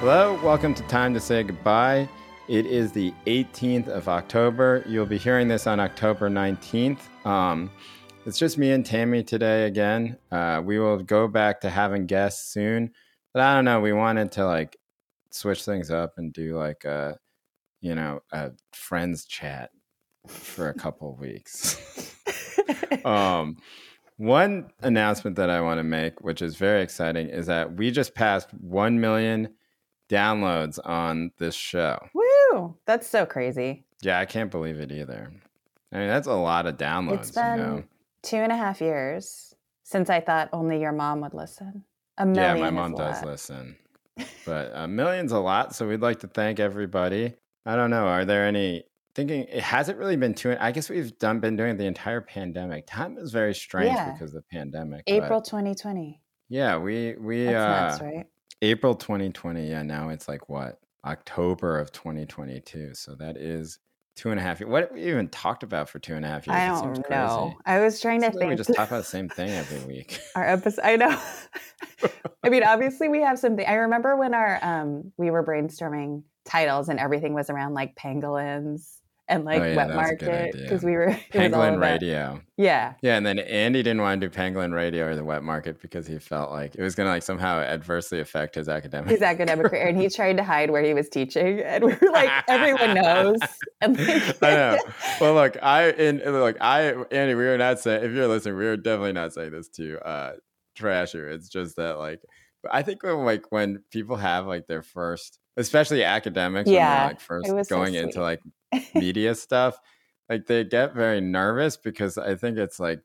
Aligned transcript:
Hello, 0.00 0.40
welcome 0.42 0.72
to 0.72 0.82
Time 0.84 1.12
to 1.12 1.20
Say 1.20 1.42
Goodbye. 1.42 2.08
It 2.48 2.64
is 2.64 2.90
the 2.90 3.12
18th 3.26 3.88
of 3.88 4.08
October. 4.08 4.82
You'll 4.88 5.04
be 5.04 5.18
hearing 5.18 5.46
this 5.46 5.66
on 5.66 5.78
October 5.78 6.30
19th. 6.30 7.00
Um, 7.26 7.70
it's 8.24 8.38
just 8.38 8.56
me 8.56 8.70
and 8.70 8.84
Tammy 8.84 9.22
today 9.22 9.66
again. 9.66 10.16
Uh, 10.32 10.62
we 10.64 10.78
will 10.78 11.02
go 11.02 11.28
back 11.28 11.60
to 11.60 11.68
having 11.68 12.06
guests 12.06 12.50
soon, 12.50 12.92
but 13.34 13.42
I 13.42 13.54
don't 13.54 13.66
know. 13.66 13.82
We 13.82 13.92
wanted 13.92 14.32
to 14.32 14.46
like 14.46 14.78
switch 15.32 15.66
things 15.66 15.90
up 15.90 16.14
and 16.16 16.32
do 16.32 16.56
like 16.56 16.86
a, 16.86 17.18
you 17.82 17.94
know, 17.94 18.20
a 18.32 18.52
friends 18.72 19.26
chat 19.26 19.68
for 20.26 20.70
a 20.70 20.74
couple 20.74 21.14
weeks. 21.16 21.76
um, 23.04 23.58
one 24.16 24.70
announcement 24.80 25.36
that 25.36 25.50
I 25.50 25.60
want 25.60 25.78
to 25.78 25.84
make, 25.84 26.22
which 26.22 26.40
is 26.40 26.56
very 26.56 26.80
exciting, 26.82 27.28
is 27.28 27.48
that 27.48 27.76
we 27.76 27.90
just 27.90 28.14
passed 28.14 28.48
1 28.54 28.98
million 28.98 29.50
downloads 30.10 30.78
on 30.84 31.30
this 31.38 31.54
show. 31.54 31.98
Woo! 32.14 32.76
That's 32.86 33.06
so 33.08 33.24
crazy. 33.24 33.84
Yeah, 34.02 34.18
I 34.18 34.26
can't 34.26 34.50
believe 34.50 34.80
it 34.80 34.90
either. 34.92 35.32
I 35.92 35.98
mean, 35.98 36.08
that's 36.08 36.26
a 36.26 36.34
lot 36.34 36.66
of 36.66 36.76
downloads. 36.76 37.20
It's 37.20 37.30
been 37.32 37.58
you 37.58 37.64
know? 37.64 37.84
two 38.22 38.36
and 38.36 38.52
a 38.52 38.56
half 38.56 38.80
years 38.80 39.54
since 39.84 40.10
I 40.10 40.20
thought 40.20 40.48
only 40.52 40.80
your 40.80 40.92
mom 40.92 41.20
would 41.20 41.34
listen. 41.34 41.84
A 42.18 42.26
million. 42.26 42.56
Yeah, 42.56 42.62
my 42.62 42.70
mom 42.70 42.94
does 42.94 43.22
lot. 43.22 43.30
listen, 43.30 43.76
but 44.44 44.72
a 44.74 44.86
million's 44.86 45.32
a 45.32 45.38
lot. 45.38 45.74
So 45.74 45.88
we'd 45.88 46.02
like 46.02 46.20
to 46.20 46.26
thank 46.28 46.60
everybody. 46.60 47.34
I 47.64 47.76
don't 47.76 47.90
know. 47.90 48.06
Are 48.06 48.24
there 48.24 48.46
any 48.46 48.84
thinking? 49.14 49.44
It 49.44 49.62
hasn't 49.62 49.96
really 49.98 50.16
been 50.16 50.34
two. 50.34 50.56
I 50.60 50.72
guess 50.72 50.90
we've 50.90 51.16
done 51.18 51.40
been 51.40 51.56
doing 51.56 51.76
the 51.76 51.86
entire 51.86 52.20
pandemic. 52.20 52.86
Time 52.86 53.16
is 53.16 53.32
very 53.32 53.54
strange 53.54 53.94
Yeah. 53.94 54.12
because 54.12 54.34
of 54.34 54.42
the 54.42 54.56
pandemic. 54.56 55.04
April 55.06 55.40
2020. 55.40 56.20
yeah, 56.48 56.76
we 56.78 57.14
we 57.18 57.44
That's 57.44 57.56
uh, 57.56 58.04
nuts, 58.04 58.14
right? 58.16 58.26
April 58.62 58.94
2020. 58.94 59.68
Yeah, 59.68 59.82
now 59.82 60.08
it's 60.10 60.28
like 60.28 60.48
what 60.48 60.78
October 61.04 61.78
of 61.78 61.92
2022. 61.92 62.94
So 62.94 63.14
that 63.16 63.36
is 63.36 63.78
two 64.16 64.30
and 64.30 64.38
a 64.38 64.42
half 64.42 64.60
years. 64.60 64.70
What 64.70 64.82
have 64.84 64.92
we 64.92 65.04
even 65.08 65.28
talked 65.28 65.62
about 65.62 65.88
for 65.88 65.98
two 65.98 66.14
and 66.14 66.24
a 66.24 66.28
half 66.28 66.46
years? 66.46 66.56
I 66.56 66.66
It 66.72 66.78
seems 66.78 66.98
don't 66.98 67.06
crazy. 67.06 67.20
know. 67.20 67.54
I 67.64 67.78
was 67.80 68.00
trying 68.00 68.20
to 68.22 68.30
think. 68.30 68.50
we 68.50 68.56
just 68.56 68.74
talk 68.74 68.88
about 68.88 68.98
the 68.98 69.04
same 69.04 69.28
thing 69.28 69.50
every 69.50 69.86
week. 69.94 70.20
our 70.34 70.44
episode. 70.46 70.82
I 70.84 70.96
know. 70.96 71.18
I 72.44 72.48
mean, 72.50 72.62
obviously, 72.64 73.08
we 73.08 73.20
have 73.22 73.38
something. 73.38 73.66
I 73.66 73.74
remember 73.74 74.16
when 74.16 74.34
our 74.34 74.58
um 74.62 75.12
we 75.16 75.30
were 75.30 75.44
brainstorming 75.44 76.22
titles 76.44 76.88
and 76.88 76.98
everything 76.98 77.34
was 77.34 77.50
around 77.50 77.74
like 77.74 77.94
pangolins 77.96 78.96
and 79.30 79.44
like 79.44 79.62
Oh, 79.62 79.64
yeah, 79.64 79.76
wet 79.76 79.88
that 79.88 79.96
was 79.96 80.10
a 80.10 80.16
good 80.16 80.28
market 80.28 80.52
because 80.52 80.84
we 80.84 80.92
were 80.92 81.08
it 81.32 81.34
was 81.34 81.52
all 81.52 81.62
Pangolin 81.62 81.80
Radio. 81.80 82.42
Yeah, 82.56 82.94
Yeah, 83.00 83.16
and 83.16 83.24
then 83.24 83.38
Andy 83.38 83.82
didn't 83.82 84.02
want 84.02 84.20
to 84.20 84.28
do 84.28 84.34
Pangolin 84.36 84.74
Radio 84.74 85.06
or 85.06 85.14
the 85.14 85.24
wet 85.24 85.42
market 85.42 85.80
because 85.80 86.06
he 86.06 86.18
felt 86.18 86.50
like 86.50 86.74
it 86.74 86.82
was 86.82 86.94
going 86.94 87.06
to 87.06 87.10
like 87.10 87.22
somehow 87.22 87.60
adversely 87.60 88.20
affect 88.20 88.56
his 88.56 88.68
academic. 88.68 89.10
his 89.10 89.22
academic 89.22 89.66
career, 89.70 89.86
and 89.86 89.98
he 89.98 90.08
tried 90.14 90.36
to 90.36 90.44
hide 90.44 90.70
where 90.70 90.82
he 90.82 90.92
was 90.92 91.08
teaching, 91.08 91.60
and 91.60 91.84
we 91.84 91.92
were 91.94 92.10
like, 92.12 92.30
everyone 92.48 92.94
knows. 92.94 93.38
And 93.82 93.96
like, 93.96 94.42
I 94.42 94.54
know. 94.54 94.78
Well, 95.22 95.32
look, 95.32 95.56
I 95.62 95.84
and 95.84 96.20
look, 96.22 96.58
I 96.60 96.92
Andy, 97.10 97.34
we 97.34 97.46
are 97.46 97.56
not 97.56 97.80
saying 97.80 98.04
if 98.04 98.12
you're 98.12 98.28
listening, 98.28 98.58
we 98.58 98.66
are 98.66 98.76
definitely 98.76 99.12
not 99.12 99.32
saying 99.32 99.52
this 99.52 99.70
to 99.76 99.98
uh 100.06 100.32
trash 100.76 101.14
you. 101.14 101.24
It's 101.26 101.48
just 101.48 101.76
that 101.76 101.98
like 101.98 102.20
I 102.70 102.82
think 102.82 103.02
when 103.02 103.24
like 103.24 103.50
when 103.50 103.82
people 103.90 104.16
have 104.16 104.46
like 104.46 104.66
their 104.66 104.82
first, 104.82 105.38
especially 105.56 106.04
academics, 106.04 106.66
when 106.66 106.74
Yeah, 106.74 106.94
they're 106.94 107.06
like 107.08 107.20
first 107.20 107.54
was 107.54 107.68
so 107.68 107.76
going 107.76 107.94
into 107.94 108.20
like 108.20 108.40
media 108.94 109.34
stuff, 109.34 109.78
like 110.28 110.46
they 110.46 110.64
get 110.64 110.94
very 110.94 111.20
nervous 111.20 111.76
because 111.76 112.18
I 112.18 112.34
think 112.36 112.58
it's 112.58 112.80
like 112.80 113.02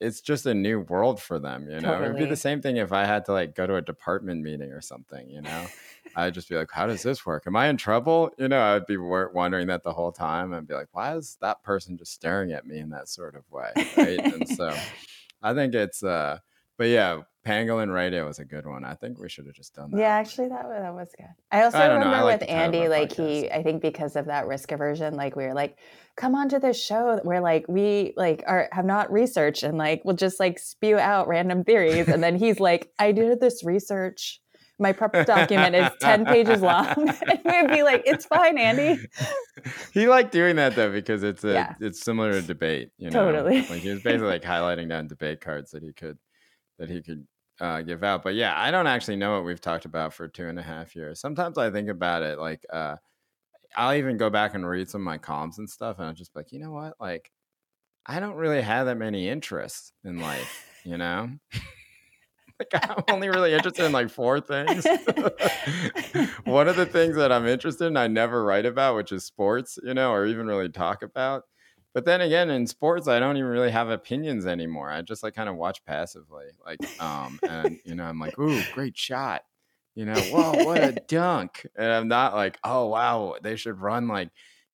it's 0.00 0.20
just 0.20 0.46
a 0.46 0.54
new 0.54 0.80
world 0.80 1.20
for 1.22 1.38
them, 1.38 1.68
you 1.70 1.80
know. 1.80 2.02
It 2.02 2.08
would 2.08 2.18
be 2.18 2.26
the 2.26 2.36
same 2.36 2.60
thing 2.62 2.76
if 2.76 2.92
I 2.92 3.04
had 3.06 3.24
to 3.26 3.32
like 3.32 3.54
go 3.54 3.66
to 3.66 3.76
a 3.76 3.82
department 3.82 4.42
meeting 4.42 4.72
or 4.72 4.80
something, 4.82 5.28
you 5.30 5.42
know. 5.42 5.72
I'd 6.14 6.34
just 6.34 6.48
be 6.48 6.56
like, 6.56 6.70
"How 6.72 6.86
does 6.86 7.02
this 7.02 7.26
work? 7.26 7.44
Am 7.46 7.56
I 7.56 7.68
in 7.68 7.76
trouble?" 7.76 8.30
You 8.38 8.48
know, 8.48 8.60
I'd 8.60 8.86
be 8.86 8.96
wondering 8.96 9.66
that 9.68 9.82
the 9.84 9.92
whole 9.92 10.12
time, 10.12 10.52
and 10.52 10.66
be 10.66 10.74
like, 10.74 10.88
"Why 10.92 11.16
is 11.16 11.36
that 11.42 11.62
person 11.62 11.96
just 11.98 12.12
staring 12.12 12.52
at 12.52 12.66
me 12.66 12.78
in 12.78 12.90
that 12.90 13.08
sort 13.08 13.36
of 13.36 13.50
way?" 13.50 13.72
Right? 13.94 14.24
and 14.30 14.48
so, 14.48 14.86
I 15.42 15.54
think 15.54 15.74
it's, 15.74 16.02
uh 16.02 16.38
but 16.78 16.88
yeah, 16.88 17.22
Pangolin 17.46 17.94
Radio 17.94 18.26
was 18.26 18.40
a 18.40 18.44
good 18.44 18.66
one. 18.66 18.84
I 18.84 18.94
think 18.94 19.20
we 19.20 19.28
should 19.28 19.46
have 19.46 19.54
just 19.54 19.72
done 19.74 19.92
that. 19.92 20.00
Yeah, 20.00 20.08
actually, 20.08 20.48
that 20.48 20.64
was, 20.64 20.76
that 20.80 20.94
was 20.94 21.08
good. 21.16 21.28
I 21.52 21.62
also 21.62 21.78
I 21.78 21.86
don't 21.86 21.98
I 22.02 22.04
remember 22.04 22.24
like 22.24 22.40
with 22.40 22.40
the 22.40 22.46
title 22.52 22.68
of 22.68 22.74
Andy, 22.74 22.88
like 22.88 23.12
he, 23.12 23.50
I 23.50 23.62
think 23.62 23.82
because 23.82 24.16
of 24.16 24.26
that 24.26 24.48
risk 24.48 24.72
aversion, 24.72 25.14
like 25.14 25.36
we 25.36 25.44
were 25.44 25.54
like, 25.54 25.78
come 26.16 26.34
on 26.34 26.48
to 26.48 26.58
this 26.58 26.82
show 26.82 27.20
where 27.22 27.40
like 27.40 27.64
we 27.68 28.14
like 28.16 28.42
are 28.48 28.68
have 28.72 28.84
not 28.84 29.12
researched 29.12 29.62
and 29.62 29.78
like 29.78 30.02
we'll 30.04 30.16
just 30.16 30.40
like 30.40 30.58
spew 30.58 30.98
out 30.98 31.28
random 31.28 31.62
theories, 31.62 32.08
and 32.08 32.20
then 32.20 32.34
he's 32.36 32.58
like, 32.58 32.90
I 32.98 33.12
did 33.12 33.40
this 33.40 33.62
research. 33.64 34.40
My 34.78 34.92
prep 34.92 35.24
document 35.24 35.74
is 35.76 35.88
ten 36.00 36.26
pages 36.26 36.60
long, 36.62 36.94
and 36.98 37.40
we'd 37.44 37.70
be 37.76 37.82
like, 37.84 38.02
it's 38.06 38.26
fine, 38.26 38.58
Andy. 38.58 39.00
he 39.94 40.08
liked 40.08 40.32
doing 40.32 40.56
that 40.56 40.74
though 40.74 40.90
because 40.90 41.22
it's 41.22 41.44
a 41.44 41.52
Yeah. 41.52 41.74
it's 41.80 42.02
similar 42.02 42.32
to 42.32 42.42
debate, 42.42 42.90
you 42.98 43.08
know. 43.08 43.30
Totally. 43.30 43.60
Like 43.62 43.82
he 43.82 43.90
was 43.90 44.02
basically 44.02 44.26
like 44.26 44.42
highlighting 44.42 44.88
down 44.88 45.06
debate 45.06 45.40
cards 45.40 45.70
that 45.70 45.82
he 45.84 45.92
could 45.92 46.18
that 46.78 46.90
he 46.90 47.02
could 47.02 47.26
uh, 47.60 47.82
give 47.82 48.02
out. 48.02 48.22
But 48.22 48.34
yeah, 48.34 48.54
I 48.56 48.70
don't 48.70 48.86
actually 48.86 49.16
know 49.16 49.34
what 49.34 49.44
we've 49.44 49.60
talked 49.60 49.84
about 49.84 50.12
for 50.12 50.28
two 50.28 50.48
and 50.48 50.58
a 50.58 50.62
half 50.62 50.94
years. 50.94 51.20
Sometimes 51.20 51.58
I 51.58 51.70
think 51.70 51.88
about 51.88 52.22
it 52.22 52.38
like 52.38 52.64
uh, 52.72 52.96
I'll 53.76 53.96
even 53.96 54.16
go 54.16 54.30
back 54.30 54.54
and 54.54 54.66
read 54.66 54.88
some 54.88 55.02
of 55.02 55.04
my 55.04 55.18
columns 55.18 55.58
and 55.58 55.68
stuff, 55.68 55.98
and 55.98 56.08
I'm 56.08 56.14
just 56.14 56.34
like, 56.34 56.52
you 56.52 56.58
know 56.58 56.72
what, 56.72 56.94
like 57.00 57.30
I 58.06 58.20
don't 58.20 58.36
really 58.36 58.62
have 58.62 58.86
that 58.86 58.96
many 58.96 59.28
interests 59.28 59.92
in 60.04 60.20
life, 60.20 60.66
you 60.84 60.96
know. 60.96 61.30
like 62.58 62.68
I'm 62.72 63.04
only 63.10 63.28
really 63.28 63.52
interested 63.52 63.84
in 63.84 63.92
like 63.92 64.10
four 64.10 64.40
things. 64.40 64.86
One 66.44 66.68
of 66.68 66.76
the 66.76 66.88
things 66.90 67.16
that 67.16 67.32
I'm 67.32 67.46
interested 67.46 67.86
in, 67.86 67.96
I 67.96 68.06
never 68.06 68.44
write 68.44 68.66
about, 68.66 68.96
which 68.96 69.12
is 69.12 69.24
sports, 69.24 69.78
you 69.82 69.94
know, 69.94 70.12
or 70.12 70.26
even 70.26 70.46
really 70.46 70.68
talk 70.68 71.02
about. 71.02 71.42
But 71.96 72.04
then 72.04 72.20
again, 72.20 72.50
in 72.50 72.66
sports, 72.66 73.08
I 73.08 73.18
don't 73.18 73.38
even 73.38 73.48
really 73.48 73.70
have 73.70 73.88
opinions 73.88 74.44
anymore. 74.44 74.90
I 74.90 75.00
just 75.00 75.22
like 75.22 75.34
kind 75.34 75.48
of 75.48 75.56
watch 75.56 75.82
passively, 75.86 76.44
like, 76.62 76.78
um, 77.00 77.40
and 77.48 77.78
you 77.86 77.94
know, 77.94 78.04
I'm 78.04 78.18
like, 78.20 78.38
ooh, 78.38 78.62
great 78.74 78.98
shot, 78.98 79.44
you 79.94 80.04
know, 80.04 80.20
whoa, 80.30 80.62
what 80.66 80.84
a 80.84 80.92
dunk, 81.08 81.66
and 81.74 81.90
I'm 81.90 82.06
not 82.06 82.34
like, 82.34 82.58
oh 82.62 82.88
wow, 82.88 83.36
they 83.42 83.56
should 83.56 83.80
run 83.80 84.08
like 84.08 84.28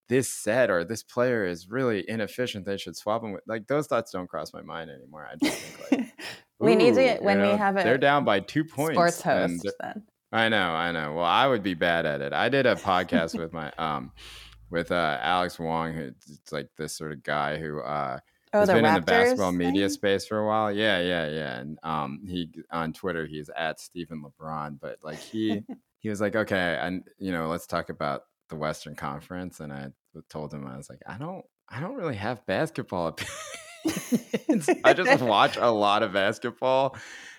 this 0.08 0.28
set 0.28 0.68
or 0.68 0.82
this 0.82 1.04
player 1.04 1.46
is 1.46 1.70
really 1.70 2.04
inefficient. 2.10 2.66
They 2.66 2.76
should 2.76 2.96
swap 2.96 3.22
them 3.22 3.30
with 3.30 3.42
like 3.46 3.68
those 3.68 3.86
thoughts 3.86 4.10
don't 4.10 4.26
cross 4.26 4.52
my 4.52 4.62
mind 4.62 4.90
anymore. 4.90 5.24
I 5.30 5.36
just 5.40 5.60
think 5.60 5.92
like 5.92 6.12
we 6.58 6.74
need 6.74 6.96
to 6.96 7.04
you 7.04 7.18
when 7.20 7.40
we 7.40 7.46
know, 7.46 7.56
have 7.56 7.76
it. 7.76 7.84
they're 7.84 7.98
down 7.98 8.24
by 8.24 8.40
two 8.40 8.64
points. 8.64 8.94
sports 8.94 9.22
host. 9.22 9.70
Then 9.80 10.02
I 10.32 10.48
know, 10.48 10.72
I 10.72 10.90
know. 10.90 11.14
Well, 11.14 11.24
I 11.24 11.46
would 11.46 11.62
be 11.62 11.74
bad 11.74 12.04
at 12.04 12.20
it. 12.20 12.32
I 12.32 12.48
did 12.48 12.66
a 12.66 12.74
podcast 12.74 13.38
with 13.38 13.52
my 13.52 13.70
um 13.78 14.10
with 14.72 14.90
uh 14.90 15.18
Alex 15.20 15.58
Wong, 15.58 15.92
who's 15.92 16.14
like 16.50 16.68
this 16.76 16.96
sort 16.96 17.12
of 17.12 17.22
guy 17.22 17.58
who 17.58 17.80
uh 17.80 18.18
oh, 18.54 18.60
has 18.60 18.68
been 18.68 18.84
Raptors 18.84 18.88
in 18.88 18.94
the 18.94 19.00
basketball 19.02 19.52
media 19.52 19.82
thing? 19.82 19.90
space 19.90 20.26
for 20.26 20.38
a 20.38 20.46
while. 20.46 20.72
Yeah, 20.72 21.00
yeah, 21.00 21.28
yeah. 21.28 21.58
And 21.58 21.78
um 21.82 22.22
he 22.26 22.50
on 22.70 22.92
Twitter 22.92 23.26
he's 23.26 23.50
at 23.56 23.78
Stephen 23.78 24.24
LeBron, 24.24 24.80
but 24.80 24.98
like 25.02 25.18
he 25.18 25.62
he 26.00 26.08
was 26.08 26.20
like, 26.20 26.34
Okay, 26.34 26.78
and 26.80 27.04
you 27.18 27.30
know, 27.30 27.48
let's 27.48 27.66
talk 27.66 27.90
about 27.90 28.22
the 28.48 28.56
Western 28.56 28.96
Conference. 28.96 29.60
And 29.60 29.72
I 29.72 29.88
told 30.28 30.52
him 30.52 30.66
I 30.66 30.76
was 30.76 30.90
like, 30.90 31.02
I 31.06 31.18
don't 31.18 31.44
I 31.68 31.80
don't 31.80 31.94
really 31.94 32.16
have 32.16 32.44
basketball 32.46 33.08
opinions. 33.84 34.68
I 34.84 34.94
just 34.94 35.22
watch 35.22 35.56
a 35.56 35.70
lot 35.70 36.02
of 36.02 36.12
basketball 36.12 36.96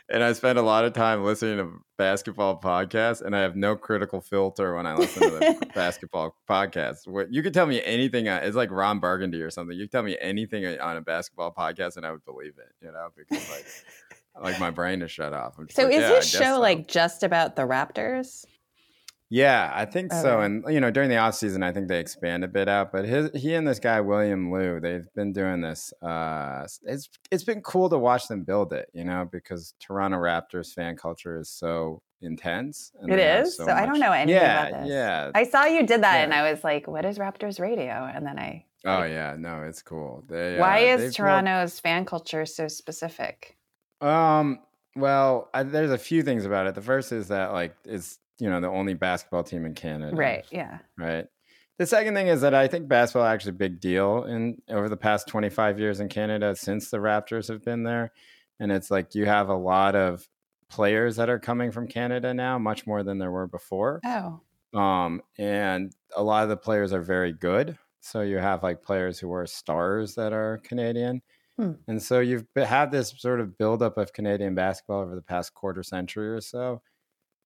and 0.09 0.23
I 0.23 0.33
spend 0.33 0.59
a 0.59 0.61
lot 0.61 0.85
of 0.85 0.93
time 0.93 1.23
listening 1.23 1.57
to 1.57 1.71
basketball 1.97 2.59
podcasts, 2.59 3.21
and 3.21 3.35
I 3.35 3.41
have 3.41 3.55
no 3.55 3.75
critical 3.75 4.21
filter 4.21 4.75
when 4.75 4.85
I 4.85 4.95
listen 4.95 5.23
to 5.23 5.29
the 5.29 5.67
basketball 5.75 6.35
podcasts. 6.49 7.07
What 7.07 7.33
you 7.33 7.41
could 7.41 7.53
tell 7.53 7.65
me 7.65 7.81
anything, 7.83 8.27
uh, 8.27 8.41
it's 8.43 8.55
like 8.55 8.71
Ron 8.71 8.99
Burgundy 8.99 9.41
or 9.41 9.49
something. 9.49 9.77
You 9.77 9.85
could 9.85 9.91
tell 9.91 10.03
me 10.03 10.17
anything 10.19 10.65
on 10.79 10.97
a 10.97 11.01
basketball 11.01 11.53
podcast, 11.53 11.97
and 11.97 12.05
I 12.05 12.11
would 12.11 12.25
believe 12.25 12.53
it. 12.57 12.85
You 12.85 12.91
know, 12.91 13.09
because 13.15 13.49
like, 13.49 13.65
like 14.43 14.59
my 14.59 14.69
brain 14.71 15.01
is 15.01 15.11
shut 15.11 15.33
off. 15.33 15.55
So 15.69 15.83
like, 15.83 15.93
is 15.93 16.01
yeah, 16.01 16.09
this 16.09 16.29
show 16.29 16.55
so. 16.55 16.59
like 16.59 16.87
just 16.87 17.23
about 17.23 17.55
the 17.55 17.63
Raptors? 17.63 18.45
Yeah, 19.33 19.71
I 19.73 19.85
think 19.85 20.13
so. 20.13 20.41
And 20.41 20.63
you 20.69 20.79
know, 20.79 20.91
during 20.91 21.09
the 21.09 21.17
off 21.17 21.33
season, 21.33 21.63
I 21.63 21.71
think 21.71 21.87
they 21.87 21.99
expand 21.99 22.43
a 22.43 22.47
bit 22.47 22.69
out. 22.69 22.91
But 22.91 23.05
his 23.05 23.31
he 23.33 23.55
and 23.55 23.67
this 23.67 23.79
guy 23.79 23.99
William 23.99 24.53
Lou, 24.53 24.79
they've 24.79 25.07
been 25.15 25.33
doing 25.33 25.59
this. 25.59 25.91
Uh, 26.03 26.67
it's 26.83 27.09
it's 27.31 27.43
been 27.43 27.61
cool 27.61 27.89
to 27.89 27.97
watch 27.97 28.27
them 28.27 28.43
build 28.43 28.73
it. 28.73 28.91
You 28.93 29.05
know, 29.05 29.27
because 29.31 29.73
Toronto 29.79 30.17
Raptors 30.17 30.71
fan 30.71 30.95
culture 30.97 31.39
is 31.39 31.49
so 31.49 32.03
intense. 32.21 32.91
and 33.01 33.11
It 33.11 33.17
is? 33.17 33.57
So 33.57 33.65
I 33.65 33.87
don't 33.87 33.99
know 33.99 34.11
anything 34.11 34.39
yeah, 34.39 34.67
about 34.67 34.81
this. 34.83 34.91
Yeah, 34.91 35.31
I 35.33 35.45
saw 35.45 35.65
you 35.65 35.83
did 35.83 36.03
that, 36.03 36.17
and 36.17 36.31
I 36.31 36.51
was 36.51 36.63
like, 36.63 36.85
"What 36.85 37.03
is 37.03 37.17
Raptors 37.17 37.59
Radio?" 37.59 38.07
And 38.13 38.27
then 38.27 38.37
I, 38.37 38.65
Oh 38.85 39.01
yeah, 39.01 39.35
no, 39.35 39.63
it's 39.63 39.81
cool. 39.81 40.23
They, 40.29 40.57
why 40.59 40.91
uh, 40.91 40.97
is 40.97 41.01
built- 41.01 41.15
Toronto's 41.15 41.79
fan 41.79 42.05
culture 42.05 42.45
so 42.45 42.67
specific? 42.67 43.57
Um. 43.99 44.59
Well, 44.95 45.49
I, 45.55 45.63
there's 45.63 45.89
a 45.89 45.97
few 45.97 46.21
things 46.21 46.45
about 46.45 46.67
it. 46.67 46.75
The 46.75 46.81
first 46.83 47.11
is 47.11 47.29
that 47.29 47.51
like 47.51 47.75
it's 47.83 48.19
you 48.39 48.49
know 48.49 48.61
the 48.61 48.69
only 48.69 48.93
basketball 48.93 49.43
team 49.43 49.65
in 49.65 49.73
Canada. 49.73 50.15
Right? 50.15 50.45
Yeah. 50.51 50.79
right? 50.97 51.25
The 51.79 51.87
second 51.87 52.13
thing 52.13 52.27
is 52.27 52.41
that 52.41 52.53
I 52.53 52.67
think 52.67 52.87
basketball 52.87 53.25
actually 53.25 53.51
a 53.51 53.53
big 53.53 53.79
deal 53.79 54.25
in 54.25 54.61
over 54.69 54.89
the 54.89 54.97
past 54.97 55.27
25 55.27 55.79
years 55.79 55.99
in 55.99 56.07
Canada 56.07 56.55
since 56.55 56.89
the 56.89 56.97
Raptors 56.97 57.47
have 57.47 57.63
been 57.63 57.83
there. 57.83 58.11
And 58.59 58.71
it's 58.71 58.91
like 58.91 59.15
you 59.15 59.25
have 59.25 59.49
a 59.49 59.55
lot 59.55 59.95
of 59.95 60.27
players 60.69 61.15
that 61.15 61.29
are 61.29 61.39
coming 61.39 61.71
from 61.71 61.87
Canada 61.87 62.33
now, 62.33 62.59
much 62.59 62.85
more 62.85 63.03
than 63.03 63.17
there 63.17 63.31
were 63.31 63.47
before. 63.47 64.01
Oh. 64.05 64.39
Um, 64.79 65.21
and 65.37 65.91
a 66.15 66.23
lot 66.23 66.43
of 66.43 66.49
the 66.49 66.57
players 66.57 66.93
are 66.93 67.01
very 67.01 67.31
good. 67.31 67.77
So 68.01 68.21
you 68.21 68.37
have 68.37 68.63
like 68.63 68.83
players 68.83 69.17
who 69.17 69.31
are 69.33 69.47
stars 69.47 70.15
that 70.15 70.33
are 70.33 70.59
Canadian. 70.63 71.21
Hmm. 71.57 71.73
And 71.87 72.01
so 72.01 72.19
you've 72.19 72.45
had 72.55 72.91
this 72.91 73.13
sort 73.17 73.39
of 73.39 73.57
buildup 73.57 73.97
of 73.97 74.13
Canadian 74.13 74.55
basketball 74.55 75.01
over 75.01 75.15
the 75.15 75.21
past 75.21 75.53
quarter 75.53 75.83
century 75.83 76.29
or 76.29 76.41
so. 76.41 76.81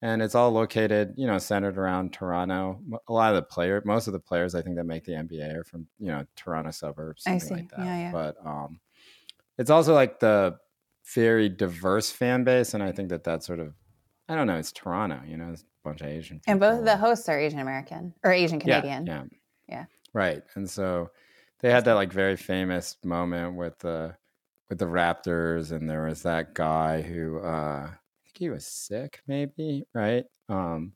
And 0.01 0.21
it's 0.21 0.35
all 0.35 0.51
located, 0.51 1.15
you 1.17 1.25
know, 1.25 1.39
centered 1.39 1.77
around 1.77 2.13
Toronto. 2.13 2.79
A 3.07 3.13
lot 3.13 3.29
of 3.29 3.35
the 3.35 3.41
player, 3.41 3.81
most 3.83 4.05
of 4.07 4.13
the 4.13 4.19
players 4.19 4.53
I 4.53 4.61
think 4.61 4.75
that 4.75 4.83
make 4.83 5.05
the 5.05 5.13
NBA 5.13 5.55
are 5.55 5.63
from, 5.63 5.88
you 5.97 6.07
know, 6.07 6.25
Toronto 6.35 6.69
suburbs, 6.69 7.23
I 7.25 7.31
something 7.31 7.47
see. 7.47 7.53
like 7.55 7.69
that. 7.71 7.79
Yeah, 7.79 7.99
yeah. 7.99 8.11
But 8.11 8.35
um, 8.45 8.79
it's 9.57 9.71
also 9.71 9.95
like 9.95 10.19
the 10.19 10.57
very 11.15 11.49
diverse 11.49 12.11
fan 12.11 12.44
base. 12.44 12.75
And 12.75 12.83
I 12.83 12.91
think 12.91 13.09
that 13.09 13.23
that's 13.23 13.47
sort 13.47 13.59
of, 13.59 13.73
I 14.29 14.35
don't 14.35 14.45
know, 14.45 14.57
it's 14.57 14.71
Toronto, 14.71 15.21
you 15.25 15.38
know, 15.38 15.49
it's 15.51 15.63
a 15.63 15.65
bunch 15.83 16.01
of 16.01 16.07
Asian. 16.07 16.41
And 16.45 16.59
both 16.59 16.79
of 16.79 16.85
the 16.85 16.97
hosts 16.97 17.27
are 17.27 17.39
Asian 17.39 17.59
American 17.59 18.13
or 18.23 18.31
Asian 18.31 18.59
Canadian. 18.59 19.07
Yeah, 19.07 19.13
yeah. 19.13 19.23
Yeah. 19.67 19.85
Right. 20.13 20.43
And 20.55 20.69
so 20.69 21.09
they 21.59 21.71
had 21.71 21.85
that 21.85 21.93
like 21.93 22.11
very 22.11 22.38
famous 22.38 22.97
moment 23.03 23.55
with 23.55 23.79
the 23.79 24.15
with 24.69 24.79
the 24.79 24.85
Raptors 24.85 25.71
and 25.71 25.89
there 25.89 26.03
was 26.03 26.23
that 26.23 26.53
guy 26.53 27.01
who 27.01 27.39
uh 27.39 27.89
he 28.38 28.50
was 28.50 28.66
sick 28.68 29.22
maybe, 29.28 29.86
right? 29.94 30.25
Um 30.50 30.94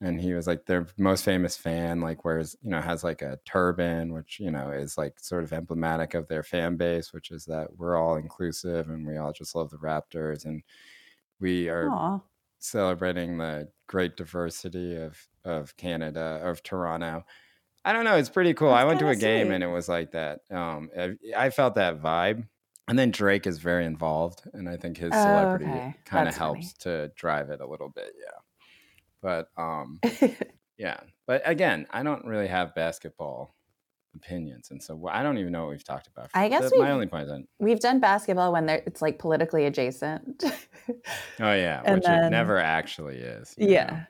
and 0.00 0.20
he 0.20 0.34
was 0.34 0.46
like 0.46 0.66
their 0.66 0.86
most 0.98 1.24
famous 1.24 1.56
fan 1.56 2.00
like 2.00 2.24
wears, 2.24 2.56
you 2.62 2.70
know, 2.70 2.80
has 2.80 3.04
like 3.04 3.22
a 3.22 3.38
turban 3.46 4.12
which, 4.14 4.40
you 4.40 4.50
know, 4.50 4.70
is 4.70 4.98
like 4.98 5.18
sort 5.20 5.44
of 5.44 5.52
emblematic 5.52 6.14
of 6.14 6.28
their 6.28 6.42
fan 6.44 6.76
base, 6.76 7.12
which 7.12 7.30
is 7.32 7.46
that 7.46 7.76
we're 7.76 7.96
all 7.96 8.16
inclusive 8.16 8.88
and 8.90 9.06
we 9.06 9.16
all 9.18 9.32
just 9.32 9.54
love 9.56 9.70
the 9.70 9.78
Raptors 9.78 10.44
and 10.44 10.62
we 11.40 11.68
are 11.68 11.96
Aw. 11.96 12.20
celebrating 12.58 13.38
the 13.38 13.70
great 13.86 14.16
diversity 14.16 14.96
of 14.96 15.28
of 15.44 15.76
Canada 15.76 16.40
of 16.44 16.62
Toronto. 16.62 17.24
I 17.84 17.92
don't 17.92 18.04
know, 18.04 18.16
it's 18.16 18.28
pretty 18.30 18.54
cool. 18.54 18.70
That's 18.70 18.82
I 18.82 18.84
went 18.84 19.00
to 19.00 19.08
a 19.08 19.16
game 19.16 19.50
sweet. 19.50 19.52
and 19.52 19.64
it 19.64 19.68
was 19.68 19.88
like 19.88 20.12
that. 20.12 20.40
Um, 20.50 20.90
I, 20.98 21.16
I 21.36 21.50
felt 21.50 21.76
that 21.76 22.00
vibe, 22.02 22.48
and 22.88 22.98
then 22.98 23.10
Drake 23.10 23.46
is 23.46 23.58
very 23.58 23.84
involved, 23.84 24.42
and 24.52 24.68
I 24.68 24.76
think 24.76 24.96
his 24.96 25.10
Oh, 25.14 25.22
celebrity 25.22 25.66
okay. 25.66 25.94
kind 26.04 26.28
of 26.28 26.34
That's 26.34 26.38
funny. 26.38 26.60
helps 26.60 26.72
to 26.84 27.08
drive 27.16 27.50
it 27.50 27.60
a 27.60 27.66
little 27.66 27.88
bit. 27.88 28.12
Yeah, 28.18 28.38
but 29.22 29.48
um, 29.56 30.00
yeah, 30.78 31.00
but 31.26 31.42
again, 31.44 31.86
I 31.90 32.02
don't 32.02 32.24
really 32.24 32.46
have 32.48 32.74
basketball 32.74 33.54
opinions, 34.16 34.70
and 34.70 34.82
so 34.82 35.06
I 35.10 35.22
don't 35.22 35.38
even 35.38 35.52
know 35.52 35.62
what 35.64 35.70
we've 35.70 35.84
talked 35.84 36.08
about. 36.08 36.30
I 36.34 36.48
guess 36.48 36.70
my 36.76 36.90
only 36.90 37.06
point 37.06 37.24
is, 37.24 37.30
that- 37.30 37.44
We've 37.58 37.80
done 37.80 38.00
basketball 38.00 38.52
when 38.52 38.66
there 38.66 38.82
it's 38.86 39.02
like 39.02 39.18
politically 39.18 39.66
adjacent. 39.66 40.42
oh 41.40 41.52
yeah, 41.52 41.82
And 41.84 41.96
which 41.96 42.08
it 42.08 42.30
never 42.30 42.58
actually 42.58 43.16
is. 43.18 43.54
you 43.58 43.66
know? 43.66 43.72
yeah. 43.72 44.04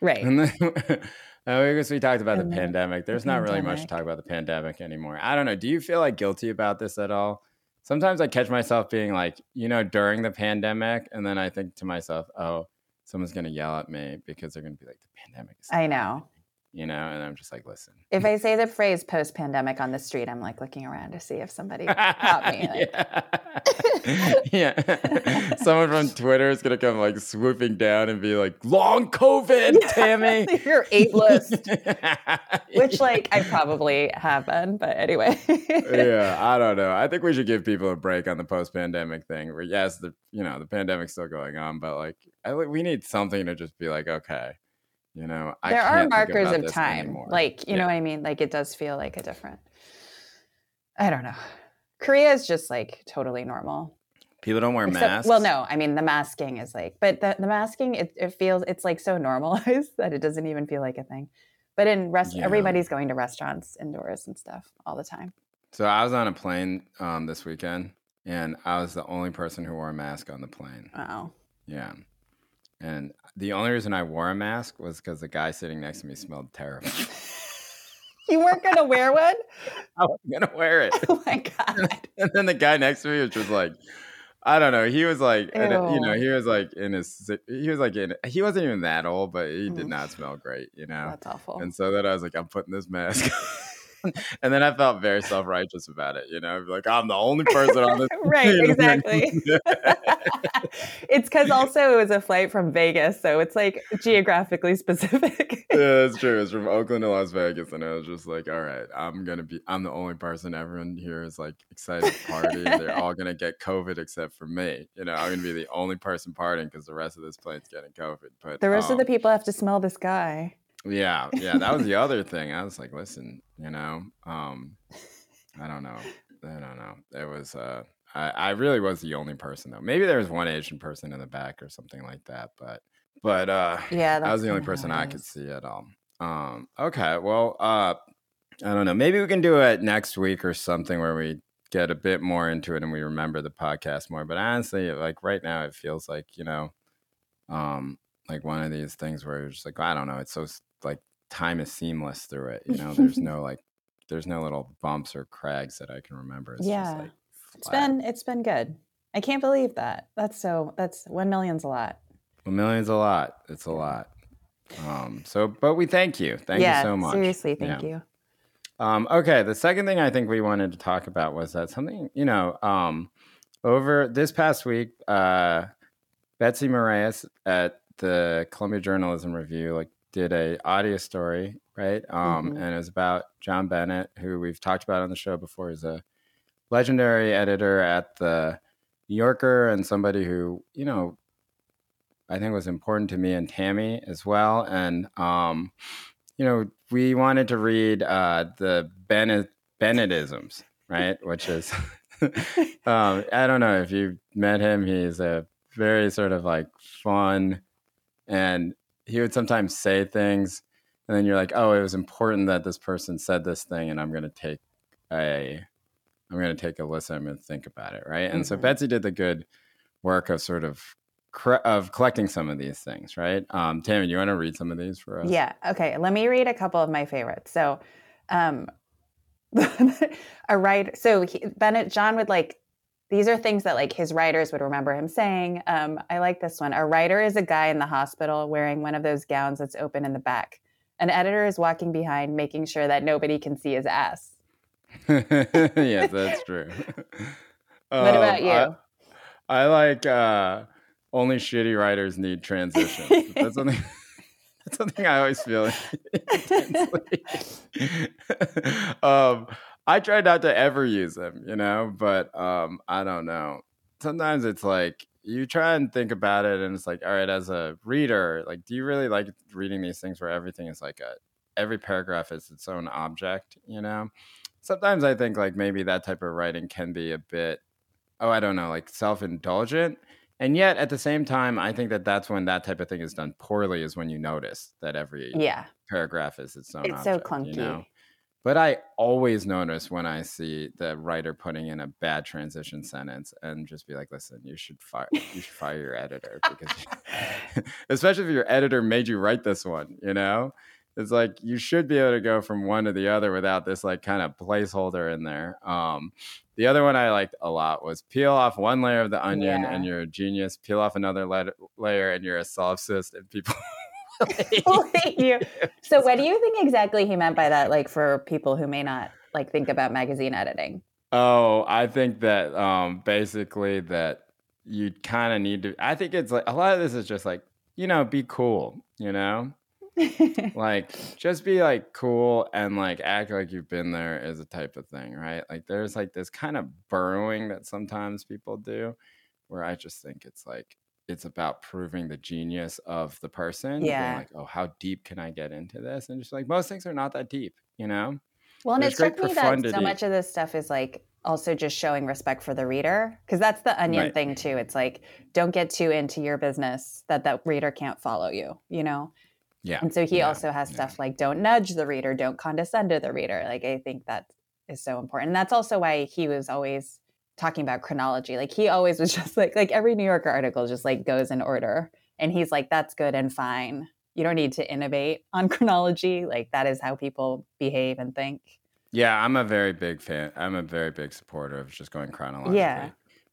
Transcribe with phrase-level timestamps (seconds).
[0.00, 0.24] Right.
[0.24, 0.52] And then,
[1.46, 3.04] I guess we talked about And the pandemic.
[3.06, 5.18] There's the not really much to talk about the pandemic anymore.
[5.22, 5.54] I don't know.
[5.54, 7.42] Do you feel like guilty about this at all?
[7.82, 11.74] Sometimes I catch myself being like, you know, during the pandemic, and then I think
[11.76, 12.68] to myself, oh,
[13.04, 15.68] someone's gonna yell at me because they're gonna be like, the pandemic is.
[15.72, 16.24] I know.
[16.72, 17.94] Happening," You know, and I'm just like, listen.
[18.10, 21.20] If I say the phrase post pandemic on the street, I'm like looking around to
[21.20, 22.68] see if somebody caught me.
[22.68, 25.54] Like, yeah.
[25.56, 30.46] Someone from Twitter is gonna come like swooping down and be like, "Long COVID, Tammy."
[30.64, 31.68] Your eight list.
[32.74, 35.38] Which, like, I probably have been, but anyway.
[35.68, 36.92] yeah, I don't know.
[36.92, 39.52] I think we should give people a break on the post-pandemic thing.
[39.52, 43.04] Where yes, the you know the pandemic's still going on, but like I, we need
[43.04, 44.52] something to just be like, okay,
[45.14, 47.00] you know, I there are markers of time.
[47.00, 47.26] anymore.
[47.30, 47.80] Like, you Yeah.
[47.82, 48.22] know what I mean?
[48.22, 49.60] Like, it does feel like a different.
[50.98, 51.34] I don't know.
[52.00, 53.96] Korea is just like totally normal.
[54.42, 55.28] people don't wear Except- masks.
[55.28, 58.64] Well, no, I mean the masking is like, but the, the masking it, it feels
[58.66, 61.28] it's like so normalized that it doesn't even feel like a thing.
[61.76, 62.44] But in rest, Yeah.
[62.44, 65.32] everybody's going to restaurants indoors and stuff all the time.
[65.70, 67.92] So I was on a plane um, this weekend,
[68.26, 70.90] and I was the only person who wore a mask on the plane.
[70.94, 71.32] Wow.
[71.66, 71.92] Yeah,
[72.80, 76.06] and the only reason I wore a mask was because the guy sitting next to
[76.06, 76.88] me smelled terrible.
[78.28, 79.34] you weren't gonna wear one?
[79.96, 80.94] I was gonna wear it.
[81.08, 81.88] Oh my god!
[82.18, 83.72] and then the guy next to me was just like
[84.44, 84.88] I don't know.
[84.88, 88.12] He was like, a- you know, he was like in his, he was like in,
[88.26, 89.90] he wasn't even that old, but he did Mm.
[89.90, 91.10] not smell great, you know.
[91.10, 91.60] That's awful.
[91.60, 93.30] And so then I was like, I'm putting this mask.
[94.42, 97.44] and then I felt very self righteous about it, you know, like I'm the only
[97.44, 98.08] person on this.
[98.24, 99.30] right, exactly.
[101.08, 105.66] it's because also it was a flight from Vegas, so it's like geographically specific.
[105.70, 106.40] yeah, that's true.
[106.40, 109.44] It's from Oakland to Las Vegas, and I was just like, all right, I'm gonna
[109.44, 109.60] be.
[109.66, 110.54] I'm the only person.
[110.54, 112.62] Everyone here is like excited to party.
[112.64, 114.88] They're all gonna get COVID except for me.
[114.96, 117.68] You know, I'm gonna be the only person partying because the rest of this plane's
[117.68, 118.30] getting COVID.
[118.42, 120.56] But the rest of the um, people have to smell this guy.
[120.84, 122.52] Yeah, yeah, that was the other thing.
[122.52, 124.76] I was like, listen, you know, um,
[125.60, 125.98] I don't know,
[126.44, 126.96] I don't know.
[127.12, 127.84] It was, uh,
[128.14, 129.80] I, I really was the only person though.
[129.80, 132.82] Maybe there was one Asian person in the back or something like that, but,
[133.22, 135.86] but, uh, Yeah, I was the only person I could see at all.
[136.20, 137.94] Um, okay, well, uh,
[138.64, 138.94] I don't know.
[138.94, 142.50] Maybe we can do it next week or something where we get a bit more
[142.50, 144.24] into it and we remember the podcast more.
[144.24, 146.70] But honestly, like right now, it feels like you know,
[147.48, 147.98] um,
[148.28, 150.18] like one of these things where it's just like I don't know.
[150.18, 150.46] It's so
[151.32, 152.62] time is seamless through it.
[152.66, 153.60] You know, there's no like,
[154.08, 156.54] there's no little bumps or crags that I can remember.
[156.54, 156.84] It's Yeah.
[156.84, 157.10] just like
[157.56, 158.76] It's been it's been good.
[159.14, 160.08] I can't believe that.
[160.16, 161.98] That's so that's one million's a lot.
[162.46, 163.36] a million's a lot.
[163.48, 164.08] It's a lot.
[164.86, 166.38] Um, so, but we thank you.
[166.38, 167.12] Thank yeah, you so much.
[167.12, 167.88] seriously, thank Yeah.
[167.88, 168.02] you.
[168.84, 172.08] Um, okay, the second thing I think we wanted to talk about was that something,
[172.14, 173.10] you know, um,
[173.62, 175.66] over this past week, uh,
[176.38, 177.12] Betsy Morais
[177.46, 182.02] at the Columbia Journalism Review like did a audio story, right?
[182.10, 182.56] Um, Mhm.
[182.62, 185.70] and it was about John Bennet, who we've talked about on the show before.
[185.70, 186.02] He's a
[186.70, 188.60] legendary editor at the
[189.08, 191.18] New Yorker and somebody who, you know,
[192.28, 194.62] I think was important to me and Tammy as well.
[194.62, 195.72] And um,
[196.38, 199.50] you know, we wanted to read uh, the Bennet
[199.80, 201.18] Bennettisms, right?
[201.24, 201.72] Which is,
[202.86, 204.86] um, I don't know if you've met him.
[204.86, 206.68] He's a very sort of like
[207.02, 207.60] fun,
[208.26, 208.74] and
[209.06, 210.62] he would sometimes say things,
[211.08, 214.00] and then you're like, oh, it was important that this person said this thing, and
[214.00, 214.60] I'm gonna take
[215.12, 215.60] a,
[216.30, 218.30] I'm gonna take a listen, I'm think about it, right?
[218.30, 218.62] And so Mhm.
[218.62, 219.46] Betsy did the good
[220.02, 220.82] work of sort of
[221.32, 223.44] cr- of collecting some of these things, right?
[223.50, 225.30] Um, Tammy, you want to read some of these for us?
[225.30, 225.52] Yeah.
[225.66, 225.96] Okay.
[225.98, 227.50] Let me read a couple of my favorites.
[227.50, 227.80] So,
[228.28, 228.68] um,
[230.48, 230.92] a writer.
[230.94, 232.58] So he, Bennet John would like.
[233.12, 235.62] These are things that like his writers would remember him saying.
[235.66, 236.72] Um, I like this one.
[236.72, 240.06] A writer is a guy in the hospital wearing one of those gowns that's open
[240.06, 240.60] in the back.
[240.98, 244.30] An editor is walking behind, making sure that nobody can see his ass.
[245.08, 246.70] yes, that's true.
[247.90, 248.50] What about Um, you?
[248.50, 248.74] I,
[249.50, 250.62] I like uh,
[251.12, 253.34] only shitty writers need transitions.
[253.34, 253.76] That's something.
[254.64, 255.70] That's something I always feel
[256.12, 257.24] intensely.
[259.02, 259.48] um,
[259.86, 263.62] I try not to ever use them, you know, but um, I don't know.
[264.00, 267.50] Sometimes it's like you try and think about it, and it's like, all right, as
[267.50, 271.16] a reader, like, do you really like reading these things where everything is like a
[271.56, 274.08] every paragraph is its own object, you know?
[274.62, 277.60] Sometimes I think like maybe that type of writing can be a bit,
[278.20, 279.98] oh, I don't know, like self indulgent.
[280.40, 283.00] And yet at the same time, I think that that's when that type of thing
[283.02, 285.68] is done poorly, is when you notice that every Yeah.
[285.90, 287.42] paragraph is its own It's so clunky.
[287.42, 287.84] You know?
[288.44, 293.32] But I always notice when I see the writer putting in a bad transition sentence
[293.42, 296.76] and just be like, listen, you should fire you should fire your editor because
[297.88, 300.54] especially if your editor made you write this one, you know?
[300.96, 303.82] It's like you should be able to go from one to the other without this
[303.82, 305.56] like kind of placeholder in there.
[305.66, 306.12] Um
[306.56, 309.62] the other one I liked a lot was peel off one layer of the onion
[309.62, 309.70] Yeah.
[309.72, 310.58] and you're a genius.
[310.58, 311.44] Peel off another la-
[311.78, 313.54] layer and you're a solipsist and people
[314.36, 315.40] will hate Will hate you.
[315.82, 317.70] So, what do you think exactly he meant by that?
[317.70, 320.82] Like for people who may not like think about magazine editing.
[321.10, 324.26] Oh, I think that um basically that
[324.64, 327.24] you kind of need to I think it's like a lot of this is just
[327.24, 327.42] like,
[327.76, 329.52] you know, be cool, you know?
[330.54, 334.76] Like just be like cool and like act like you've been there is a type
[334.76, 335.44] of thing, right?
[335.50, 338.96] Like there's like this kind of burrowing that sometimes people do
[339.48, 340.76] where I just think it's like
[341.08, 343.86] it's about proving the genius of the person.
[343.86, 344.16] being Yeah.
[344.18, 346.08] like, oh, how deep can I get into this?
[346.08, 348.18] And just like most things are not that deep, you know?
[348.64, 351.54] Well, and it There's struck me that so much of this stuff is like also
[351.54, 354.14] just showing respect for the reader because that's the onion Right.
[354.14, 354.56] thing too.
[354.56, 358.82] It's like don't get too into your business that that reader can't follow you, you
[358.84, 359.12] know.
[359.64, 359.78] Yeah.
[359.80, 360.74] And so he yeah, also has yeah.
[360.74, 363.42] stuff like don't nudge the reader, don't condescend to the reader.
[363.44, 364.26] Like I think that
[364.68, 365.28] is so important.
[365.30, 366.98] And that's also why he was always
[367.36, 368.36] talking about chronology.
[368.36, 371.42] Like he always was just like like every New Yorker article just like goes in
[371.42, 371.90] order.
[372.18, 373.88] And he's like, that's good and fine.
[374.14, 376.26] You don't need to innovate on chronology.
[376.26, 378.40] Like that is how people behave and think.
[378.92, 380.32] Yeah, I'm a very big fan.
[380.36, 382.58] I'm a very big supporter of just going chronologically.
[382.58, 382.90] Yeah.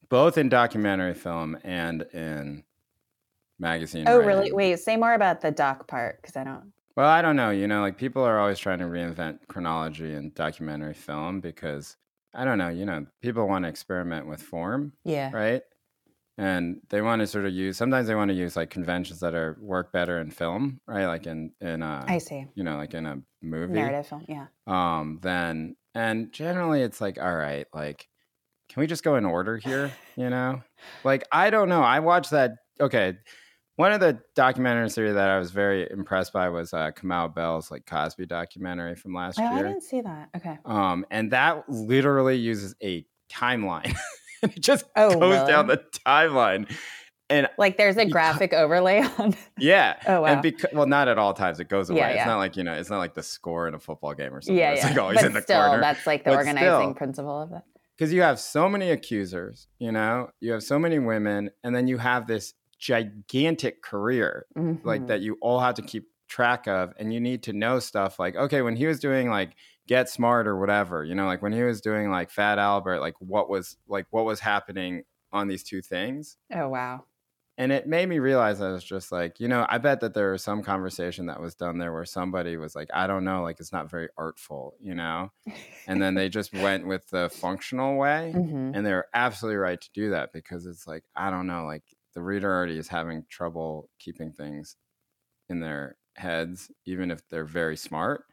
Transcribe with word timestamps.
Both 0.07 0.37
in 0.37 0.47
documentary 0.49 1.13
film 1.13 1.57
and 1.63 2.03
in 2.13 2.63
magazine. 3.59 4.05
Oh, 4.07 4.17
really? 4.17 4.51
Wait, 4.51 4.79
say 4.79 4.95
more 4.95 5.13
about 5.13 5.41
the 5.41 5.51
doc 5.51 5.87
part 5.87 6.21
because 6.21 6.37
I 6.37 6.45
don't. 6.45 6.71
Well, 6.95 7.09
I 7.09 7.21
don't 7.21 7.35
know. 7.35 7.49
You 7.49 7.67
know, 7.67 7.81
like 7.81 7.97
people 7.97 8.23
are 8.23 8.39
always 8.39 8.57
trying 8.57 8.79
to 8.79 8.85
reinvent 8.85 9.39
chronology 9.47 10.13
in 10.13 10.31
documentary 10.33 10.93
film 10.93 11.41
because 11.41 11.97
I 12.33 12.45
don't 12.45 12.57
know. 12.57 12.69
You 12.69 12.85
know, 12.85 13.05
people 13.21 13.47
want 13.47 13.65
to 13.65 13.69
experiment 13.69 14.27
with 14.27 14.41
form, 14.41 14.93
Yeah. 15.03 15.31
right? 15.33 15.61
And 16.37 16.77
they 16.89 17.01
want 17.01 17.19
to 17.21 17.27
sort 17.27 17.45
of 17.45 17.51
use. 17.53 17.75
Sometimes 17.75 18.07
they 18.07 18.15
want 18.15 18.29
to 18.29 18.35
use 18.35 18.55
like 18.55 18.69
conventions 18.69 19.19
that 19.19 19.35
are 19.35 19.57
work 19.59 19.91
better 19.91 20.19
in 20.21 20.31
film, 20.31 20.79
right? 20.87 21.05
Like 21.07 21.27
in 21.27 21.51
in 21.59 21.81
a 21.81 22.05
I 22.07 22.17
see. 22.19 22.45
you 22.55 22.63
know, 22.63 22.77
like 22.77 22.93
in 22.93 23.05
a 23.05 23.17
movie. 23.41 23.73
Narrative 23.73 24.07
film. 24.07 24.25
Yeah. 24.27 24.45
um 24.67 25.19
then 25.21 25.75
and 25.95 26.31
generally 26.31 26.81
it's 26.81 27.01
like 27.01 27.17
all 27.19 27.35
right 27.35 27.65
like 27.73 28.07
can 28.69 28.81
we 28.81 28.85
just 28.87 29.03
go 29.03 29.15
in 29.15 29.25
order 29.25 29.57
here 29.57 29.91
you 30.15 30.29
know 30.29 30.61
like 31.03 31.23
i 31.31 31.49
don't 31.49 31.67
know 31.67 31.81
i 31.81 31.99
watched 31.99 32.29
that 32.29 32.51
okay 32.79 33.17
one 33.79 33.93
of 33.93 34.01
the 34.01 34.19
documentaries 34.35 34.95
that 35.13 35.29
i 35.29 35.39
was 35.39 35.51
very 35.51 35.89
impressed 35.89 36.33
by 36.33 36.49
was 36.49 36.73
uh 36.73 36.91
Kamau 36.91 37.33
bell's 37.33 37.71
like 37.71 37.85
cosby 37.85 38.25
documentary 38.25 38.95
from 38.95 39.13
last 39.13 39.39
Oh, 39.39 39.43
I 39.45 39.61
didn't 39.61 39.83
see 39.83 40.01
that. 40.01 40.29
Okay. 40.35 40.57
um 40.65 41.05
and 41.09 41.31
that 41.31 41.63
literally 41.69 42.35
uses 42.37 42.75
a 42.83 43.05
timeline 43.31 43.95
it 44.43 44.59
just 44.59 44.83
Oh, 44.97 45.17
goes 45.17 45.47
down 45.47 45.67
the 45.67 45.81
timeline 46.05 46.69
and 47.29 47.47
Like 47.57 47.77
there's 47.77 47.95
a 47.95 48.05
graphic 48.05 48.53
overlay 48.53 48.99
on. 49.17 49.35
yeah 49.57 49.95
Oh, 50.07 50.21
wow. 50.21 50.27
and 50.27 50.41
because 50.41 50.71
well 50.73 50.87
not 50.87 51.07
at 51.07 51.17
all 51.17 51.33
times 51.33 51.59
it 51.61 51.69
goes 51.69 51.89
away 51.89 51.99
Yeah, 51.99 52.07
it's 52.09 52.15
yeah. 52.17 52.25
not 52.25 52.37
like 52.37 52.57
you 52.57 52.63
know 52.65 52.73
it's 52.73 52.89
not 52.89 52.97
like 52.97 53.13
the 53.13 53.23
score 53.23 53.67
in 53.69 53.73
a 53.75 53.79
football 53.79 54.13
game 54.13 54.33
or 54.35 54.41
something 54.41 54.57
yeah, 54.57 54.71
it's 54.71 54.83
yeah. 54.83 54.89
like 54.89 54.97
always 54.99 55.17
but 55.19 55.25
in 55.27 55.33
the 55.33 55.41
still, 55.41 55.61
corner 55.67 55.79
that's 55.81 56.05
like 56.05 56.23
the 56.25 56.31
But 56.31 56.37
organizing 56.37 56.65
still. 56.65 56.93
principle 56.95 57.41
of 57.43 57.51
it. 57.53 57.61
because 57.97 58.11
you 58.11 58.23
have 58.23 58.39
so 58.39 58.67
many 58.67 58.89
accusers, 58.91 59.67
you 59.77 59.91
know, 59.91 60.31
you 60.41 60.51
have 60.53 60.63
so 60.63 60.79
many 60.79 60.99
women, 60.99 61.51
and 61.63 61.75
then 61.75 61.87
you 61.87 61.97
have 61.97 62.27
this 62.27 62.53
gigantic 62.79 63.81
career 63.83 64.45
like 64.83 65.01
Mhm. 65.01 65.07
that 65.07 65.21
you 65.21 65.37
all 65.41 65.59
have 65.59 65.75
to 65.75 65.81
keep 65.81 66.07
track 66.27 66.67
of, 66.67 66.93
and 66.97 67.13
you 67.13 67.19
need 67.19 67.43
to 67.43 67.53
know 67.53 67.79
stuff 67.79 68.19
like, 68.19 68.35
okay, 68.35 68.61
when 68.61 68.75
he 68.75 68.85
was 68.87 68.99
doing 68.99 69.29
like 69.29 69.55
Get 69.87 70.09
Smart 70.09 70.47
or 70.47 70.57
whatever, 70.57 71.03
you 71.03 71.15
know, 71.15 71.25
like 71.25 71.41
when 71.41 71.53
he 71.53 71.63
was 71.63 71.81
doing 71.81 72.09
like 72.11 72.29
Fat 72.29 72.59
Albert, 72.59 72.99
like 72.99 73.15
what 73.19 73.49
was 73.49 73.77
like 73.87 74.05
what 74.11 74.25
was 74.25 74.39
happening 74.39 75.03
on 75.31 75.47
these 75.47 75.63
two 75.63 75.81
things. 75.81 76.37
Oh 76.53 76.69
wow. 76.69 77.05
And 77.57 77.73
it 77.73 77.87
made 77.87 78.07
me 78.07 78.19
realize 78.19 78.61
I 78.61 78.69
was 78.71 78.83
just 78.85 79.11
like, 79.11 79.39
you 79.41 79.49
know, 79.49 79.65
I 79.67 79.79
bet 79.79 79.99
that 79.99 80.13
there 80.13 80.31
was 80.31 80.41
some 80.43 80.63
conversation 80.63 81.25
that 81.25 81.41
was 81.41 81.55
done 81.55 81.77
there 81.77 81.91
where 81.91 82.05
somebody 82.05 82.55
was 82.55 82.73
like, 82.73 82.89
I 82.93 83.05
don't 83.05 83.25
know, 83.25 83.41
like 83.43 83.59
it's 83.59 83.73
not 83.73 83.89
very 83.91 84.07
artful, 84.17 84.75
you 84.79 84.95
know? 84.95 85.31
And 85.87 86.01
then 86.01 86.13
they 86.13 86.29
just 86.29 86.53
went 86.53 86.87
with 86.87 87.07
the 87.09 87.29
functional 87.29 87.97
way 87.97 88.33
Mhm. 88.37 88.75
and 88.75 88.85
they're 88.85 89.07
absolutely 89.13 89.57
right 89.57 89.81
to 89.81 89.89
do 89.93 90.11
that 90.11 90.31
because 90.31 90.65
it's 90.67 90.85
like 90.87 91.03
i 91.15 91.31
don't 91.31 91.47
know 91.47 91.65
like 91.65 91.83
the 92.13 92.21
reader 92.21 92.51
already 92.51 92.77
is 92.77 92.87
having 92.87 93.25
trouble 93.29 93.89
keeping 93.99 94.31
things 94.33 94.77
in 95.49 95.59
their 95.59 95.97
heads 96.15 96.71
even 96.85 97.11
if 97.11 97.27
they're 97.29 97.45
very 97.45 97.77
smart 97.77 98.25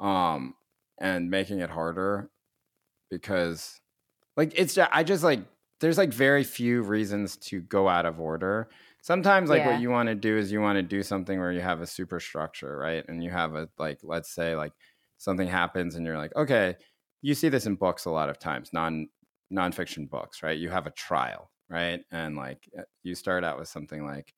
um 0.00 0.54
and 0.98 1.30
making 1.30 1.60
it 1.60 1.70
harder 1.70 2.30
because 3.10 3.80
like 4.36 4.52
it's 4.56 4.74
ju- 4.74 4.86
i 4.92 5.04
just 5.04 5.24
like 5.24 5.40
there's 5.80 5.98
like 5.98 6.12
very 6.12 6.44
few 6.44 6.82
reasons 6.82 7.36
to 7.36 7.60
go 7.60 7.88
out 7.88 8.06
of 8.06 8.20
order. 8.20 8.70
Sometimes 9.02 9.50
like 9.50 9.62
Yeah. 9.62 9.64
what 9.64 9.76
you 9.76 9.90
want 9.90 10.08
to 10.08 10.14
do 10.14 10.36
is 10.38 10.52
you 10.52 10.60
want 10.60 10.76
to 10.76 10.82
do 10.82 11.02
something 11.02 11.38
where 11.40 11.52
you 11.52 11.60
have 11.60 11.82
a 11.82 11.86
superstructure 11.86 12.78
right? 12.78 13.04
And 13.08 13.22
you 13.24 13.30
have 13.30 13.54
a 13.56 13.68
like 13.78 14.00
let's 14.02 14.30
say 14.30 14.56
like 14.56 14.72
something 15.18 15.48
happens 15.48 15.96
and 15.96 16.06
you're 16.06 16.18
like 16.18 16.34
okay 16.36 16.76
you 17.22 17.34
see 17.34 17.48
this 17.48 17.66
in 17.66 17.76
books 17.76 18.04
a 18.06 18.10
lot 18.10 18.28
of 18.30 18.38
times 18.38 18.72
non 18.72 19.08
nonfiction 19.52 20.08
books 20.10 20.42
right? 20.42 20.58
You 20.58 20.70
have 20.70 20.86
a 20.86 20.92
trial 20.92 21.50
right? 21.68 22.00
And 22.10 22.36
like 22.36 22.68
uh, 22.78 22.82
you 23.02 23.14
start 23.14 23.44
out 23.44 23.58
with 23.58 23.68
something 23.68 24.04
like 24.04 24.34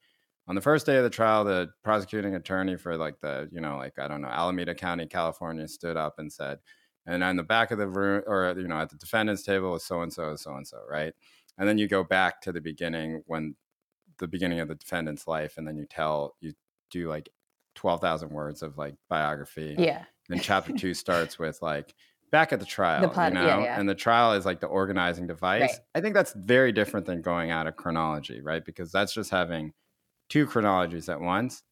on 0.49 0.55
the 0.55 0.61
first 0.61 0.87
day 0.87 0.97
of 0.97 1.05
the 1.05 1.11
trial, 1.11 1.45
the 1.45 1.71
prosecuting 1.85 2.35
attorney 2.35 2.77
for 2.77 2.97
like 2.97 3.21
the, 3.21 3.49
you 3.53 3.61
know, 3.61 3.77
like 3.77 3.99
I 3.99 4.09
don't 4.09 4.23
know, 4.23 4.29
Alameda 4.29 4.75
County, 4.75 5.07
California 5.07 5.69
stood 5.69 5.97
up 5.97 6.19
and 6.19 6.33
said, 6.33 6.59
and 7.07 7.23
on 7.23 7.37
the 7.37 7.43
back 7.43 7.71
of 7.71 7.79
the 7.79 7.89
room 7.89 8.23
or 8.27 8.55
you 8.59 8.69
know 8.69 8.79
at 8.79 8.91
the 8.91 8.97
defendant's 8.97 9.43
table 9.43 9.73
was 9.73 9.85
so 9.85 10.03
and 10.03 10.13
so 10.13 10.33
is 10.33 10.43
so 10.43 10.55
and 10.55 10.67
so 10.67 10.79
right? 10.89 11.15
And 11.59 11.69
then 11.69 11.79
you 11.79 11.89
go 11.89 12.05
back 12.05 12.41
to 12.43 12.53
the 12.53 12.61
beginning 12.61 13.23
when 13.27 13.55
the 14.19 14.29
beginning 14.29 14.61
of 14.61 14.69
the 14.69 14.75
defendant's 14.75 15.27
life 15.27 15.57
and 15.57 15.67
then 15.67 15.77
you 15.77 15.87
tell 15.87 16.37
you 16.41 16.53
do 16.91 17.09
like 17.09 17.29
12,000 17.77 18.31
words 18.31 18.63
of 18.63 18.77
like 18.77 18.95
biography. 19.09 19.75
Yeah. 19.79 20.05
And 20.29 20.43
chapter 20.43 20.73
2 20.73 20.95
starts 20.95 21.39
with 21.39 21.61
like 21.63 21.95
back 22.31 22.53
at 22.53 22.61
the 22.61 22.67
trial 22.67 23.01
The 23.03 23.09
plot- 23.09 23.33
you 23.33 23.41
yeah, 23.41 23.57
know 23.57 23.63
yeah. 23.65 23.79
and 23.81 23.89
the 23.89 23.95
trial 23.95 24.33
is 24.35 24.45
like 24.47 24.61
the 24.61 24.67
organizing 24.67 25.27
device 25.27 25.61
Right. 25.63 25.71
i 25.95 26.01
think 26.01 26.15
that's 26.15 26.33
very 26.33 26.73
different 26.73 27.07
than 27.07 27.23
going 27.23 27.51
out 27.51 27.67
of 27.67 27.77
chronology 27.77 28.41
right 28.41 28.65
because 28.65 28.93
that's 28.93 29.13
just 29.13 29.31
having 29.31 29.73
two 30.29 30.47
chronologies 30.47 31.09
at 31.09 31.21
once 31.21 31.63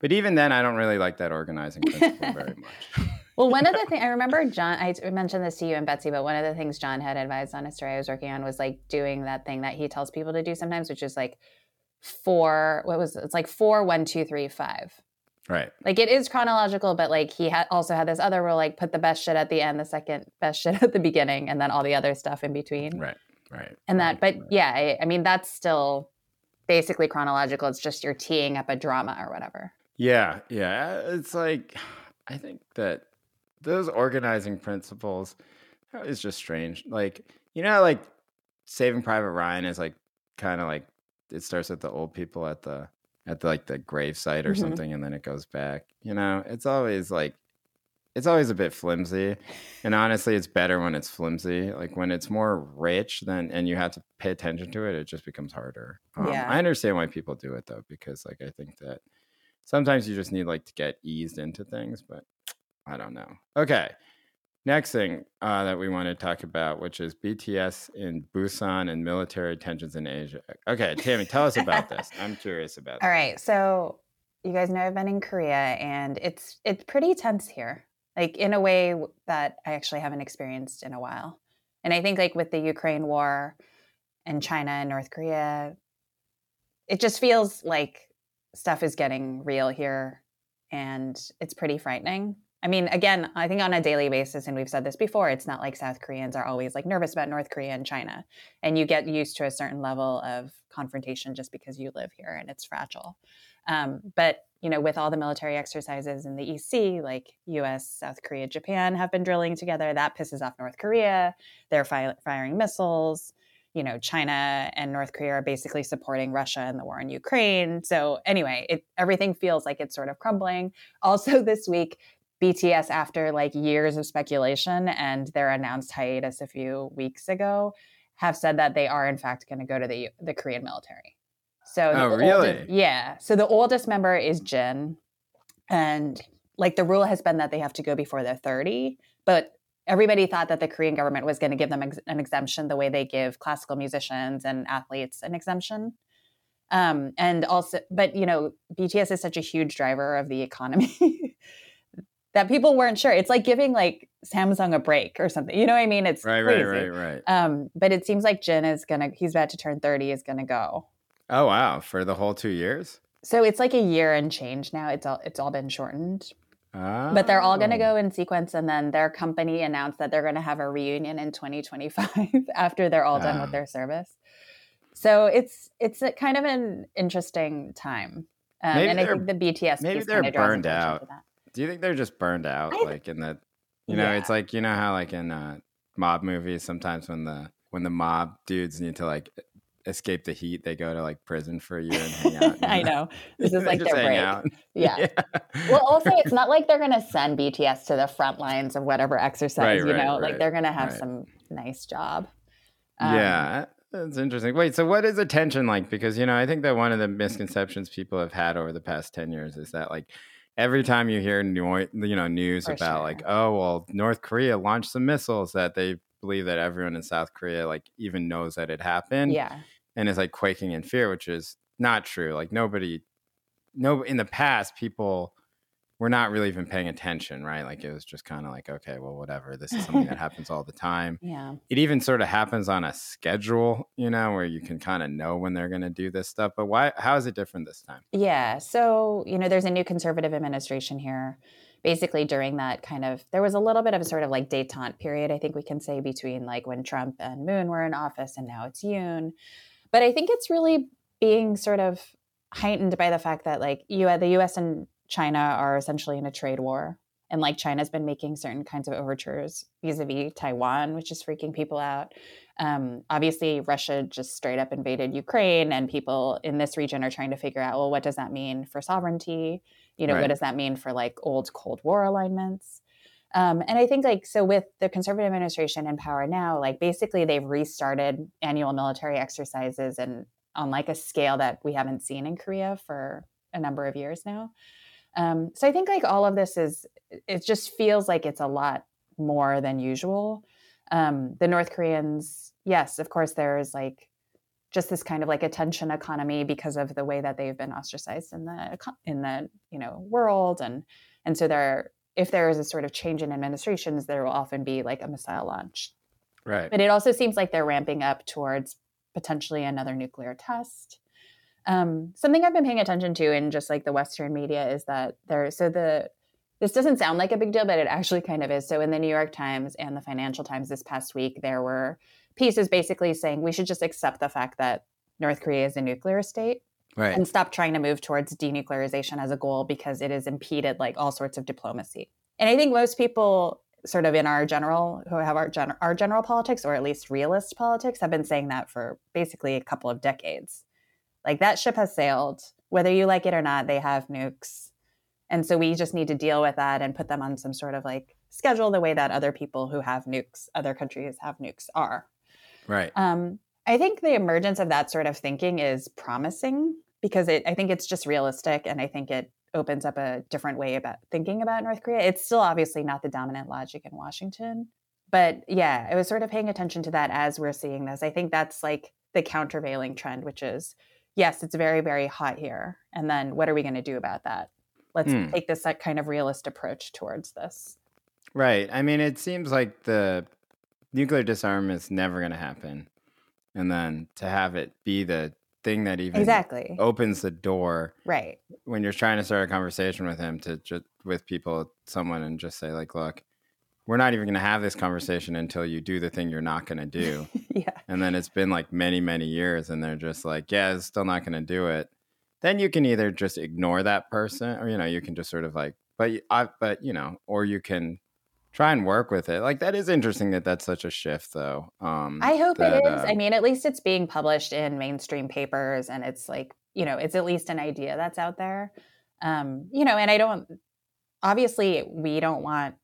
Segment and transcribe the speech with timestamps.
[0.00, 3.72] but even then i don't really like that organizing principle very much Well, one of
[3.72, 6.44] the things I remember, John, I mentioned this to you and Betsy, but one of
[6.44, 9.26] the things John had advised on a story I was working on was like doing
[9.26, 11.38] that thing that he tells people to do sometimes, which is like
[12.02, 13.22] four, what was it?
[13.22, 14.92] It's like four, one, two, three, five.
[15.48, 18.76] Right Like it is chronological, but like he had also had this other rule, like
[18.76, 21.60] put the best shit at the end, the second best shit at the beginning, and
[21.60, 22.98] then all the other stuff in between.
[22.98, 23.16] right
[23.50, 24.48] right And that, right, but right.
[24.50, 26.10] yeah, I, I mean, that's still
[26.66, 27.68] basically chronological.
[27.68, 29.72] It's just you're teeing up a drama or whatever.
[29.96, 31.02] Yeah, yeah.
[31.06, 31.74] Uh, it's like
[32.28, 33.04] I think that
[33.62, 35.34] those organizing principles
[36.04, 36.84] is just strange.
[36.86, 37.24] Like
[37.54, 38.00] you know, like
[38.66, 39.94] Saving Private Ryan is like
[40.36, 40.86] kind of like
[41.30, 42.88] it starts with the old people at the
[43.28, 44.56] at the, like the grave site or Mhm.
[44.56, 45.86] something, and then it goes back.
[46.02, 47.36] You know, it's always like
[48.14, 49.36] it's always a bit flimsy,
[49.84, 51.72] and honestly, it's better when it's flimsy.
[51.72, 55.04] Like when it's more rich, then and you have to pay attention to it, it
[55.04, 56.00] just becomes harder.
[56.16, 56.44] Um, Yeah.
[56.48, 59.02] I understand why people do it though, because like I think that
[59.64, 62.24] sometimes you just need like to get eased into things, but
[62.86, 63.30] I don't know.
[63.56, 63.90] Okay.
[64.68, 69.02] Next thing uh, that we want to talk about, which is BTS in Busan and
[69.02, 70.42] military tensions in Asia.
[70.68, 72.10] Okay, Tammy, tell us about this.
[72.20, 73.14] I'm curious about All this.
[73.14, 73.40] right.
[73.40, 74.00] So
[74.44, 77.86] you guys know I've been in Korea and it's it's pretty tense here.
[78.14, 78.94] Like in a way
[79.26, 81.40] that I actually haven't experienced in a while.
[81.82, 83.56] And I think like with the Ukraine war
[84.26, 85.78] and China and North Korea,
[86.88, 88.00] it just feels like
[88.54, 90.20] stuff is getting real here
[90.70, 92.36] and it's pretty frightening.
[92.62, 95.46] I mean, again, I think on a daily basis, and we've said this before, it's
[95.46, 98.24] not like South Koreans are always like nervous about North Korea and China.
[98.62, 102.36] And you get used to a certain level of confrontation just because you live here
[102.38, 103.16] and it's fragile.
[103.68, 108.22] Um, but you know, with all the military exercises in the EC, like U.S., South
[108.24, 109.94] Korea, Japan have been drilling together.
[109.94, 111.34] That pisses off North Korea.
[111.70, 113.34] They're fi- firing missiles.
[113.74, 117.84] You know, China and North Korea are basically supporting Russia in the war in Ukraine.
[117.84, 120.72] So anyway, it, everything feels like it's sort of crumbling.
[121.02, 121.98] Also, this week,
[122.42, 127.72] BTS, after like years of speculation and their announced hiatus a few weeks ago,
[128.16, 131.16] have said that they are in fact going to go to the the Korean military.
[131.64, 132.66] So Oh, oldest- really?
[132.68, 133.18] yeah.
[133.18, 134.96] So the oldest member is Jin,
[135.68, 136.20] and
[136.56, 138.98] like the rule has been that they have to go before they're thirty.
[139.24, 139.52] But
[139.86, 142.76] everybody thought that the Korean government was going to give them ex- an exemption the
[142.76, 145.94] way they give classical musicians and athletes an exemption.
[146.70, 150.94] Um, and also, but you know, BTS is such a huge driver of the economy
[152.34, 153.12] that people weren't sure.
[153.12, 155.56] It's like giving like Samsung a break or something.
[155.58, 156.06] You know what I mean?
[156.06, 156.62] It's Right, crazy.
[156.62, 157.22] right, right, right.
[157.26, 159.10] Um, but it seems like Jin is gonna.
[159.14, 160.10] He's about to turn thirty.
[160.10, 160.86] Is gonna go.
[161.30, 163.00] Oh wow, for the whole two years.
[163.24, 164.88] So it's like a year and change now.
[164.88, 166.30] It's all it's all been shortened.
[166.72, 167.78] But they're all going to Oh.
[167.80, 171.18] go in sequence, and then their company announced that they're going to have a reunion
[171.18, 172.10] in 2025
[172.54, 173.52] after they're all done with Ah.
[173.52, 174.08] their service.
[174.94, 178.28] So it's it's a kind of an interesting time,
[178.62, 181.08] um, Maybe and I they're- think the BTS maybe they're burned out.
[181.58, 183.36] Do you think they're just burned out, I like in the,
[183.88, 184.18] You know, Yeah.
[184.18, 185.58] it's like you know how like in uh,
[185.96, 189.28] mob movies, sometimes when the when the mob dudes need to like
[189.84, 192.58] escape the heat, they go to like prison for a year and hang out.
[192.62, 193.08] I know
[193.40, 194.18] this is like their break.
[194.18, 194.44] out.
[194.74, 195.08] Yeah.
[195.68, 198.84] Well, also, it's not like they're going to send BTS to the front lines of
[198.84, 199.64] whatever exercise.
[199.64, 202.28] Right, you know, right, like they're going to have some nice job.
[203.00, 204.54] Um, yeah, that's interesting.
[204.54, 205.90] Wait, so what is attention like?
[205.90, 208.80] Because you know, I think that one of the misconceptions people have had over the
[208.80, 210.06] past ten years is that like
[210.58, 213.02] every time you hear new, you know news For about sure.
[213.04, 217.32] like oh well North Korea launched some missiles that they believe that everyone in South
[217.32, 219.60] Korea like even knows that it happened yeah.
[219.96, 222.34] and is like quaking in fear, which is not true.
[222.34, 223.02] Like nobody,
[223.74, 225.32] no, in the past people
[225.98, 227.62] were not really even paying attention, right?
[227.64, 229.56] Like it was just kind of like okay, well whatever.
[229.56, 231.54] This is something that happens all the time Yeah.
[231.68, 235.10] it even sort of happens on a schedule, you know, where you can kind of
[235.10, 236.52] know when they're going to do this stuff.
[236.56, 236.92] But why?
[236.96, 238.02] How is it different this time?
[238.12, 238.58] Yeah.
[238.58, 241.38] So, you know, there's a new conservative administration here.
[241.84, 244.50] Basically, during that kind of, there was a little bit of a sort of like
[244.50, 247.94] detente period, I think we can say, between like when Trump and Moon were in
[247.94, 249.32] office and now it's Yoon.
[249.92, 250.88] But I think it's really
[251.20, 252.00] being sort of
[252.52, 256.30] heightened by the fact that like you, the US and China are essentially in a
[256.30, 256.98] trade war.
[257.30, 261.22] And like China's been making certain kinds of overtures vis a vis Taiwan, which is
[261.22, 262.12] freaking people out.
[262.58, 267.30] Um, obviously, Russia just straight up invaded Ukraine, and people in this region are trying
[267.30, 269.62] to figure out, well, what does that mean for sovereignty?
[269.96, 270.22] You know, right.
[270.22, 272.80] what does that mean for like old Cold War alignments?
[273.34, 277.26] Um, and I think like so with the conservative administration in power now, like basically
[277.26, 282.36] they've restarted annual military exercises and on like a scale that we haven't seen in
[282.36, 284.50] Korea for a number of years now.
[285.16, 286.86] Um, so I think like all of this is
[287.26, 288.84] it just feels like it's a lot
[289.16, 290.44] more than usual.
[290.90, 294.08] Um, the North Koreans, yes, of course, there is like
[294.70, 298.32] just this kind of like attention economy because of the way that they've been ostracized
[298.32, 300.60] in the in the you know world.
[300.60, 300.84] And
[301.24, 304.64] and so there if there is a sort of change in administrations there will often
[304.64, 305.92] be like a missile launch.
[306.44, 306.70] Right.
[306.70, 308.76] But it also seems like they're ramping up towards
[309.14, 311.00] potentially another nuclear test
[311.68, 315.16] um, something i've been paying attention to in just like the western media is that
[315.28, 316.10] there so the
[316.60, 318.90] this doesn't sound like a big deal but it actually kind of is so in
[318.90, 321.98] the new york times and the financial times this past week there were
[322.34, 324.84] pieces basically saying we should just accept the fact that
[325.20, 326.62] north korea is a nuclear state
[326.98, 327.16] right.
[327.16, 330.96] and stop trying to move towards denuclearization as a goal because it has impeded like
[330.98, 332.10] all sorts of diplomacy.
[332.38, 335.94] And I think most people sort of in our general who have our, gen- our
[335.94, 339.88] general politics or at least realist politics have been saying that for basically a couple
[339.88, 340.64] of decades.
[341.26, 344.70] Like that ship has sailed, whether you like it or not, they have nukes.
[345.30, 347.74] And so we just need to deal with that and put them on some sort
[347.74, 351.66] of like schedule the way that other people who have nukes, other countries have nukes
[351.74, 352.06] are.
[352.66, 352.92] Right.
[352.96, 357.54] Um, I think the emergence of that sort of thinking is promising because it, I
[357.54, 361.42] think it's just realistic and I think it opens up a different way about thinking
[361.42, 362.00] about North Korea.
[362.00, 364.68] It's still obviously not the dominant logic in Washington.
[365.10, 368.02] But yeah, I was sort of paying attention to that as we're seeing this.
[368.02, 370.74] I think that's like the countervailing trend, which is
[371.18, 372.78] yes, it's very, very hot here.
[372.94, 374.50] And then what are we going to do about that?
[374.94, 375.30] Let's hmm.
[375.30, 377.76] take this kind of realist approach towards this.
[378.32, 378.70] Right.
[378.72, 380.24] I mean, it seems like the
[380.92, 382.88] nuclear disarmament is never going to happen.
[383.54, 385.32] And then to have it be the
[385.64, 390.06] thing that even exactly opens the door right when you're trying to start a conversation
[390.06, 393.24] with him to just with people someone and just say like look
[393.88, 396.66] we're not even going to have this conversation until you do the thing you're not
[396.66, 400.24] going to do yeah and then it's been like many many years and they're just
[400.24, 401.88] like yeah it's still not going to do it
[402.42, 405.44] then you can either just ignore that person or you know you can just sort
[405.44, 407.98] of like but I, but you know or you can
[408.52, 409.40] try and work with it.
[409.40, 411.72] Like that is interesting that that's such a shift, though.
[411.80, 413.04] Um, I hope that, it is.
[413.04, 416.84] Uh, I mean, at least it's being published in mainstream papers, and it's like you
[416.84, 418.72] know, it's at least an idea that's out there.
[419.22, 420.46] Um, you know, and I don't.
[421.22, 422.74] Obviously, we don't want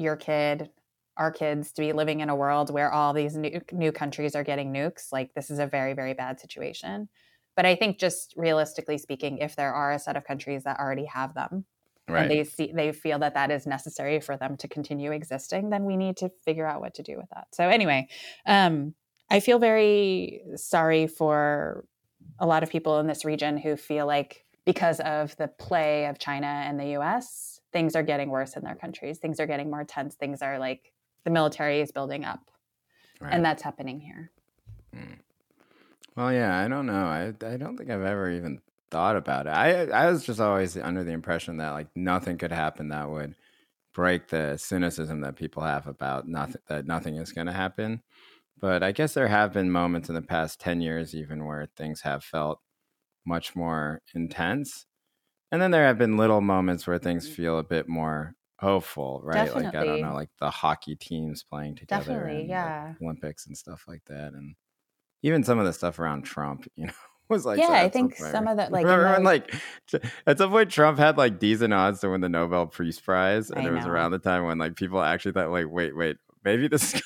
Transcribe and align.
your 0.00 0.16
kid, 0.16 0.70
our 1.16 1.30
kids, 1.30 1.72
to 1.72 1.82
be 1.82 1.92
living 1.92 2.20
in 2.20 2.28
a 2.28 2.36
world 2.36 2.72
where 2.72 2.90
all 2.90 3.12
these 3.12 3.36
new, 3.36 3.60
new 3.72 3.92
countries 3.92 4.34
are 4.34 4.44
getting 4.44 4.72
nukes. 4.72 5.12
Like 5.12 5.34
this 5.34 5.50
is 5.50 5.58
a 5.58 5.66
very, 5.66 5.92
very 5.92 6.14
bad 6.14 6.40
situation. 6.40 7.08
But 7.56 7.66
I 7.66 7.74
think, 7.74 7.98
just 7.98 8.34
realistically 8.36 8.96
speaking, 8.96 9.38
if 9.38 9.56
there 9.56 9.74
are 9.74 9.92
a 9.92 9.98
set 9.98 10.16
of 10.16 10.24
countries 10.24 10.64
that 10.64 10.78
already 10.78 11.04
have 11.06 11.34
them, 11.34 11.64
right. 12.08 12.22
and 12.22 12.30
they 12.30 12.44
see 12.44 12.72
they 12.74 12.92
feel 12.92 13.18
that 13.18 13.34
that 13.34 13.50
is 13.50 13.66
necessary 13.66 14.20
for 14.20 14.36
them 14.36 14.56
to 14.58 14.68
continue 14.68 15.12
existing, 15.12 15.70
then 15.70 15.84
we 15.84 15.96
need 15.96 16.16
to 16.18 16.30
figure 16.44 16.66
out 16.66 16.80
what 16.80 16.94
to 16.94 17.02
do 17.02 17.16
with 17.16 17.28
that. 17.34 17.48
So 17.52 17.68
anyway, 17.68 18.08
um, 18.46 18.94
I 19.30 19.40
feel 19.40 19.58
very 19.58 20.42
sorry 20.56 21.06
for 21.06 21.84
a 22.38 22.46
lot 22.46 22.62
of 22.62 22.70
people 22.70 22.98
in 23.00 23.06
this 23.06 23.24
region 23.24 23.56
who 23.56 23.76
feel 23.76 24.06
like 24.06 24.44
because 24.64 25.00
of 25.00 25.36
the 25.36 25.48
play 25.48 26.06
of 26.06 26.18
China 26.18 26.46
and 26.46 26.78
the 26.78 26.98
US, 26.98 27.49
things 27.72 27.94
are 27.96 28.02
getting 28.02 28.30
worse 28.30 28.56
in 28.56 28.64
their 28.64 28.74
countries. 28.74 29.18
Things 29.18 29.40
are 29.40 29.46
getting 29.46 29.70
more 29.70 29.84
tense. 29.84 30.14
Things 30.14 30.42
are 30.42 30.58
like 30.58 30.92
the 31.24 31.30
military 31.30 31.80
is 31.80 31.92
building 31.92 32.24
up. 32.24 32.50
Right. 33.20 33.32
And 33.32 33.44
that's 33.44 33.62
happening 33.62 34.00
here. 34.00 34.30
Mm. 34.94 35.18
Well, 36.16 36.32
yeah, 36.32 36.58
I 36.58 36.68
don't 36.68 36.86
know. 36.86 37.06
I 37.06 37.32
I 37.44 37.56
don't 37.56 37.76
think 37.76 37.90
I've 37.90 38.02
ever 38.02 38.30
even 38.30 38.60
thought 38.90 39.16
about 39.16 39.46
it. 39.46 39.50
I 39.50 39.84
I 39.84 40.10
was 40.10 40.24
just 40.24 40.40
always 40.40 40.76
under 40.76 41.04
the 41.04 41.12
impression 41.12 41.58
that 41.58 41.70
like 41.70 41.88
nothing 41.94 42.38
could 42.38 42.52
happen 42.52 42.88
that 42.88 43.08
would 43.08 43.34
break 43.92 44.28
the 44.28 44.56
cynicism 44.56 45.20
that 45.20 45.36
people 45.36 45.62
have 45.62 45.86
about 45.86 46.28
nothing 46.28 46.60
that 46.68 46.86
nothing 46.86 47.16
is 47.16 47.32
going 47.32 47.46
to 47.46 47.52
happen. 47.52 48.02
But 48.60 48.82
I 48.82 48.92
guess 48.92 49.14
there 49.14 49.28
have 49.28 49.52
been 49.52 49.70
moments 49.70 50.08
in 50.08 50.14
the 50.14 50.22
past 50.22 50.60
10 50.60 50.80
years 50.80 51.14
even 51.14 51.46
where 51.46 51.68
things 51.76 52.02
have 52.02 52.22
felt 52.22 52.60
much 53.24 53.56
more 53.56 54.02
intense. 54.14 54.86
And 55.52 55.60
then 55.60 55.70
there 55.70 55.86
have 55.86 55.98
been 55.98 56.16
little 56.16 56.40
moments 56.40 56.86
where 56.86 56.98
things 56.98 57.26
mm-hmm. 57.26 57.34
feel 57.34 57.58
a 57.58 57.64
bit 57.64 57.88
more 57.88 58.34
hopeful, 58.60 59.20
right? 59.24 59.46
Definitely. 59.46 59.64
Like 59.64 59.74
I 59.74 59.84
don't 59.84 60.00
know, 60.02 60.14
like 60.14 60.30
the 60.38 60.50
hockey 60.50 60.94
teams 60.94 61.42
playing 61.42 61.76
together, 61.76 62.04
Definitely, 62.04 62.40
and, 62.40 62.48
yeah. 62.48 62.86
Like, 62.88 63.02
Olympics 63.02 63.46
and 63.46 63.56
stuff 63.56 63.84
like 63.88 64.02
that, 64.06 64.32
and 64.32 64.54
even 65.22 65.42
some 65.44 65.58
of 65.58 65.66
the 65.66 65.72
stuff 65.72 65.98
around 65.98 66.22
Trump, 66.22 66.66
you 66.76 66.86
know, 66.86 66.92
was 67.28 67.46
like, 67.46 67.58
yeah, 67.58 67.70
I 67.70 67.88
think 67.88 68.16
some 68.16 68.46
of 68.46 68.58
that, 68.58 68.70
like, 68.72 68.84
remember 68.84 69.12
when, 69.12 69.24
like, 69.24 69.54
at 70.26 70.38
some 70.38 70.50
point 70.50 70.70
Trump 70.70 70.98
had 70.98 71.16
like 71.16 71.38
decent 71.38 71.72
odds 71.72 72.00
to 72.00 72.10
win 72.10 72.20
the 72.20 72.28
Nobel 72.28 72.66
Peace 72.66 73.00
Prize, 73.00 73.50
and 73.50 73.66
I 73.66 73.68
it 73.68 73.72
was 73.72 73.86
know. 73.86 73.92
around 73.92 74.12
the 74.12 74.18
time 74.18 74.44
when 74.44 74.58
like 74.58 74.76
people 74.76 75.00
actually 75.02 75.32
thought, 75.32 75.50
like, 75.50 75.66
wait, 75.68 75.96
wait, 75.96 76.16
maybe 76.44 76.68
this 76.68 76.94
is 76.94 77.02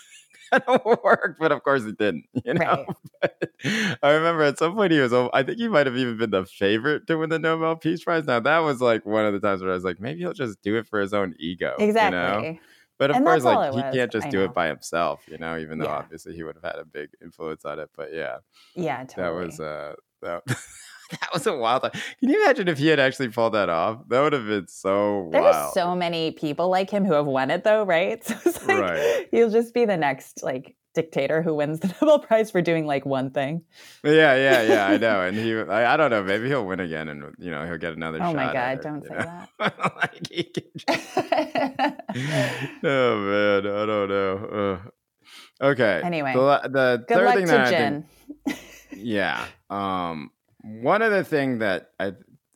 gonna 0.67 0.99
work, 1.03 1.37
but 1.39 1.53
of 1.53 1.63
course 1.63 1.85
it 1.85 1.99
didn't. 1.99 2.25
You 2.45 2.55
know, 2.55 2.85
right. 3.23 3.97
I 4.03 4.11
remember 4.11 4.43
at 4.43 4.59
some 4.59 4.75
point 4.75 4.93
he 4.93 5.01
was, 5.01 5.13
I 5.13 5.43
think 5.43 5.59
he 5.59 5.69
might 5.69 5.87
have 5.87 5.97
even 5.97 6.19
been 6.19 6.31
the 6.31 6.45
favorite 6.45 7.07
to 7.07 7.17
win 7.17 7.31
the 7.31 7.39
Nobel 7.39 7.77
Peace 7.77 8.05
Prize. 8.05 8.27
Now 8.27 8.41
that 8.41 8.59
was 8.59 8.83
like 8.83 9.07
one 9.07 9.25
of 9.25 9.33
the 9.33 9.41
times 9.41 9.63
where 9.63 9.71
I 9.71 9.75
was 9.75 9.85
like, 9.85 9.99
maybe 9.99 10.21
he'll 10.21 10.35
just 10.35 10.61
do 10.61 10.77
it 10.77 10.87
for 10.87 11.01
his 11.01 11.15
own 11.15 11.35
ego, 11.39 11.75
exactly. 11.79 12.19
You 12.19 12.53
know? 12.53 12.59
But 12.99 13.11
of 13.11 13.17
and 13.17 13.25
course, 13.25 13.45
like 13.45 13.73
he 13.75 13.99
can't 13.99 14.13
just 14.13 14.27
I 14.27 14.31
do 14.31 14.39
know. 14.39 14.45
it 14.45 14.55
by 14.55 14.69
himself, 14.69 15.23
you 15.27 15.39
know. 15.39 15.57
Even 15.59 15.79
though 15.79 15.87
yeah. 15.87 15.97
obviously 15.97 16.35
he 16.35 16.43
would 16.43 16.57
have 16.57 16.65
had 16.65 16.81
a 16.81 16.85
big 16.85 17.11
influence 17.23 17.65
on 17.65 17.79
it, 17.79 17.91
but 17.97 18.13
yeah, 18.13 18.39
yeah, 18.77 19.05
totally. 19.05 19.41
that 19.41 19.47
was 19.47 19.61
uh, 19.61 19.95
that. 20.23 20.43
that 21.11 21.31
was 21.33 21.47
a 21.47 21.57
wild. 21.57 21.83
Can 21.83 22.31
you 22.31 22.43
imagine 22.43 22.69
if 22.69 22.79
he 22.79 22.89
had 22.89 22.99
actually 22.99 23.29
pulled 23.29 23.55
that 23.55 23.69
off? 23.69 24.01
That 24.09 24.21
would 24.23 24.33
have 24.33 24.47
been 24.47 24.69
so. 24.69 25.29
There's 25.33 25.43
wild. 25.43 25.75
so 25.75 25.95
many 25.95 26.31
people 26.33 26.69
like 26.71 26.91
him 26.91 27.05
who 27.05 27.13
have 27.13 27.27
won 27.27 27.51
it, 27.51 27.65
though, 27.65 27.85
right? 27.85 28.23
So 28.35 28.35
it's 28.47 28.67
like 28.67 28.81
right. 28.81 29.29
he'll 29.31 29.51
just 29.51 29.75
be 29.75 29.85
the 29.85 29.97
next 29.97 30.43
like 30.43 30.77
dictator 30.95 31.43
who 31.43 31.55
wins 31.55 31.81
the 31.81 31.89
Nobel 32.01 32.21
Prize 32.21 32.51
for 32.51 32.63
doing 32.63 32.87
like 32.87 33.05
one 33.05 33.31
thing. 33.31 33.63
Yeah, 34.03 34.35
yeah, 34.35 34.63
yeah. 34.63 34.87
I 34.87 34.97
know, 34.97 35.21
and 35.21 35.37
he, 35.37 35.55
I, 35.55 35.95
I 35.95 35.97
don't 35.97 36.11
know. 36.11 36.23
Maybe 36.23 36.49
he'll 36.49 36.65
win 36.65 36.81
again, 36.81 37.09
and 37.09 37.35
you 37.39 37.51
know 37.51 37.67
he'll 37.67 37.79
get 37.79 37.93
another. 37.93 38.19
Oh 38.23 38.33
my 38.33 38.53
god! 38.53 38.81
don't 38.81 39.03
say 39.03 39.15
know? 39.15 39.47
that. 39.59 39.75
oh 42.83 43.17
man, 43.19 43.67
I 43.67 43.87
don't 43.87 44.09
know. 44.09 44.81
Uh, 45.61 45.67
okay. 45.67 46.01
Anyway, 46.03 46.33
the, 46.33 46.61
the 46.69 47.05
third 47.09 47.35
thing 47.35 47.47
that 47.47 47.71
Jen. 47.71 48.07
I 48.47 48.53
think, 48.53 48.61
yeah. 48.97 49.45
Um, 49.71 50.31
one 50.65 51.03
other 51.03 51.23
thing 51.23 51.59
that 51.59 51.91
I 52.01 52.13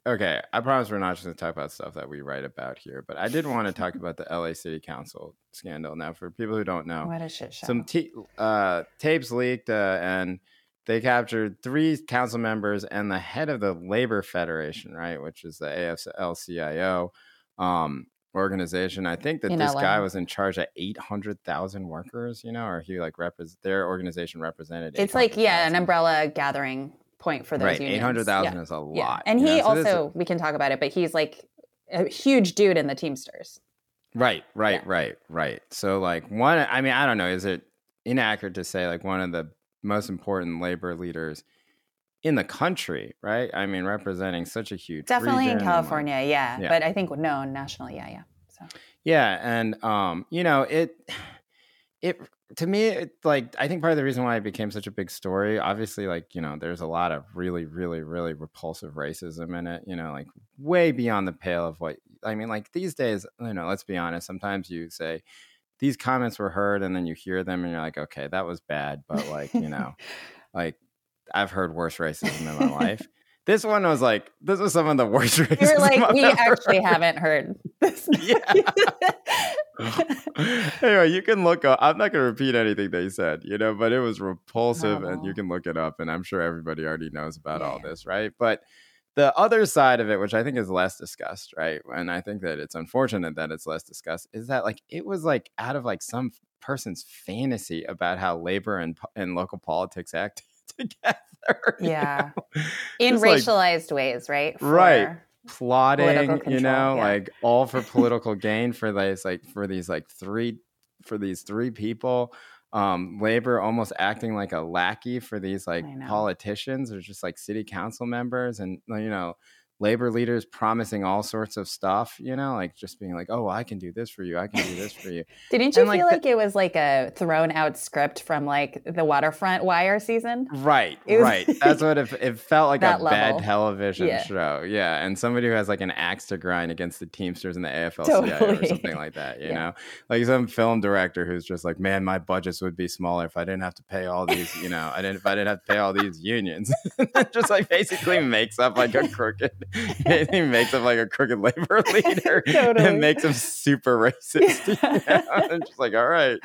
okay, 0.07 0.41
I 0.53 0.61
promise 0.61 0.91
we're 0.91 0.99
not 0.99 1.15
just 1.17 1.25
going 1.25 1.35
to 1.35 1.39
talk 1.41 1.55
about 1.55 1.71
stuff 1.71 1.95
that 1.95 2.09
we 2.09 2.23
write 2.23 2.45
about 2.45 2.79
here, 2.79 3.05
but 3.07 3.19
I 3.19 3.29
did 3.29 3.47
want 3.47 3.67
to 3.67 3.73
talk 3.81 3.95
about 3.95 4.17
the 4.17 4.27
LA 4.31 4.55
City 4.55 4.81
Council 4.81 5.35
scandal. 5.53 5.95
Now, 5.97 6.15
for 6.15 6.31
people 6.31 6.57
who 6.57 6.65
don't 6.65 6.87
know, 6.87 7.05
What 7.07 7.21
a 7.21 7.29
shit 7.29 7.53
show. 7.53 7.67
some 7.67 7.85
t- 7.85 8.11
uh, 8.39 8.85
tapes 8.99 9.31
leaked 9.31 9.69
uh, 9.69 9.99
and 10.01 10.41
they 10.87 11.03
captured 11.03 11.63
three 11.63 11.99
council 11.99 12.39
members 12.39 12.85
and 12.85 13.11
the 13.11 13.19
head 13.19 13.51
of 13.51 13.61
the 13.61 13.75
labor 13.75 14.23
federation 14.23 14.95
right 14.95 15.21
which 15.21 15.45
is 15.45 15.59
the 15.59 15.67
afl-cio 15.67 17.13
um, 17.59 18.07
organization 18.35 19.07
i 19.07 19.15
think 19.17 19.43
that 19.43 19.53
In 19.53 19.59
this 19.59 19.75
guy 19.75 20.01
was 20.01 20.15
in 20.15 20.25
charge 20.25 20.57
of 20.59 20.67
800000 20.77 21.87
workers 21.87 22.43
you 22.43 22.53
know 22.53 22.65
or 22.67 22.81
he 22.81 22.99
like 23.01 23.15
repres 23.17 23.57
their 23.63 23.87
organization 23.87 24.41
represented 24.41 24.95
it's 24.99 25.15
like 25.15 25.37
yeah, 25.37 25.67
an 25.67 25.75
umbrella 25.75 26.29
gathering 26.29 26.93
point 27.19 27.47
for 27.47 27.59
those 27.59 27.65
right 27.67 27.81
unions. 27.81 27.99
800000 27.99 28.53
Yeah. 28.55 28.61
is 28.63 28.71
a 28.71 28.79
lot 28.79 28.97
Yeah. 28.97 29.19
And 29.27 29.39
he 29.41 29.47
know? 29.47 29.59
So 29.59 29.65
also 29.65 30.13
we 30.15 30.25
can 30.25 30.39
talk 30.39 30.55
about 30.55 30.73
it, 30.73 30.81
but 30.81 30.93
he's 30.93 31.15
like 31.15 31.45
a 31.91 32.07
huge 32.09 32.55
dude 32.55 32.77
in 32.77 32.87
the 32.87 32.95
Teamsters. 32.95 33.61
Right, 34.15 34.45
right, 34.55 34.75
Yeah. 34.83 34.83
right, 34.87 35.17
right. 35.29 35.63
So 35.71 35.99
like 36.01 36.31
one 36.31 36.67
I 36.71 36.81
mean, 36.81 36.93
I 36.93 37.07
don't 37.07 37.19
know, 37.19 37.29
is 37.29 37.45
it 37.45 37.63
inaccurate 38.05 38.55
to 38.55 38.65
say 38.65 38.87
like 38.87 39.05
one 39.05 39.21
of 39.21 39.33
the 39.33 39.51
most 39.83 40.09
important 40.09 40.61
labor 40.61 40.95
leaders 40.95 41.45
in 42.23 42.35
the 42.35 42.45
country, 42.45 43.15
right? 43.23 43.51
I 43.55 43.67
mean, 43.67 43.85
representing 43.85 44.45
such 44.45 44.73
a 44.73 44.77
huge 44.77 45.07
Definitely 45.07 45.45
in 45.45 45.51
and, 45.53 45.61
like- 45.61 45.69
California, 45.69 46.21
yeah. 46.25 46.59
Yeah. 46.61 46.69
But 46.69 46.83
I 46.83 46.93
think 46.93 47.17
known 47.17 47.53
nationally, 47.53 47.95
yeah, 47.97 48.09
yeah. 48.09 48.23
So 48.49 48.65
yeah, 49.05 49.39
and 49.43 49.83
um, 49.85 50.27
you 50.31 50.43
know, 50.45 50.63
it 50.63 50.97
it 52.03 52.21
to 52.57 52.67
me 52.67 52.87
it, 52.87 53.13
like 53.25 53.55
I 53.59 53.69
think 53.69 53.83
part 53.83 53.93
of 53.93 53.97
the 53.97 54.05
reason 54.05 54.25
why 54.25 54.37
it 54.37 54.43
became 54.43 54.71
such 54.71 54.87
a 54.87 54.91
big 54.91 55.11
story, 55.11 55.59
obviously 55.59 56.07
like, 56.07 56.35
you 56.35 56.41
know, 56.41 56.57
there's 56.59 56.81
a 56.81 56.87
lot 56.87 57.13
of 57.13 57.25
really 57.35 57.65
really 57.67 58.01
really 58.01 58.33
repulsive 58.33 58.95
racism 58.95 59.59
in 59.59 59.67
it, 59.67 59.85
you 59.87 59.97
know, 59.97 60.13
like 60.13 60.27
way 60.59 60.93
beyond 60.93 61.29
the 61.29 61.33
pale 61.33 61.67
of 61.67 61.79
what 61.81 61.97
I 62.25 62.35
mean, 62.35 62.49
like 62.49 62.73
these 62.73 62.95
days, 62.95 63.27
you 63.41 63.55
know, 63.55 63.67
let's 63.67 63.85
be 63.85 63.97
honest, 63.97 64.27
sometimes 64.27 64.71
you 64.71 64.91
say 64.91 65.23
these 65.79 65.97
comments 65.97 66.39
were 66.39 66.51
heard 66.51 66.83
and 66.83 66.97
then 66.97 67.07
you 67.07 67.15
hear 67.15 67.45
them 67.45 67.63
and 67.63 67.73
you're 67.73 67.81
like, 67.81 67.99
okay, 67.99 68.29
that 68.29 68.47
was 68.47 68.61
bad, 68.61 69.05
but 69.09 69.29
like, 69.29 69.53
you 69.55 69.69
know, 69.69 69.95
like 70.55 70.77
I've 71.33 71.51
heard 71.51 71.75
worse 71.75 71.99
racism 71.99 72.41
in 72.41 72.69
my 72.69 72.75
life. 72.75 73.07
This 73.49 73.65
one 73.65 73.83
was 73.85 74.03
like, 74.03 74.31
this 74.43 74.61
was 74.61 74.75
some 74.75 74.89
of 74.89 74.99
the 74.99 75.07
worst 75.07 75.39
racism. 75.39 75.61
you're 75.63 75.79
like, 75.79 76.03
I've 76.03 76.13
we 76.13 76.23
actually 76.23 76.83
heard." 76.83 76.85
haven't 76.85 77.17
heard 77.17 77.59
this. 77.81 78.07
Yeah. 78.21 78.37
anyway, 80.83 81.09
you 81.09 81.23
can 81.23 81.45
look 81.45 81.65
up. 81.65 81.79
I'm 81.81 81.97
not 81.97 82.13
going 82.13 82.21
to 82.21 82.31
repeat 82.31 82.55
anything 82.55 82.91
they 82.91 83.09
said, 83.09 83.45
you 83.45 83.57
know, 83.57 83.73
but 83.73 83.91
it 83.91 84.01
was 84.01 84.21
repulsive, 84.21 85.03
and 85.03 85.25
you 85.25 85.31
oh. 85.31 85.35
can 85.35 85.49
look 85.49 85.67
it 85.67 85.79
up. 85.79 85.99
And 85.99 86.11
I'm 86.11 86.23
sure 86.25 86.43
everybody 86.43 86.85
already 86.85 87.09
knows 87.09 87.39
about 87.39 87.63
all 87.63 87.81
this, 87.83 88.05
right? 88.05 88.33
But 88.39 88.61
the 89.15 89.35
other 89.35 89.65
side 89.65 90.01
of 90.01 90.11
it, 90.11 90.21
which 90.21 90.35
I 90.35 90.45
think 90.45 90.59
is 90.59 90.69
less 90.69 90.99
discussed, 90.99 91.55
right? 91.57 91.81
And 91.95 92.11
I 92.11 92.21
think 92.21 92.43
that 92.43 92.59
it's 92.59 92.75
unfortunate 92.75 93.35
that 93.37 93.51
it's 93.51 93.67
less 93.67 93.83
discussed, 93.83 94.29
is 94.35 94.49
that 94.49 94.65
like 94.65 94.83
it 94.91 95.07
was 95.07 95.25
like 95.25 95.49
out 95.57 95.75
of 95.75 95.87
like 95.87 96.03
some 96.03 96.33
person's 96.61 97.03
fantasy 97.09 97.85
about 97.85 98.19
how 98.19 98.37
labor 98.37 98.77
and 98.77 98.99
and 99.17 99.35
local 99.35 99.57
politics 99.57 100.13
act 100.13 100.43
together. 100.79 101.77
you 101.81 101.89
Yeah. 101.91 102.31
know? 102.37 102.63
in 102.99 103.15
Just, 103.15 103.25
like, 103.25 103.39
racialized 103.43 103.93
ways, 103.93 104.29
right? 104.29 104.61
Right. 104.61 105.17
Plotting, 105.47 106.07
Political 106.07 106.53
you 106.53 106.61
know, 106.61 106.97
yeah. 106.97 107.03
like 107.05 107.31
all 107.43 107.67
for 107.67 107.81
political 107.95 108.35
gain 108.35 108.73
for 108.73 108.93
these 108.93 109.25
like 109.25 109.45
for 109.47 109.67
these 109.67 109.89
like 109.89 110.09
three 110.11 110.59
for 111.05 111.17
these 111.17 111.43
three 111.43 111.71
people. 111.71 112.35
Um, 112.71 113.19
labor 113.19 113.59
almost 113.61 113.95
acting 113.99 114.35
like 114.35 114.53
a 114.53 114.61
lackey 114.61 115.21
for 115.21 115.41
these 115.41 115.67
like 115.67 115.87
politicians 116.07 116.93
or 116.93 117.01
just 117.01 117.23
like 117.23 117.39
city 117.39 117.65
council 117.65 118.05
members 118.05 118.61
and 118.61 118.81
you 118.89 119.09
know 119.09 119.39
labor 119.81 120.11
leaders 120.11 120.45
promising 120.45 121.05
all 121.05 121.23
sorts 121.23 121.57
of 121.57 121.69
stuff, 121.69 122.17
you 122.19 122.35
know, 122.35 122.55
like 122.55 122.75
just 122.75 122.99
being 122.99 123.15
like, 123.15 123.29
Oh, 123.31 123.49
I 123.49 123.63
can 123.63 123.79
do 123.79 123.93
this 123.93 124.11
for 124.11 124.23
you, 124.25 124.37
I 124.39 124.47
can 124.49 124.67
do 124.67 124.75
this 124.75 124.93
for 124.93 125.09
you. 125.11 125.25
Didn't 125.51 125.77
you 125.77 125.83
And, 125.83 125.91
feel 125.93 126.07
the- 126.07 126.13
like 126.13 126.27
it 126.27 126.37
was 126.37 126.55
like 126.55 126.75
a 126.77 127.13
thrown 127.15 127.53
out 127.53 127.77
script 127.79 128.23
from 128.23 128.45
like 128.45 128.83
the 128.85 129.05
Waterfront 129.05 129.65
Wire 129.65 130.01
season? 130.01 130.49
Right, 130.53 130.99
was- 131.07 131.21
right. 131.21 131.47
That's 131.61 131.81
what 131.83 131.97
it, 131.99 132.13
it 132.21 132.39
felt 132.41 132.69
like 132.71 132.81
a 132.81 132.99
That 132.99 133.05
bad 133.05 133.39
television 133.43 134.09
Yeah. 134.09 134.23
show. 134.25 134.63
Yeah, 134.67 135.05
and 135.05 135.19
somebody 135.19 135.47
who 135.47 135.53
has 135.53 135.69
like 135.69 135.81
an 135.81 135.93
axe 135.93 136.27
to 136.27 136.39
grind 136.39 136.73
against 136.73 136.99
the 137.01 137.07
Teamsters 137.07 137.55
and 137.57 137.65
the 137.65 137.69
AFL-CIO 137.69 138.59
or 138.61 138.65
something 138.67 138.97
like 138.97 139.15
that. 139.15 139.41
You 139.41 139.49
Yeah. 139.49 139.55
know, 139.55 139.73
like 140.09 140.25
some 140.25 140.47
film 140.49 140.81
director 140.81 141.25
who's 141.25 141.45
just 141.45 141.65
like, 141.65 141.79
man, 141.79 142.05
my 142.05 142.19
budgets 142.19 142.61
would 142.63 142.77
be 142.77 142.89
smaller 142.89 143.27
if 143.27 143.37
I 143.37 143.45
didn't 143.45 143.63
have 143.63 143.75
to 143.75 143.85
pay 143.85 144.07
all 144.07 144.27
these. 144.27 144.55
You 144.63 144.69
know, 144.69 144.91
I 144.95 145.03
didn't 145.03 145.17
if 145.19 145.27
I 145.27 145.35
didn't 145.37 145.49
have 145.49 145.65
to 145.65 145.73
pay 145.73 145.79
all 145.79 145.93
these 145.93 146.21
unions. 146.21 146.73
just 147.33 147.51
like 147.51 147.69
basically 147.69 148.19
makes 148.21 148.59
up 148.59 148.77
like 148.77 148.95
a 148.95 149.07
crooked. 149.09 149.53
he 150.33 150.41
makes 150.41 150.73
him 150.73 150.83
like 150.85 150.99
a 150.99 151.07
crooked 151.07 151.39
labor 151.39 151.83
leader 151.93 152.43
Totally. 152.47 152.87
and 152.87 153.01
makes 153.01 153.23
him 153.25 153.33
super 153.33 153.99
racist. 153.99 154.67
You 154.67 154.77
know? 155.07 155.49
and 155.51 155.65
just 155.67 155.79
like, 155.79 155.95
all 155.95 156.07
right, 156.09 156.39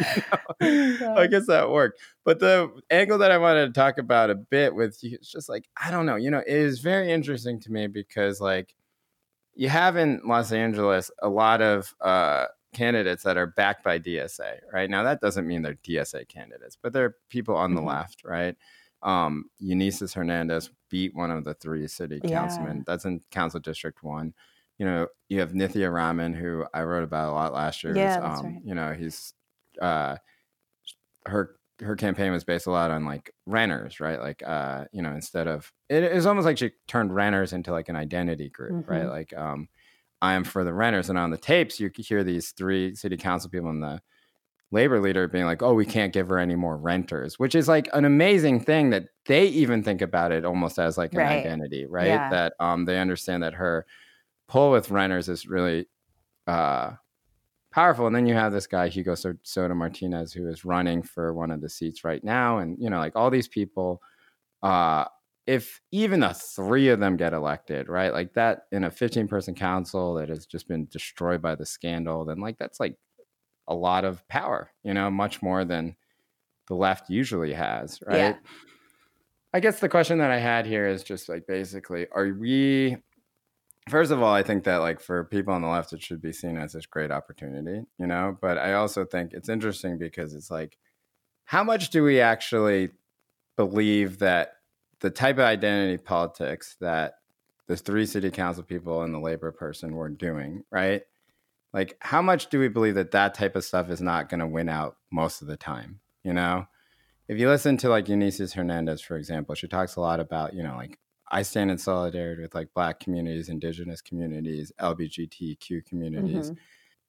you 0.61 0.97
know, 0.99 1.15
I 1.15 1.27
guess 1.27 1.47
that 1.47 1.69
worked. 1.69 1.99
But 2.25 2.39
the 2.39 2.69
angle 2.89 3.17
that 3.19 3.31
I 3.31 3.37
wanted 3.37 3.67
to 3.67 3.73
talk 3.73 3.97
about 3.97 4.29
a 4.29 4.35
bit 4.35 4.75
with 4.75 5.03
you 5.03 5.17
is 5.21 5.29
just 5.29 5.49
like, 5.49 5.65
I 5.81 5.91
don't 5.91 6.05
know, 6.05 6.15
you 6.15 6.31
know, 6.31 6.39
it 6.39 6.47
is 6.47 6.79
very 6.79 7.11
interesting 7.11 7.59
to 7.61 7.71
me 7.71 7.87
because 7.87 8.41
like 8.41 8.75
you 9.55 9.69
have 9.69 9.97
in 9.97 10.21
Los 10.25 10.51
Angeles 10.51 11.11
a 11.21 11.29
lot 11.29 11.61
of 11.61 11.93
uh 12.01 12.45
candidates 12.73 13.21
that 13.23 13.37
are 13.37 13.45
backed 13.45 13.83
by 13.83 13.99
DSA, 13.99 14.55
right? 14.73 14.89
Now 14.89 15.03
that 15.03 15.21
doesn't 15.21 15.45
mean 15.47 15.61
they're 15.61 15.75
DSA 15.75 16.27
candidates, 16.27 16.75
but 16.81 16.91
they're 16.91 17.15
people 17.29 17.55
on 17.55 17.75
the 17.75 17.81
Mhm. 17.81 17.87
left, 17.87 18.23
right? 18.23 18.55
Um 19.03 19.45
Eunisses 19.59 20.13
Hernandez 20.13 20.71
beat 20.89 21.15
one 21.15 21.31
of 21.31 21.43
the 21.43 21.53
three 21.55 21.87
city 21.87 22.21
Yeah. 22.23 22.29
councilmen. 22.31 22.83
That's 22.87 23.05
in 23.05 23.21
Council 23.31 23.59
District 23.59 24.03
One. 24.03 24.33
You 24.79 24.85
know, 24.85 25.07
you 25.29 25.39
have 25.39 25.51
Nithya 25.53 25.93
Raman, 25.93 26.33
who 26.33 26.65
I 26.73 26.83
wrote 26.83 27.03
about 27.03 27.31
a 27.31 27.33
lot 27.35 27.53
last 27.53 27.83
year. 27.83 27.95
Yeah, 27.97 28.19
that's 28.21 28.41
um, 28.41 28.45
right. 28.45 28.61
You 28.65 28.75
know, 28.75 28.93
he's 28.93 29.33
uh 29.81 30.17
her 31.25 31.55
her 31.79 31.95
campaign 31.95 32.31
was 32.31 32.43
based 32.43 32.67
a 32.67 32.71
lot 32.71 32.91
on 32.91 33.05
like 33.05 33.33
renters, 33.45 33.99
right? 33.99 34.19
Like 34.19 34.43
uh, 34.45 34.85
you 34.93 35.01
know, 35.01 35.11
instead 35.13 35.47
of 35.47 35.71
it, 35.89 36.03
it 36.03 36.13
was 36.13 36.25
almost 36.25 36.45
like 36.45 36.57
she 36.57 36.71
turned 36.87 37.13
renters 37.13 37.51
into 37.53 37.71
like 37.71 37.89
an 37.89 37.95
identity 37.95 38.49
group, 38.49 38.77
right? 38.87 39.05
Mhm. 39.05 39.09
Like 39.09 39.33
um 39.35 39.67
I 40.21 40.33
am 40.33 40.45
for 40.45 40.63
the 40.65 40.73
renters. 40.73 41.09
And 41.09 41.19
on 41.19 41.31
the 41.31 41.37
tapes, 41.37 41.79
you 41.79 41.89
could 41.91 42.05
hear 42.05 42.23
these 42.23 42.51
three 42.51 42.95
city 42.95 43.17
council 43.17 43.49
people 43.49 43.69
in 43.69 43.81
the 43.81 44.01
labor 44.73 44.99
leader 44.99 45.27
being 45.27 45.45
like, 45.45 45.61
oh, 45.63 45.73
we 45.73 45.85
can't 45.85 46.11
give 46.13 46.27
her 46.29 46.39
any 46.39 46.55
more 46.55 46.77
renters, 46.77 47.39
which 47.39 47.55
is 47.55 47.67
like 47.67 47.87
an 47.93 48.05
amazing 48.05 48.59
thing 48.59 48.89
that 48.89 49.05
they 49.25 49.45
even 49.47 49.83
think 49.83 50.01
about 50.01 50.31
it 50.31 50.43
almost 50.45 50.79
as 50.79 50.97
like 50.97 51.13
an 51.13 51.19
Right. 51.19 51.45
identity, 51.45 51.85
right? 51.85 52.07
Yeah. 52.07 52.29
That 52.29 52.53
um 52.59 52.85
they 52.85 52.99
understand 52.99 53.43
that 53.43 53.53
her 53.53 53.85
pull 54.47 54.71
with 54.71 54.91
renters 54.91 55.29
is 55.29 55.47
really 55.47 55.87
uh 56.47 56.91
powerful. 57.71 58.05
And 58.07 58.15
then 58.15 58.27
you 58.27 58.33
have 58.35 58.51
this 58.53 58.67
guy, 58.67 58.87
Hugo 58.89 59.15
So- 59.15 59.33
Soto 59.43 59.73
Martinez, 59.73 60.33
who 60.33 60.47
is 60.47 60.65
running 60.65 61.01
for 61.01 61.33
one 61.33 61.51
of 61.51 61.61
the 61.61 61.69
seats 61.69 62.03
right 62.03 62.23
now. 62.23 62.59
And, 62.59 62.77
you 62.79 62.89
know, 62.89 62.99
like 62.99 63.15
all 63.15 63.31
these 63.31 63.47
people, 63.47 64.01
uh, 64.61 65.05
if 65.47 65.81
even 65.91 66.19
the 66.21 66.33
three 66.33 66.89
of 66.89 66.99
them 66.99 67.17
get 67.17 67.33
elected, 67.33 67.89
right? 67.89 68.13
Like 68.13 68.33
that 68.35 68.63
in 68.71 68.83
a 68.83 68.91
15 68.91 69.27
person 69.27 69.55
council 69.55 70.13
that 70.15 70.29
has 70.29 70.45
just 70.45 70.67
been 70.67 70.85
destroyed 70.91 71.41
by 71.41 71.55
the 71.55 71.65
scandal, 71.65 72.25
then 72.25 72.39
like 72.39 72.57
that's 72.59 72.79
like 72.79 72.95
a 73.67 73.75
lot 73.75 74.05
of 74.05 74.27
power, 74.27 74.71
you 74.83 74.93
know, 74.93 75.09
much 75.09 75.41
more 75.41 75.65
than 75.65 75.95
the 76.67 76.75
left 76.75 77.09
usually 77.09 77.53
has, 77.53 77.99
right? 78.05 78.17
Yeah. 78.17 78.35
I 79.53 79.59
guess 79.59 79.79
the 79.79 79.89
question 79.89 80.17
that 80.17 80.31
I 80.31 80.39
had 80.39 80.65
here 80.65 80.87
is 80.87 81.03
just 81.03 81.29
like 81.29 81.45
basically, 81.47 82.07
are 82.11 82.27
we 82.27 82.97
first 83.89 84.11
of 84.11 84.21
all, 84.21 84.33
I 84.33 84.43
think 84.43 84.63
that 84.63 84.77
like 84.77 84.99
for 84.99 85.23
people 85.25 85.53
on 85.53 85.61
the 85.61 85.67
left, 85.67 85.93
it 85.93 86.01
should 86.01 86.21
be 86.21 86.33
seen 86.33 86.57
as 86.57 86.73
this 86.73 86.85
great 86.85 87.11
opportunity, 87.11 87.81
you 87.99 88.07
know. 88.07 88.37
But 88.41 88.57
I 88.57 88.73
also 88.73 89.05
think 89.05 89.33
it's 89.33 89.49
interesting 89.49 89.97
because 89.97 90.33
it's 90.33 90.49
like, 90.49 90.77
how 91.45 91.63
much 91.63 91.89
do 91.89 92.03
we 92.03 92.19
actually 92.21 92.91
believe 93.55 94.19
that 94.19 94.53
the 95.01 95.09
type 95.09 95.35
of 95.35 95.43
identity 95.43 95.97
politics 95.97 96.77
that 96.79 97.15
the 97.67 97.75
three 97.77 98.05
city 98.05 98.31
council 98.31 98.63
people 98.63 99.03
and 99.03 99.13
the 99.13 99.19
labor 99.19 99.51
person 99.51 99.95
were 99.95 100.09
doing, 100.09 100.63
right? 100.71 101.03
Like, 101.73 101.97
how 101.99 102.21
much 102.21 102.49
do 102.49 102.59
we 102.59 102.67
believe 102.67 102.95
that 102.95 103.11
that 103.11 103.33
type 103.33 103.55
of 103.55 103.65
stuff 103.65 103.89
is 103.89 104.01
not 104.01 104.29
going 104.29 104.39
to 104.39 104.47
win 104.47 104.69
out 104.69 104.97
most 105.11 105.41
of 105.41 105.47
the 105.47 105.57
time? 105.57 105.99
You 106.23 106.33
know, 106.33 106.67
if 107.27 107.39
you 107.39 107.49
listen 107.49 107.77
to 107.77 107.89
like 107.89 108.07
Eunisses 108.07 108.53
Hernandez, 108.53 109.01
for 109.01 109.17
example, 109.17 109.55
she 109.55 109.67
talks 109.67 109.95
a 109.95 110.01
lot 110.01 110.19
about, 110.19 110.53
you 110.53 110.63
know, 110.63 110.75
like 110.75 110.99
I 111.31 111.41
stand 111.41 111.71
in 111.71 111.77
solidarity 111.77 112.43
with 112.43 112.53
like 112.53 112.73
Black 112.75 112.99
communities, 112.99 113.49
Indigenous 113.49 114.01
communities, 114.01 114.71
LGBTQ 114.79 115.85
communities. 115.85 116.51
Mhm. 116.51 116.57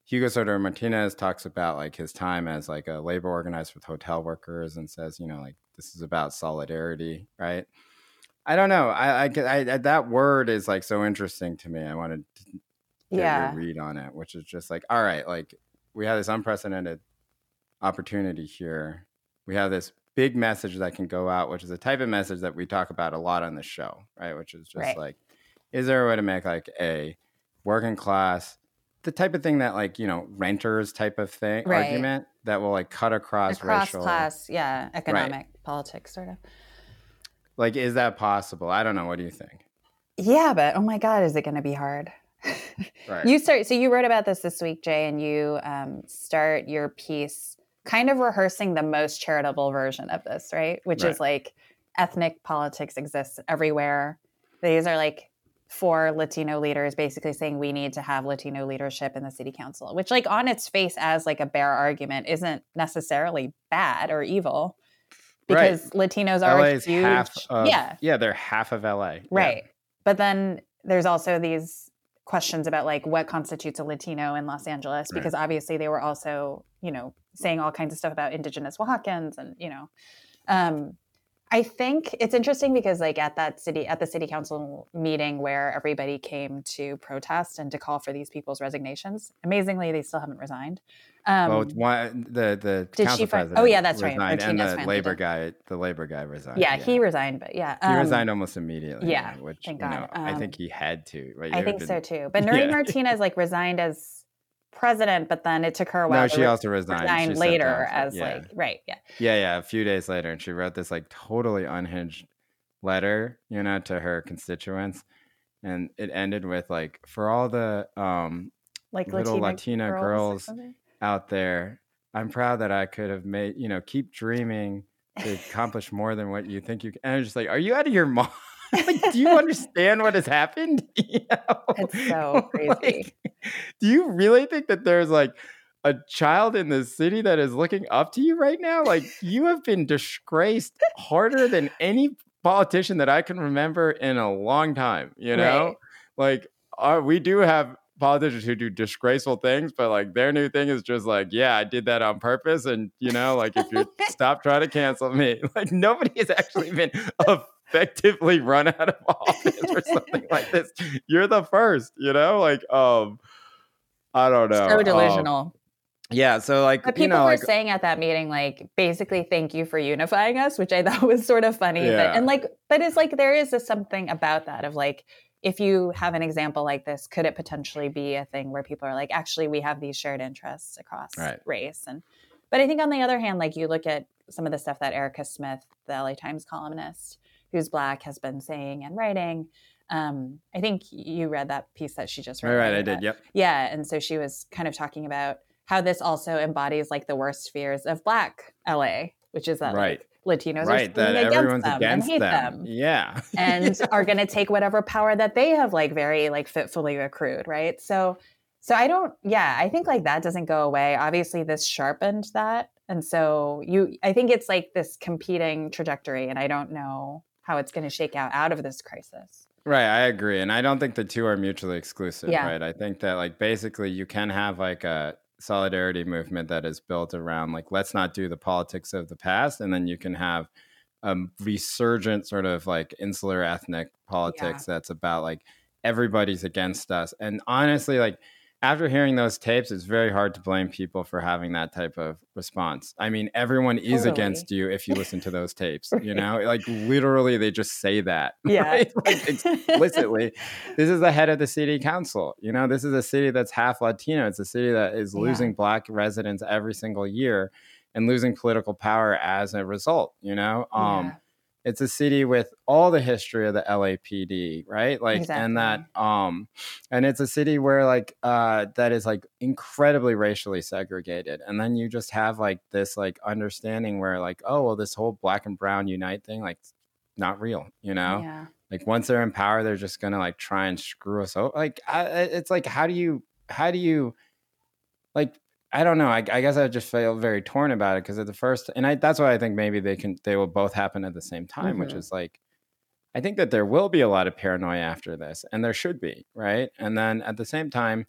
Hugo 0.05 0.27
Soto 0.27 0.57
Martinez 0.59 1.15
talks 1.15 1.45
about 1.45 1.77
like 1.77 1.95
his 1.95 2.13
time 2.13 2.47
as 2.47 2.69
like 2.69 2.87
a 2.87 2.99
labor 2.99 3.29
organizer 3.29 3.73
with 3.75 3.83
hotel 3.85 4.23
workers 4.23 4.77
and 4.77 4.89
says, 4.89 5.19
you 5.19 5.27
know, 5.27 5.39
like 5.39 5.55
this 5.75 5.95
is 5.95 6.01
about 6.01 6.33
solidarity, 6.33 7.27
right? 7.39 7.65
I 8.45 8.55
don't 8.55 8.69
know. 8.69 8.89
I, 8.89 9.25
I, 9.25 9.31
I, 9.37 9.57
I 9.57 9.77
that 9.77 10.09
word 10.09 10.49
is 10.49 10.67
like 10.67 10.83
so 10.83 11.05
interesting 11.05 11.57
to 11.57 11.69
me. 11.69 11.81
I 11.81 11.95
wanted 11.95 12.23
to 12.35 12.59
Yeah. 13.09 13.53
read 13.53 13.77
on 13.77 13.97
it, 13.97 14.13
which 14.13 14.35
is 14.35 14.43
just 14.43 14.69
like, 14.69 14.83
all 14.89 15.03
right, 15.03 15.27
like 15.27 15.53
we 15.93 16.05
have 16.05 16.17
this 16.17 16.27
unprecedented 16.27 16.99
opportunity 17.81 18.45
here. 18.45 19.05
We 19.45 19.55
have 19.55 19.71
this 19.71 19.91
big 20.15 20.35
message 20.35 20.75
that 20.77 20.95
can 20.95 21.07
go 21.07 21.29
out, 21.29 21.49
which 21.49 21.63
is 21.63 21.69
a 21.71 21.77
type 21.77 21.99
of 21.99 22.09
message 22.09 22.39
that 22.41 22.55
we 22.55 22.65
talk 22.65 22.89
about 22.89 23.13
a 23.13 23.17
lot 23.17 23.43
on 23.43 23.55
the 23.55 23.63
show, 23.63 24.03
right? 24.19 24.33
Which 24.33 24.53
is 24.53 24.67
just 24.67 24.75
Right. 24.75 24.97
like, 24.97 25.15
is 25.71 25.87
there 25.87 26.05
a 26.05 26.09
way 26.09 26.15
to 26.15 26.21
make 26.21 26.45
like 26.45 26.69
a 26.79 27.17
working 27.63 27.95
class 27.95 28.57
the 29.03 29.11
type 29.11 29.35
of 29.35 29.43
thing 29.43 29.59
that 29.59 29.75
like 29.75 29.99
you 29.99 30.07
know 30.07 30.25
renters 30.31 30.91
type 30.91 31.19
of 31.19 31.29
thing 31.29 31.63
Right. 31.67 31.85
argument 31.85 32.25
that 32.43 32.59
will 32.59 32.71
like 32.71 32.89
cut 32.89 33.13
across, 33.13 33.57
Across 33.57 33.87
racial. 33.87 34.01
class, 34.01 34.49
yeah, 34.49 34.89
economic 34.95 35.47
politics, 35.63 36.11
sort 36.13 36.29
of. 36.29 36.37
Like, 37.57 37.75
is 37.75 37.93
that 37.93 38.17
possible? 38.17 38.69
I 38.69 38.83
don't 38.83 38.95
know. 38.95 39.05
What 39.05 39.17
do 39.17 39.23
you 39.23 39.29
think? 39.31 39.65
Yeah, 40.17 40.53
but 40.55 40.75
oh 40.75 40.81
my 40.81 40.97
God, 40.97 41.23
is 41.23 41.35
it 41.35 41.43
going 41.43 41.55
to 41.55 41.61
be 41.61 41.73
hard? 41.73 42.11
Right. 43.07 43.25
You 43.25 43.37
start. 43.39 43.67
So 43.67 43.73
you 43.75 43.93
wrote 43.93 44.05
about 44.05 44.25
this 44.25 44.39
this 44.39 44.61
week, 44.61 44.81
Jay, 44.83 45.07
and 45.07 45.21
you 45.21 45.59
um, 45.63 46.01
start 46.07 46.67
your 46.67 46.89
piece 46.89 47.55
kind 47.85 48.09
of 48.09 48.17
rehearsing 48.17 48.73
the 48.73 48.81
most 48.83 49.21
charitable 49.21 49.71
version 49.71 50.09
of 50.09 50.23
this, 50.23 50.49
right? 50.51 50.79
Which 50.85 51.03
Right. 51.03 51.11
is 51.11 51.19
like 51.19 51.53
ethnic 51.97 52.41
politics 52.43 52.97
exists 52.97 53.39
everywhere. 53.47 54.17
These 54.63 54.87
are 54.87 54.97
like 54.97 55.29
four 55.67 56.11
Latino 56.11 56.59
leaders 56.59 56.95
basically 56.95 57.33
saying 57.33 57.59
we 57.59 57.71
need 57.71 57.93
to 57.93 58.01
have 58.01 58.25
Latino 58.25 58.65
leadership 58.65 59.15
in 59.15 59.23
the 59.23 59.29
city 59.31 59.51
council, 59.51 59.93
which, 59.93 60.09
like, 60.09 60.25
on 60.27 60.47
its 60.47 60.67
face 60.67 60.95
as 60.97 61.25
like 61.25 61.39
a 61.39 61.45
bare 61.45 61.71
argument, 61.71 62.27
isn't 62.27 62.63
necessarily 62.75 63.53
bad 63.69 64.09
or 64.09 64.23
evil. 64.23 64.77
Right. 65.47 65.71
Because 65.71 65.89
Latinos 65.91 66.45
are 66.45 66.57
LA 66.59 66.65
a 66.65 66.79
huge, 66.79 67.03
half 67.03 67.37
of 67.51 67.67
yeah, 67.67 67.97
yeah, 68.01 68.17
they're 68.17 68.33
half 68.33 68.71
of 68.71 68.83
LA. 68.83 69.11
Yeah. 69.11 69.21
Right. 69.29 69.63
But 70.03 70.17
then 70.17 70.61
there's 70.83 71.05
also 71.05 71.37
these 71.37 71.84
questions 72.25 72.67
about 72.67 72.85
like 72.85 73.05
what 73.05 73.27
constitutes 73.27 73.79
a 73.79 73.83
Latino 73.83 74.35
in 74.35 74.45
Los 74.45 74.67
Angeles 74.67 75.07
Right. 75.11 75.19
because 75.19 75.33
obviously 75.33 75.77
they 75.77 75.87
were 75.87 76.01
also, 76.01 76.65
you 76.81 76.91
know, 76.91 77.13
saying 77.35 77.59
all 77.59 77.71
kinds 77.71 77.93
of 77.93 77.97
stuff 77.99 78.11
about 78.11 78.33
indigenous 78.33 78.77
Oaxacans 78.77 79.37
and, 79.37 79.55
you 79.59 79.69
know, 79.69 79.89
um 80.47 80.97
I 81.51 81.61
think 81.61 82.15
it's 82.19 82.33
interesting 82.33 82.73
because 82.73 82.99
like 82.99 83.19
at 83.19 83.35
that 83.35 83.59
city 83.59 83.85
at 83.87 83.99
the 83.99 84.07
city 84.07 84.25
council 84.27 84.87
meeting 84.93 85.37
where 85.37 85.71
everybody 85.73 86.17
came 86.17 86.63
to 86.63 86.97
protest 86.97 87.59
and 87.59 87.71
to 87.71 87.77
call 87.77 87.99
for 87.99 88.11
these 88.11 88.29
people's 88.31 88.59
resignations, 88.59 89.31
amazingly 89.43 89.91
they 89.91 90.01
still 90.01 90.19
haven't 90.19 90.39
resigned. 90.39 90.81
Um 91.27 91.49
well, 91.49 91.65
one, 91.73 92.25
the 92.29 92.57
the 92.61 92.87
Did 92.95 93.09
she 93.11 93.25
council 93.25 93.27
fin- 93.27 93.53
oh, 93.55 93.63
yeah, 93.65 93.81
that's 93.81 94.01
right. 94.03 94.17
and 94.19 94.59
the 94.59 94.83
labor 94.85 95.15
guy, 95.15 95.53
the 95.67 95.77
labor 95.77 96.05
guy 96.05 96.21
resigned. 96.21 96.59
yeah, 96.59 96.77
he 96.77 96.99
resigned, 96.99 97.39
but 97.39 97.55
yeah. 97.55 97.77
he 97.81 97.87
um, 97.87 97.97
resigned 97.97 98.29
almost 98.29 98.57
immediately. 98.57 99.09
yeah, 99.11 99.35
which 99.37 99.57
thank 99.65 99.81
you 99.81 99.89
know, 99.89 100.07
God. 100.07 100.09
I 100.13 100.33
Um, 100.33 100.39
think 100.39 100.55
he 100.55 100.69
had 100.69 101.05
to. 101.07 101.33
Right? 101.35 101.53
I 101.53 101.63
think 101.63 101.79
had 101.81 101.87
so 101.87 101.99
too. 101.99 102.29
But 102.31 102.43
Noreen 102.45 102.69
Yeah. 102.69 102.75
Martinez 102.75 103.19
like 103.19 103.35
resigned 103.37 103.79
as 103.79 104.23
president, 104.71 105.29
but 105.29 105.43
then 105.43 105.63
it 105.65 105.73
took 105.73 105.89
her 105.89 106.01
a 106.03 106.07
while 106.09 106.23
No, 106.23 106.27
she 106.27 106.43
also 106.45 106.69
resigned. 106.69 107.09
She 107.09 107.29
resign 107.29 107.35
later 107.39 107.87
as 107.91 108.15
yeah. 108.15 108.23
like 108.23 108.43
right, 108.53 108.79
yeah. 108.87 108.95
Yeah, 109.19 109.35
yeah. 109.39 109.57
A 109.57 109.63
few 109.63 109.83
days 109.83 110.07
later, 110.09 110.31
and 110.31 110.41
she 110.41 110.51
wrote 110.51 110.75
this 110.75 110.91
like 110.91 111.09
totally 111.09 111.63
unhinged 111.65 112.27
letter, 112.83 113.39
you 113.49 113.63
know, 113.63 113.79
to 113.79 113.99
her 113.99 114.21
constituents, 114.21 115.03
and 115.63 115.89
it 115.97 116.11
ended 116.13 116.45
with 116.45 116.69
like, 116.69 116.99
for 117.07 117.29
all 117.31 117.49
the 117.49 117.87
um 117.97 118.51
Like 118.91 119.11
Little 119.11 119.39
Latina, 119.39 119.85
Latina 119.85 119.89
girls, 119.89 120.45
girls. 120.45 120.59
Out 121.01 121.29
there, 121.29 121.81
I'm 122.13 122.29
proud 122.29 122.57
that 122.57 122.71
I 122.71 122.85
could 122.85 123.09
have 123.09 123.25
made, 123.25 123.55
you 123.57 123.67
know, 123.67 123.81
keep 123.81 124.13
dreaming 124.13 124.83
to 125.19 125.33
accomplish 125.33 125.91
more 125.91 126.15
than 126.15 126.29
what 126.29 126.45
you 126.45 126.61
think 126.61 126.83
you 126.83 126.91
can. 126.91 126.99
And 127.03 127.13
I 127.13 127.17
was 127.17 127.27
just 127.27 127.35
like, 127.35 127.49
are 127.49 127.57
you 127.57 127.73
out 127.73 127.87
of 127.87 127.93
your 127.93 128.05
mind? 128.05 128.29
like, 128.73 129.11
do 129.11 129.19
you 129.19 129.29
understand 129.29 130.01
what 130.01 130.15
has 130.15 130.25
happened? 130.25 130.83
You 130.97 131.19
know? 131.29 131.61
It's 131.77 132.07
so 132.07 132.49
crazy. 132.51 132.69
Like, 132.69 133.15
do 133.79 133.87
you 133.87 134.11
really 134.11 134.45
think 134.45 134.67
that 134.67 134.83
there's 134.83 135.09
like 135.09 135.31
a 135.83 135.95
child 136.09 136.55
in 136.55 136.69
this 136.69 136.95
city 136.95 137.21
that 137.21 137.37
is 137.37 137.53
looking 137.53 137.85
up 137.91 138.13
to 138.13 138.21
you 138.21 138.37
right 138.37 138.59
now? 138.59 138.83
Like, 138.83 139.03
you 139.21 139.45
have 139.45 139.63
been 139.63 139.85
disgraced 139.85 140.73
harder 140.97 141.47
than 141.47 141.69
any 141.79 142.11
politician 142.43 142.97
that 142.97 143.09
I 143.09 143.21
can 143.21 143.39
remember 143.39 143.91
in 143.91 144.17
a 144.17 144.33
long 144.33 144.73
time, 144.73 145.13
you 145.17 145.35
know? 145.35 145.65
Right. 145.65 145.75
Like, 146.17 146.47
uh, 146.77 147.01
we 147.03 147.19
do 147.19 147.39
have 147.39 147.75
politicians 147.99 148.43
who 148.43 148.55
do 148.55 148.69
disgraceful 148.69 149.37
things, 149.37 149.71
but 149.71 149.89
like 149.89 150.13
their 150.13 150.31
new 150.31 150.49
thing 150.49 150.69
is 150.69 150.83
just 150.83 151.05
like, 151.05 151.27
yeah, 151.31 151.55
I 151.55 151.63
did 151.63 151.85
that 151.85 152.01
on 152.01 152.19
purpose. 152.19 152.65
And, 152.65 152.91
you 152.99 153.11
know, 153.11 153.35
like 153.35 153.53
if 153.55 153.67
you 153.71 153.89
stop 154.09 154.43
trying 154.43 154.61
to 154.61 154.67
cancel 154.67 155.09
me, 155.13 155.41
like 155.55 155.71
nobody 155.71 156.11
has 156.17 156.29
actually 156.29 156.71
been 156.71 156.91
effectively 157.27 158.41
run 158.41 158.67
out 158.67 158.89
of 158.89 158.95
office 159.07 159.59
or 159.69 159.81
something 159.81 160.25
like 160.29 160.51
this. 160.51 160.71
You're 161.07 161.27
the 161.27 161.43
first, 161.43 161.93
you 161.97 162.13
know, 162.13 162.39
like, 162.39 162.61
um, 162.71 163.19
I 164.13 164.29
don't 164.29 164.49
know. 164.49 164.67
So 164.69 164.77
um, 164.77 164.83
delusional. 164.83 165.55
yeah. 166.09 166.39
So 166.39 166.63
like, 166.63 166.83
but 166.83 166.95
people 166.95 167.03
you 167.03 167.07
know, 167.09 167.25
were 167.25 167.31
like, 167.31 167.43
saying 167.43 167.69
at 167.69 167.81
that 167.81 167.99
meeting, 167.99 168.29
like, 168.29 168.67
basically, 168.77 169.25
thank 169.29 169.53
you 169.53 169.65
for 169.65 169.79
unifying 169.79 170.37
us, 170.37 170.57
which 170.57 170.71
I 170.71 170.83
thought 170.83 171.01
was 171.01 171.25
sort 171.25 171.43
of 171.43 171.57
funny. 171.57 171.81
But, 171.81 172.15
and 172.15 172.25
like, 172.25 172.45
but 172.69 172.81
it's 172.81 172.95
like 172.95 173.17
there 173.17 173.33
is 173.33 173.53
a, 173.53 173.59
something 173.59 174.09
about 174.09 174.45
that 174.45 174.65
of 174.65 174.75
like, 174.75 175.05
if 175.41 175.59
you 175.59 175.91
have 175.95 176.13
an 176.15 176.21
example 176.23 176.63
like 176.63 176.85
this, 176.85 177.07
could 177.07 177.25
it 177.25 177.35
potentially 177.35 177.89
be 177.89 178.15
a 178.15 178.25
thing 178.25 178.51
where 178.51 178.63
people 178.63 178.87
are 178.87 178.95
like, 178.95 179.09
actually, 179.11 179.47
we 179.47 179.61
have 179.61 179.79
these 179.79 179.95
shared 179.95 180.21
interests 180.21 180.77
across 180.77 181.11
Right. 181.17 181.39
race? 181.45 181.83
And, 181.87 182.01
but 182.49 182.61
I 182.61 182.67
think 182.67 182.81
on 182.81 182.89
the 182.89 183.01
other 183.01 183.19
hand, 183.19 183.37
like 183.37 183.55
you 183.55 183.67
look 183.67 183.85
at 183.85 184.07
some 184.29 184.45
of 184.45 184.51
the 184.51 184.57
stuff 184.57 184.79
that 184.79 184.93
Erika 184.93 185.23
Smith, 185.23 185.65
the 185.85 185.93
LA 185.93 186.13
Times 186.15 186.45
columnist, 186.45 187.19
who's 187.51 187.69
black, 187.69 188.03
has 188.03 188.17
been 188.17 188.41
saying 188.41 188.83
and 188.83 188.97
writing. 188.97 189.47
Um, 189.91 190.39
I 190.53 190.61
think 190.61 190.81
you 190.89 191.27
read 191.27 191.49
that 191.49 191.71
piece 191.75 191.93
that 191.95 192.09
she 192.09 192.23
just 192.23 192.41
right, 192.41 192.49
read. 192.51 192.57
right, 192.57 192.73
I 192.77 192.81
did. 192.81 193.03
Yep. 193.03 193.17
Yeah, 193.33 193.67
and 193.71 193.85
so 193.85 193.99
she 193.99 194.17
was 194.17 194.47
kind 194.49 194.67
of 194.67 194.75
talking 194.75 195.05
about 195.05 195.37
how 195.65 195.81
this 195.81 196.01
also 196.01 196.37
embodies 196.37 196.89
like 196.89 197.05
the 197.05 197.15
worst 197.15 197.51
fears 197.51 197.85
of 197.85 198.03
Black 198.03 198.53
LA, 198.67 199.09
which 199.31 199.47
is 199.47 199.59
that 199.59 199.75
Right. 199.75 199.99
like, 199.99 200.07
Latinos 200.25 200.65
right. 200.65 200.89
are 200.89 200.93
That 200.93 201.15
against 201.15 201.35
everyone's 201.37 201.63
them 201.63 201.77
against 201.77 202.03
and 202.09 202.11
hate 202.11 202.19
them. 202.19 202.57
them, 202.57 202.65
Yeah. 202.67 203.21
and 203.37 203.79
are 203.91 204.03
going 204.03 204.17
to 204.17 204.25
take 204.25 204.49
whatever 204.49 204.81
power 204.81 205.15
that 205.15 205.35
they 205.35 205.49
have 205.51 205.71
like 205.73 205.93
very 205.93 206.29
like 206.29 206.47
fitfully 206.47 206.97
accrued, 206.97 207.47
right? 207.47 207.79
So, 207.79 208.17
so 208.61 208.73
I 208.73 208.87
don't. 208.87 209.13
Yeah, 209.23 209.55
I 209.59 209.69
think 209.69 209.85
like 209.85 210.03
that 210.05 210.23
doesn't 210.23 210.45
go 210.45 210.63
away. 210.63 210.95
Obviously, 210.95 211.43
this 211.43 211.67
sharpened 211.67 212.25
that, 212.33 212.71
and 212.89 213.05
so 213.05 213.61
you. 213.63 213.95
I 214.01 214.11
think 214.13 214.31
it's 214.31 214.49
like 214.49 214.71
this 214.73 214.97
competing 214.99 215.69
trajectory, 215.69 216.29
and 216.29 216.39
I 216.39 216.47
don't 216.47 216.71
know 216.71 217.23
how 217.43 217.57
it's 217.57 217.71
going 217.71 217.83
to 217.83 217.91
shake 217.91 218.15
out 218.15 218.31
out 218.33 218.51
of 218.51 218.63
this 218.63 218.81
crisis. 218.81 219.45
Right, 219.67 219.85
I 219.85 220.01
agree. 220.07 220.41
And 220.41 220.51
I 220.51 220.61
don't 220.63 220.79
think 220.79 220.95
the 220.95 221.03
two 221.03 221.25
are 221.27 221.37
mutually 221.37 221.77
exclusive, 221.77 222.29
Yeah. 222.29 222.45
right? 222.47 222.61
I 222.61 222.71
think 222.71 222.99
that 223.01 223.13
like 223.13 223.37
basically 223.37 223.91
you 223.91 224.07
can 224.07 224.29
have 224.31 224.57
like 224.57 224.83
a 224.83 225.15
solidarity 225.39 226.03
movement 226.03 226.47
that 226.47 226.65
is 226.65 226.79
built 226.79 227.13
around 227.13 227.51
like 227.51 227.71
let's 227.71 227.93
not 227.93 228.13
do 228.13 228.29
the 228.29 228.37
politics 228.37 228.93
of 228.93 229.09
the 229.09 229.15
past 229.15 229.59
and 229.59 229.73
then 229.73 229.87
you 229.87 229.97
can 229.97 230.13
have 230.13 230.47
a 231.03 231.15
resurgent 231.41 232.27
sort 232.27 232.45
of 232.45 232.65
like 232.65 232.93
insular 232.99 233.43
ethnic 233.43 233.89
politics 234.07 234.65
that's 234.65 234.89
about 234.89 235.21
like 235.23 235.41
everybody's 235.83 236.43
against 236.43 236.91
us. 236.91 237.13
And 237.19 237.41
honestly 237.47 237.99
like 237.99 238.17
after 238.71 238.89
hearing 238.89 239.15
those 239.15 239.37
tapes, 239.37 239.69
it's 239.71 239.83
very 239.83 240.11
hard 240.11 240.33
to 240.33 240.41
blame 240.41 240.69
people 240.69 241.03
for 241.03 241.19
having 241.21 241.51
that 241.53 241.71
type 241.73 241.97
of 241.97 242.17
response. 242.35 242.93
I 242.97 243.09
mean, 243.09 243.29
everyone 243.35 243.77
is 243.77 244.03
Totally. 244.03 244.09
against 244.11 244.51
you 244.51 244.69
if 244.69 244.87
you 244.87 244.95
listen 244.95 245.19
to 245.21 245.31
those 245.31 245.53
tapes, 245.53 245.93
you 246.01 246.13
know? 246.21 246.39
Like 246.43 246.61
literally 246.67 247.37
they 247.37 247.51
just 247.51 247.73
say 247.79 248.01
that. 248.01 248.33
Yeah. 248.45 248.63
right? 248.63 248.91
Like 249.05 249.27
explicitly. 249.29 250.31
this 250.77 250.89
is 250.89 250.99
the 250.99 251.11
head 251.11 251.29
of 251.29 251.39
the 251.39 251.47
city 251.47 251.79
council. 251.79 252.35
You 252.39 252.51
know, 252.51 252.67
this 252.67 252.83
is 252.83 252.93
a 252.93 253.03
city 253.03 253.31
that's 253.31 253.51
half 253.51 253.81
Latino. 253.81 254.27
It's 254.27 254.39
a 254.39 254.45
city 254.45 254.71
that 254.71 254.95
is 254.95 255.13
Yeah. 255.13 255.21
losing 255.21 255.53
black 255.53 255.85
residents 255.89 256.41
every 256.47 256.73
single 256.73 257.05
year 257.07 257.51
and 257.93 258.07
losing 258.07 258.35
political 258.35 258.73
power 258.73 259.15
as 259.15 259.53
a 259.53 259.65
result, 259.65 260.13
you 260.21 260.35
know? 260.35 260.65
Um 260.71 261.05
Yeah. 261.05 261.11
It's 261.65 261.81
a 261.81 261.87
city 261.87 262.23
with 262.23 262.53
all 262.67 262.91
the 262.91 263.01
history 263.01 263.47
of 263.47 263.53
the 263.55 263.63
LAPD, 263.67 264.63
right? 264.67 265.01
Like 265.01 265.21
and 265.41 265.57
that 265.57 265.79
um 266.01 266.47
and 266.91 267.05
it's 267.05 267.19
a 267.19 267.27
city 267.27 267.59
where 267.59 267.85
like 267.85 268.15
uh 268.23 268.67
that 268.75 268.91
is 268.93 269.05
like 269.05 269.25
incredibly 269.41 270.15
racially 270.15 270.61
segregated. 270.61 271.41
And 271.45 271.59
then 271.59 271.75
you 271.75 271.89
just 271.89 272.11
have 272.11 272.39
like 272.39 272.59
this 272.71 272.95
like 272.95 273.19
understanding 273.25 273.99
where 273.99 274.19
like, 274.21 274.41
oh 274.45 274.63
well 274.63 274.75
this 274.77 274.93
whole 274.93 275.13
black 275.21 275.45
and 275.47 275.57
brown 275.59 275.87
unite 275.89 276.23
thing, 276.23 276.39
like 276.41 276.59
not 277.17 277.41
real, 277.41 277.67
you 277.81 277.93
know? 277.93 278.19
Yeah. 278.23 278.45
like 278.71 278.85
once 278.87 279.07
they're 279.07 279.23
in 279.23 279.31
power 279.31 279.63
they're 279.63 279.75
just 279.75 279.99
gonna 279.99 280.19
like 280.19 280.37
try 280.37 280.67
and 280.67 280.79
screw 280.79 281.23
us 281.23 281.35
over 281.35 281.51
like 281.55 281.79
I- 281.87 282.05
it's 282.37 282.49
like 282.51 282.65
how 282.65 282.87
do 282.87 282.93
you 282.93 283.23
how 283.49 283.71
do 283.71 283.77
you 283.77 284.15
like 285.13 285.33
i 285.75 285.83
don't 285.83 285.97
know 285.97 286.07
i, 286.07 286.17
I 286.19 286.41
guess 286.41 286.57
i 286.57 286.67
just 286.67 286.89
feel 286.91 287.15
very 287.17 287.41
torn 287.41 287.71
about 287.71 287.97
it 287.97 288.03
because 288.03 288.19
at 288.19 288.27
the 288.27 288.33
first 288.33 288.69
and 288.75 288.87
i 288.87 288.95
that's 288.95 289.19
why 289.19 289.33
i 289.33 289.37
think 289.37 289.55
maybe 289.55 289.79
they 289.79 289.95
can 289.95 290.17
they 290.23 290.35
will 290.35 290.47
both 290.47 290.73
happen 290.73 291.05
at 291.05 291.13
the 291.13 291.21
same 291.21 291.47
time 291.47 291.79
which 291.79 291.93
Mhm. 291.93 291.97
is 291.99 292.11
like 292.11 292.39
i 293.15 293.21
think 293.21 293.37
that 293.37 293.51
there 293.51 293.65
will 293.65 293.89
be 293.89 294.01
a 294.01 294.09
lot 294.09 294.27
of 294.27 294.37
paranoia 294.37 294.79
after 294.79 295.17
this 295.17 295.45
and 295.51 295.63
there 295.63 295.73
should 295.73 296.01
be 296.01 296.25
right 296.35 296.69
and 296.79 296.97
then 296.97 297.21
at 297.23 297.37
the 297.37 297.45
same 297.45 297.69
time 297.69 298.07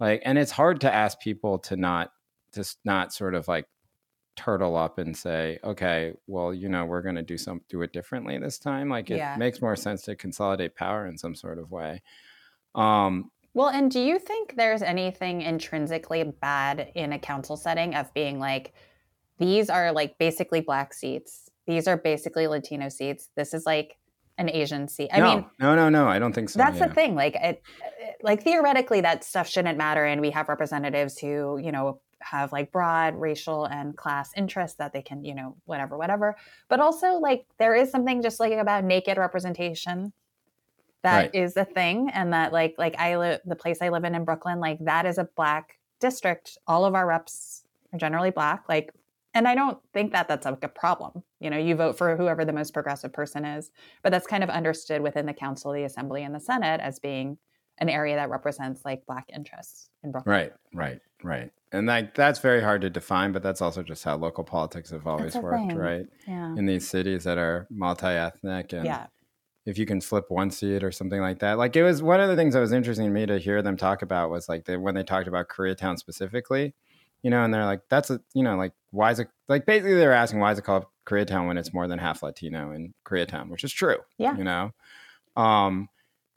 like 0.00 0.22
and 0.24 0.38
it's 0.38 0.52
hard 0.52 0.80
to 0.82 0.92
ask 0.94 1.20
people 1.20 1.58
to 1.60 1.76
not 1.76 2.12
just 2.54 2.80
not 2.84 3.12
sort 3.12 3.34
of 3.34 3.48
like 3.48 3.66
turtle 4.36 4.76
up 4.76 4.98
and 4.98 5.16
say 5.16 5.58
okay 5.64 6.14
well 6.26 6.54
you 6.54 6.68
know 6.68 6.86
we're 6.86 7.02
going 7.02 7.16
to 7.16 7.22
do 7.22 7.38
some 7.38 7.60
do 7.68 7.82
it 7.82 7.92
differently 7.92 8.38
this 8.38 8.58
time 8.58 8.88
like 8.88 9.10
it 9.10 9.18
Yeah. 9.18 9.36
makes 9.36 9.60
more 9.62 9.76
sense 9.76 10.02
to 10.02 10.16
consolidate 10.16 10.74
power 10.76 11.06
in 11.06 11.18
some 11.18 11.34
sort 11.34 11.58
of 11.58 11.70
way 11.70 12.02
um 12.74 13.30
Well, 13.54 13.68
and 13.68 13.90
do 13.90 14.00
you 14.00 14.18
think 14.18 14.56
there's 14.56 14.82
anything 14.82 15.42
intrinsically 15.42 16.24
bad 16.24 16.90
in 16.94 17.12
a 17.12 17.18
council 17.18 17.56
setting 17.56 17.94
of 17.94 18.12
being 18.14 18.38
like, 18.38 18.72
these 19.38 19.68
are 19.68 19.92
like 19.92 20.18
basically 20.18 20.60
black 20.60 20.94
seats, 20.94 21.50
these 21.66 21.86
are 21.86 21.96
basically 21.96 22.46
Latino 22.46 22.88
seats, 22.88 23.28
this 23.36 23.52
is 23.52 23.66
like 23.66 23.98
an 24.38 24.48
Asian 24.48 24.88
seat. 24.88 25.10
I 25.12 25.20
no, 25.20 25.34
mean, 25.34 25.46
no, 25.60 25.74
no, 25.74 25.88
no. 25.88 26.08
I 26.08 26.18
don't 26.18 26.32
think 26.32 26.48
so. 26.48 26.58
that's 26.58 26.78
yeah. 26.78 26.88
the 26.88 26.94
thing. 26.94 27.14
Like, 27.14 27.36
it, 27.36 27.62
uh, 27.82 28.12
like 28.22 28.42
theoretically, 28.42 29.02
that 29.02 29.24
stuff 29.24 29.48
shouldn't 29.48 29.76
matter, 29.76 30.04
and 30.04 30.20
we 30.20 30.30
have 30.30 30.48
representatives 30.48 31.18
who, 31.18 31.58
you 31.58 31.72
know, 31.72 32.00
have 32.20 32.52
like 32.52 32.72
broad 32.72 33.14
racial 33.16 33.66
and 33.66 33.96
class 33.96 34.30
interests 34.36 34.76
that 34.78 34.92
they 34.92 35.02
can, 35.02 35.24
you 35.24 35.34
know, 35.34 35.56
whatever, 35.64 35.98
whatever. 35.98 36.36
But 36.68 36.80
also, 36.80 37.14
like, 37.14 37.46
there 37.58 37.74
is 37.74 37.90
something 37.90 38.22
just 38.22 38.40
like 38.40 38.52
about 38.52 38.84
naked 38.84 39.18
representation 39.18 40.12
that 41.02 41.34
is 41.34 41.54
Right. 41.56 41.68
a 41.68 41.72
thing, 41.72 42.10
and 42.10 42.32
that 42.32 42.52
like, 42.52 42.74
like 42.78 42.98
I 42.98 43.16
live 43.16 43.40
the 43.44 43.56
place 43.56 43.78
I 43.82 43.88
live 43.90 44.04
in 44.04 44.14
in 44.14 44.24
Brooklyn, 44.24 44.60
like 44.60 44.78
that 44.80 45.06
is 45.06 45.18
a 45.18 45.28
black 45.36 45.78
district. 46.00 46.58
All 46.66 46.84
of 46.84 46.94
our 46.94 47.06
reps 47.06 47.64
are 47.92 47.98
generally 47.98 48.30
black. 48.30 48.64
Like, 48.68 48.92
and 49.34 49.48
I 49.48 49.54
don't 49.54 49.78
think 49.94 50.12
that 50.12 50.28
that's 50.28 50.44
like 50.46 50.62
a 50.64 50.68
problem. 50.68 51.22
You 51.40 51.50
know, 51.50 51.56
you 51.58 51.74
vote 51.74 51.96
for 51.98 52.16
whoever 52.16 52.44
the 52.44 52.52
most 52.52 52.72
progressive 52.74 53.12
person 53.12 53.44
is, 53.44 53.70
but 54.02 54.10
that's 54.12 54.26
kind 54.26 54.44
of 54.44 54.50
understood 54.50 55.00
within 55.02 55.26
the 55.26 55.32
council, 55.32 55.72
the 55.72 55.84
assembly, 55.84 56.22
and 56.22 56.34
the 56.34 56.40
senate 56.40 56.80
as 56.80 56.98
being 56.98 57.38
an 57.78 57.88
area 57.88 58.14
that 58.16 58.28
represents 58.30 58.84
like 58.84 59.06
black 59.06 59.24
interests 59.34 59.88
in 60.04 60.12
Brooklyn. 60.12 60.32
Right, 60.34 60.52
right, 60.74 61.00
right. 61.24 61.50
And 61.72 61.86
like 61.86 62.14
that's 62.14 62.38
very 62.38 62.60
hard 62.62 62.82
to 62.82 62.90
define, 62.90 63.32
but 63.32 63.42
that's 63.42 63.62
also 63.62 63.82
just 63.82 64.04
how 64.04 64.16
local 64.16 64.44
politics 64.44 64.90
have 64.90 65.06
always 65.06 65.34
worked, 65.34 65.56
thing. 65.70 65.76
right? 65.78 66.06
Yeah. 66.28 66.54
In 66.54 66.66
these 66.66 66.86
cities 66.86 67.24
that 67.24 67.38
are 67.38 67.66
multi-ethnic 67.70 68.72
and 68.74 68.84
Yeah. 68.84 69.06
If 69.64 69.78
you 69.78 69.86
can 69.86 70.00
flip 70.00 70.24
one 70.28 70.50
seat 70.50 70.82
or 70.82 70.90
something 70.90 71.20
like 71.20 71.38
that. 71.38 71.58
Like 71.58 71.76
it 71.76 71.84
was 71.84 72.02
one 72.02 72.20
of 72.20 72.28
the 72.28 72.36
things 72.36 72.54
that 72.54 72.60
was 72.60 72.72
interesting 72.72 73.06
to 73.06 73.12
me 73.12 73.26
to 73.26 73.38
hear 73.38 73.62
them 73.62 73.76
talk 73.76 74.02
about 74.02 74.30
was 74.30 74.48
like 74.48 74.64
the, 74.64 74.78
when 74.78 74.94
they 74.94 75.04
talked 75.04 75.28
about 75.28 75.48
Koreatown 75.48 75.98
specifically, 75.98 76.74
you 77.22 77.30
know, 77.30 77.44
and 77.44 77.54
they're 77.54 77.64
like, 77.64 77.82
that's 77.88 78.10
a, 78.10 78.20
you 78.34 78.42
know, 78.42 78.56
like 78.56 78.72
why 78.90 79.12
is 79.12 79.20
it 79.20 79.28
like 79.48 79.64
basically 79.64 79.94
they're 79.94 80.12
asking 80.12 80.40
why 80.40 80.52
is 80.52 80.58
it 80.58 80.64
called 80.64 80.86
Koreatown 81.06 81.46
when 81.46 81.58
it's 81.58 81.72
more 81.72 81.86
than 81.86 81.98
half 81.98 82.22
Latino 82.22 82.72
in 82.72 82.92
Koreatown, 83.06 83.48
which 83.50 83.64
is 83.64 83.72
true. 83.72 83.98
Yeah. 84.18 84.36
You 84.36 84.44
know? 84.44 84.72
Um 85.36 85.88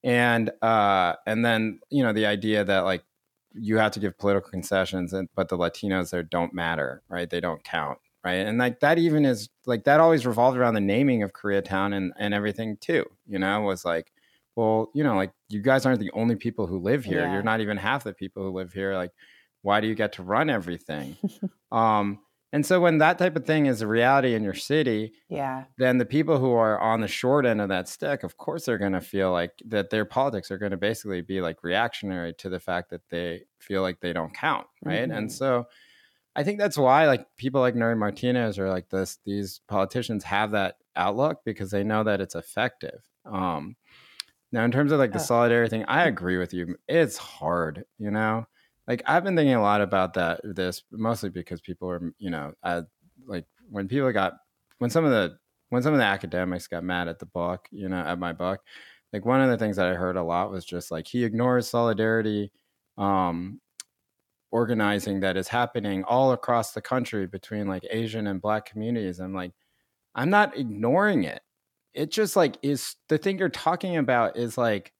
and 0.03 0.51
uh 0.61 1.15
and 1.25 1.43
then, 1.43 1.79
you 1.89 2.03
know, 2.03 2.13
the 2.13 2.27
idea 2.27 2.63
that 2.63 2.81
like 2.81 3.03
you 3.53 3.77
have 3.77 3.93
to 3.93 3.99
give 3.99 4.17
political 4.19 4.51
concessions 4.51 5.13
and 5.13 5.29
but 5.35 5.49
the 5.49 5.57
Latinos 5.57 6.11
there 6.11 6.23
don't 6.23 6.53
matter, 6.53 7.01
right? 7.09 7.29
They 7.29 7.39
don't 7.39 7.63
count. 7.63 7.97
Right. 8.25 8.45
And 8.45 8.57
like 8.57 8.79
that 8.79 8.97
even 8.97 9.23
is 9.23 9.49
like 9.67 9.83
that 9.83 9.99
always 9.99 10.25
revolved 10.25 10.57
around 10.57 10.73
the 10.73 10.81
naming 10.81 11.21
of 11.21 11.31
Koreatown 11.31 11.93
and, 11.93 12.11
and 12.17 12.33
everything 12.33 12.75
too, 12.77 13.05
you 13.27 13.37
know, 13.37 13.61
was 13.61 13.85
like, 13.85 14.11
well, 14.55 14.89
you 14.95 15.03
know, 15.03 15.15
like 15.15 15.31
you 15.49 15.61
guys 15.61 15.85
aren't 15.85 15.99
the 15.99 16.11
only 16.13 16.35
people 16.35 16.65
who 16.65 16.79
live 16.79 17.05
here. 17.05 17.21
Yeah. 17.21 17.33
You're 17.33 17.43
not 17.43 17.61
even 17.61 17.77
half 17.77 18.03
the 18.03 18.13
people 18.13 18.41
who 18.43 18.49
live 18.49 18.73
here. 18.73 18.95
Like, 18.95 19.11
why 19.61 19.79
do 19.79 19.87
you 19.87 19.93
get 19.95 20.13
to 20.13 20.23
run 20.23 20.49
everything? 20.49 21.15
um, 21.71 22.19
and 22.53 22.65
so 22.65 22.79
when 22.79 22.99
that 22.99 23.17
type 23.19 23.35
of 23.35 23.45
thing 23.45 23.65
is 23.65 23.81
a 23.81 23.87
reality 23.87 24.33
in 24.33 24.41
your 24.43 24.53
city, 24.53 25.11
Yeah. 25.27 25.65
then 25.77 25.97
the 25.97 26.05
people 26.05 26.37
who 26.39 26.53
are 26.53 26.79
on 26.79 27.01
the 27.01 27.07
short 27.07 27.45
end 27.45 27.59
of 27.59 27.67
that 27.69 27.89
stick, 27.89 28.23
of 28.23 28.37
course, 28.37 28.65
they're 28.65 28.77
going 28.77 28.93
to 28.93 29.01
feel 29.01 29.31
like 29.33 29.51
that 29.65 29.89
their 29.89 30.05
politics 30.05 30.49
are 30.51 30.57
going 30.57 30.71
to 30.71 30.77
basically 30.77 31.21
be 31.21 31.41
like 31.41 31.63
reactionary 31.63 32.33
to 32.35 32.47
the 32.49 32.59
fact 32.61 32.91
that 32.91 33.01
they 33.09 33.41
feel 33.59 33.81
like 33.81 33.99
they 33.99 34.13
don't 34.13 34.33
count, 34.33 34.67
right? 34.83 35.09
And 35.11 35.27
Mhm. 35.27 35.31
so, 35.31 35.67
I 36.35 36.43
think 36.43 36.59
that's 36.59 36.77
why 36.77 37.07
like 37.07 37.25
people 37.37 37.61
like 37.61 37.75
Nury 37.75 37.97
Martinez 37.97 38.59
or 38.59 38.69
like 38.69 38.89
this 38.89 39.19
these 39.25 39.61
politicians 39.67 40.23
have 40.25 40.51
that 40.51 40.75
outlook 40.95 41.39
because 41.45 41.71
they 41.71 41.83
know 41.83 42.03
that 42.03 42.21
it's 42.21 42.35
effective. 42.35 43.01
Um, 43.25 43.75
now, 44.51 44.63
in 44.63 44.71
terms 44.71 44.91
of 44.91 44.99
like 44.99 45.11
the 45.11 45.19
solidarity 45.19 45.69
thing, 45.69 45.85
I 45.87 46.05
agree 46.05 46.37
with 46.37 46.53
you. 46.53 46.75
It's 46.87 47.17
hard, 47.17 47.85
you 47.97 48.11
know. 48.11 48.47
Like 48.87 49.01
I've 49.05 49.23
been 49.23 49.35
thinking 49.35 49.55
a 49.55 49.61
lot 49.61 49.81
about 49.81 50.13
that. 50.13 50.41
This 50.43 50.83
mostly 50.91 51.29
because 51.29 51.61
people 51.61 51.89
are, 51.89 52.13
you 52.19 52.29
know, 52.29 52.53
uh, 52.63 52.83
like 53.25 53.45
when 53.69 53.87
people 53.87 54.11
got 54.11 54.33
when 54.77 54.89
some 54.89 55.05
of 55.05 55.11
the 55.11 55.37
when 55.69 55.81
some 55.81 55.93
of 55.93 55.99
the 55.99 56.05
academics 56.05 56.67
got 56.67 56.83
mad 56.83 57.07
at 57.07 57.19
the 57.19 57.25
book, 57.25 57.67
you 57.71 57.89
know, 57.89 57.97
at 57.97 58.19
my 58.19 58.33
book. 58.33 58.61
Like 59.11 59.25
one 59.25 59.41
of 59.41 59.49
the 59.49 59.57
things 59.57 59.77
that 59.77 59.87
I 59.87 59.93
heard 59.93 60.17
a 60.17 60.23
lot 60.23 60.51
was 60.51 60.65
just 60.65 60.91
like 60.91 61.07
he 61.07 61.23
ignores 61.23 61.67
solidarity 61.69 62.51
um, 62.97 63.59
organizing 64.55 65.19
that 65.19 65.35
is 65.35 65.49
happening 65.49 66.05
all 66.05 66.31
across 66.31 66.71
the 66.71 66.81
country 66.81 67.27
between 67.27 67.67
like 67.67 67.83
Asian 67.91 68.25
and 68.25 68.41
Black 68.41 68.65
communities. 68.65 69.19
I'm 69.19 69.33
like, 69.33 69.51
I'm 70.15 70.29
not 70.29 70.57
ignoring 70.57 71.25
it. 71.25 71.41
It 71.93 72.09
just 72.09 72.37
like 72.37 72.57
is 72.61 72.95
the 73.09 73.17
thing 73.17 73.37
you're 73.37 73.49
talking 73.49 73.97
about 73.97 74.37
is 74.37 74.57
like 74.57 74.93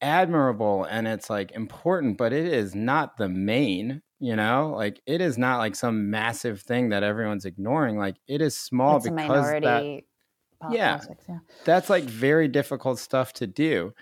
admirable 0.00 0.82
and 0.84 1.06
it's 1.06 1.30
like 1.30 1.52
important, 1.52 2.18
but 2.18 2.32
it 2.32 2.46
is 2.46 2.74
not 2.74 3.16
the 3.16 3.28
main, 3.28 4.02
you 4.18 4.34
know? 4.34 4.72
Like 4.76 5.00
it 5.06 5.20
is 5.20 5.38
not 5.38 5.58
like 5.58 5.76
some 5.76 6.10
massive 6.10 6.62
thing 6.62 6.88
that 6.88 7.04
everyone's 7.04 7.44
ignoring. 7.44 7.96
Like 7.96 8.16
it 8.26 8.40
is 8.42 8.56
small 8.56 8.96
it's 8.96 9.08
because 9.08 9.28
minority 9.28 9.66
that 10.60 10.72
Yeah. 10.74 10.96
politics. 10.96 11.24
Yeah. 11.28 11.38
that's 11.64 11.88
like 11.88 12.04
very 12.04 12.48
difficult 12.48 12.98
stuff 12.98 13.32
to 13.34 13.46
do. 13.46 13.92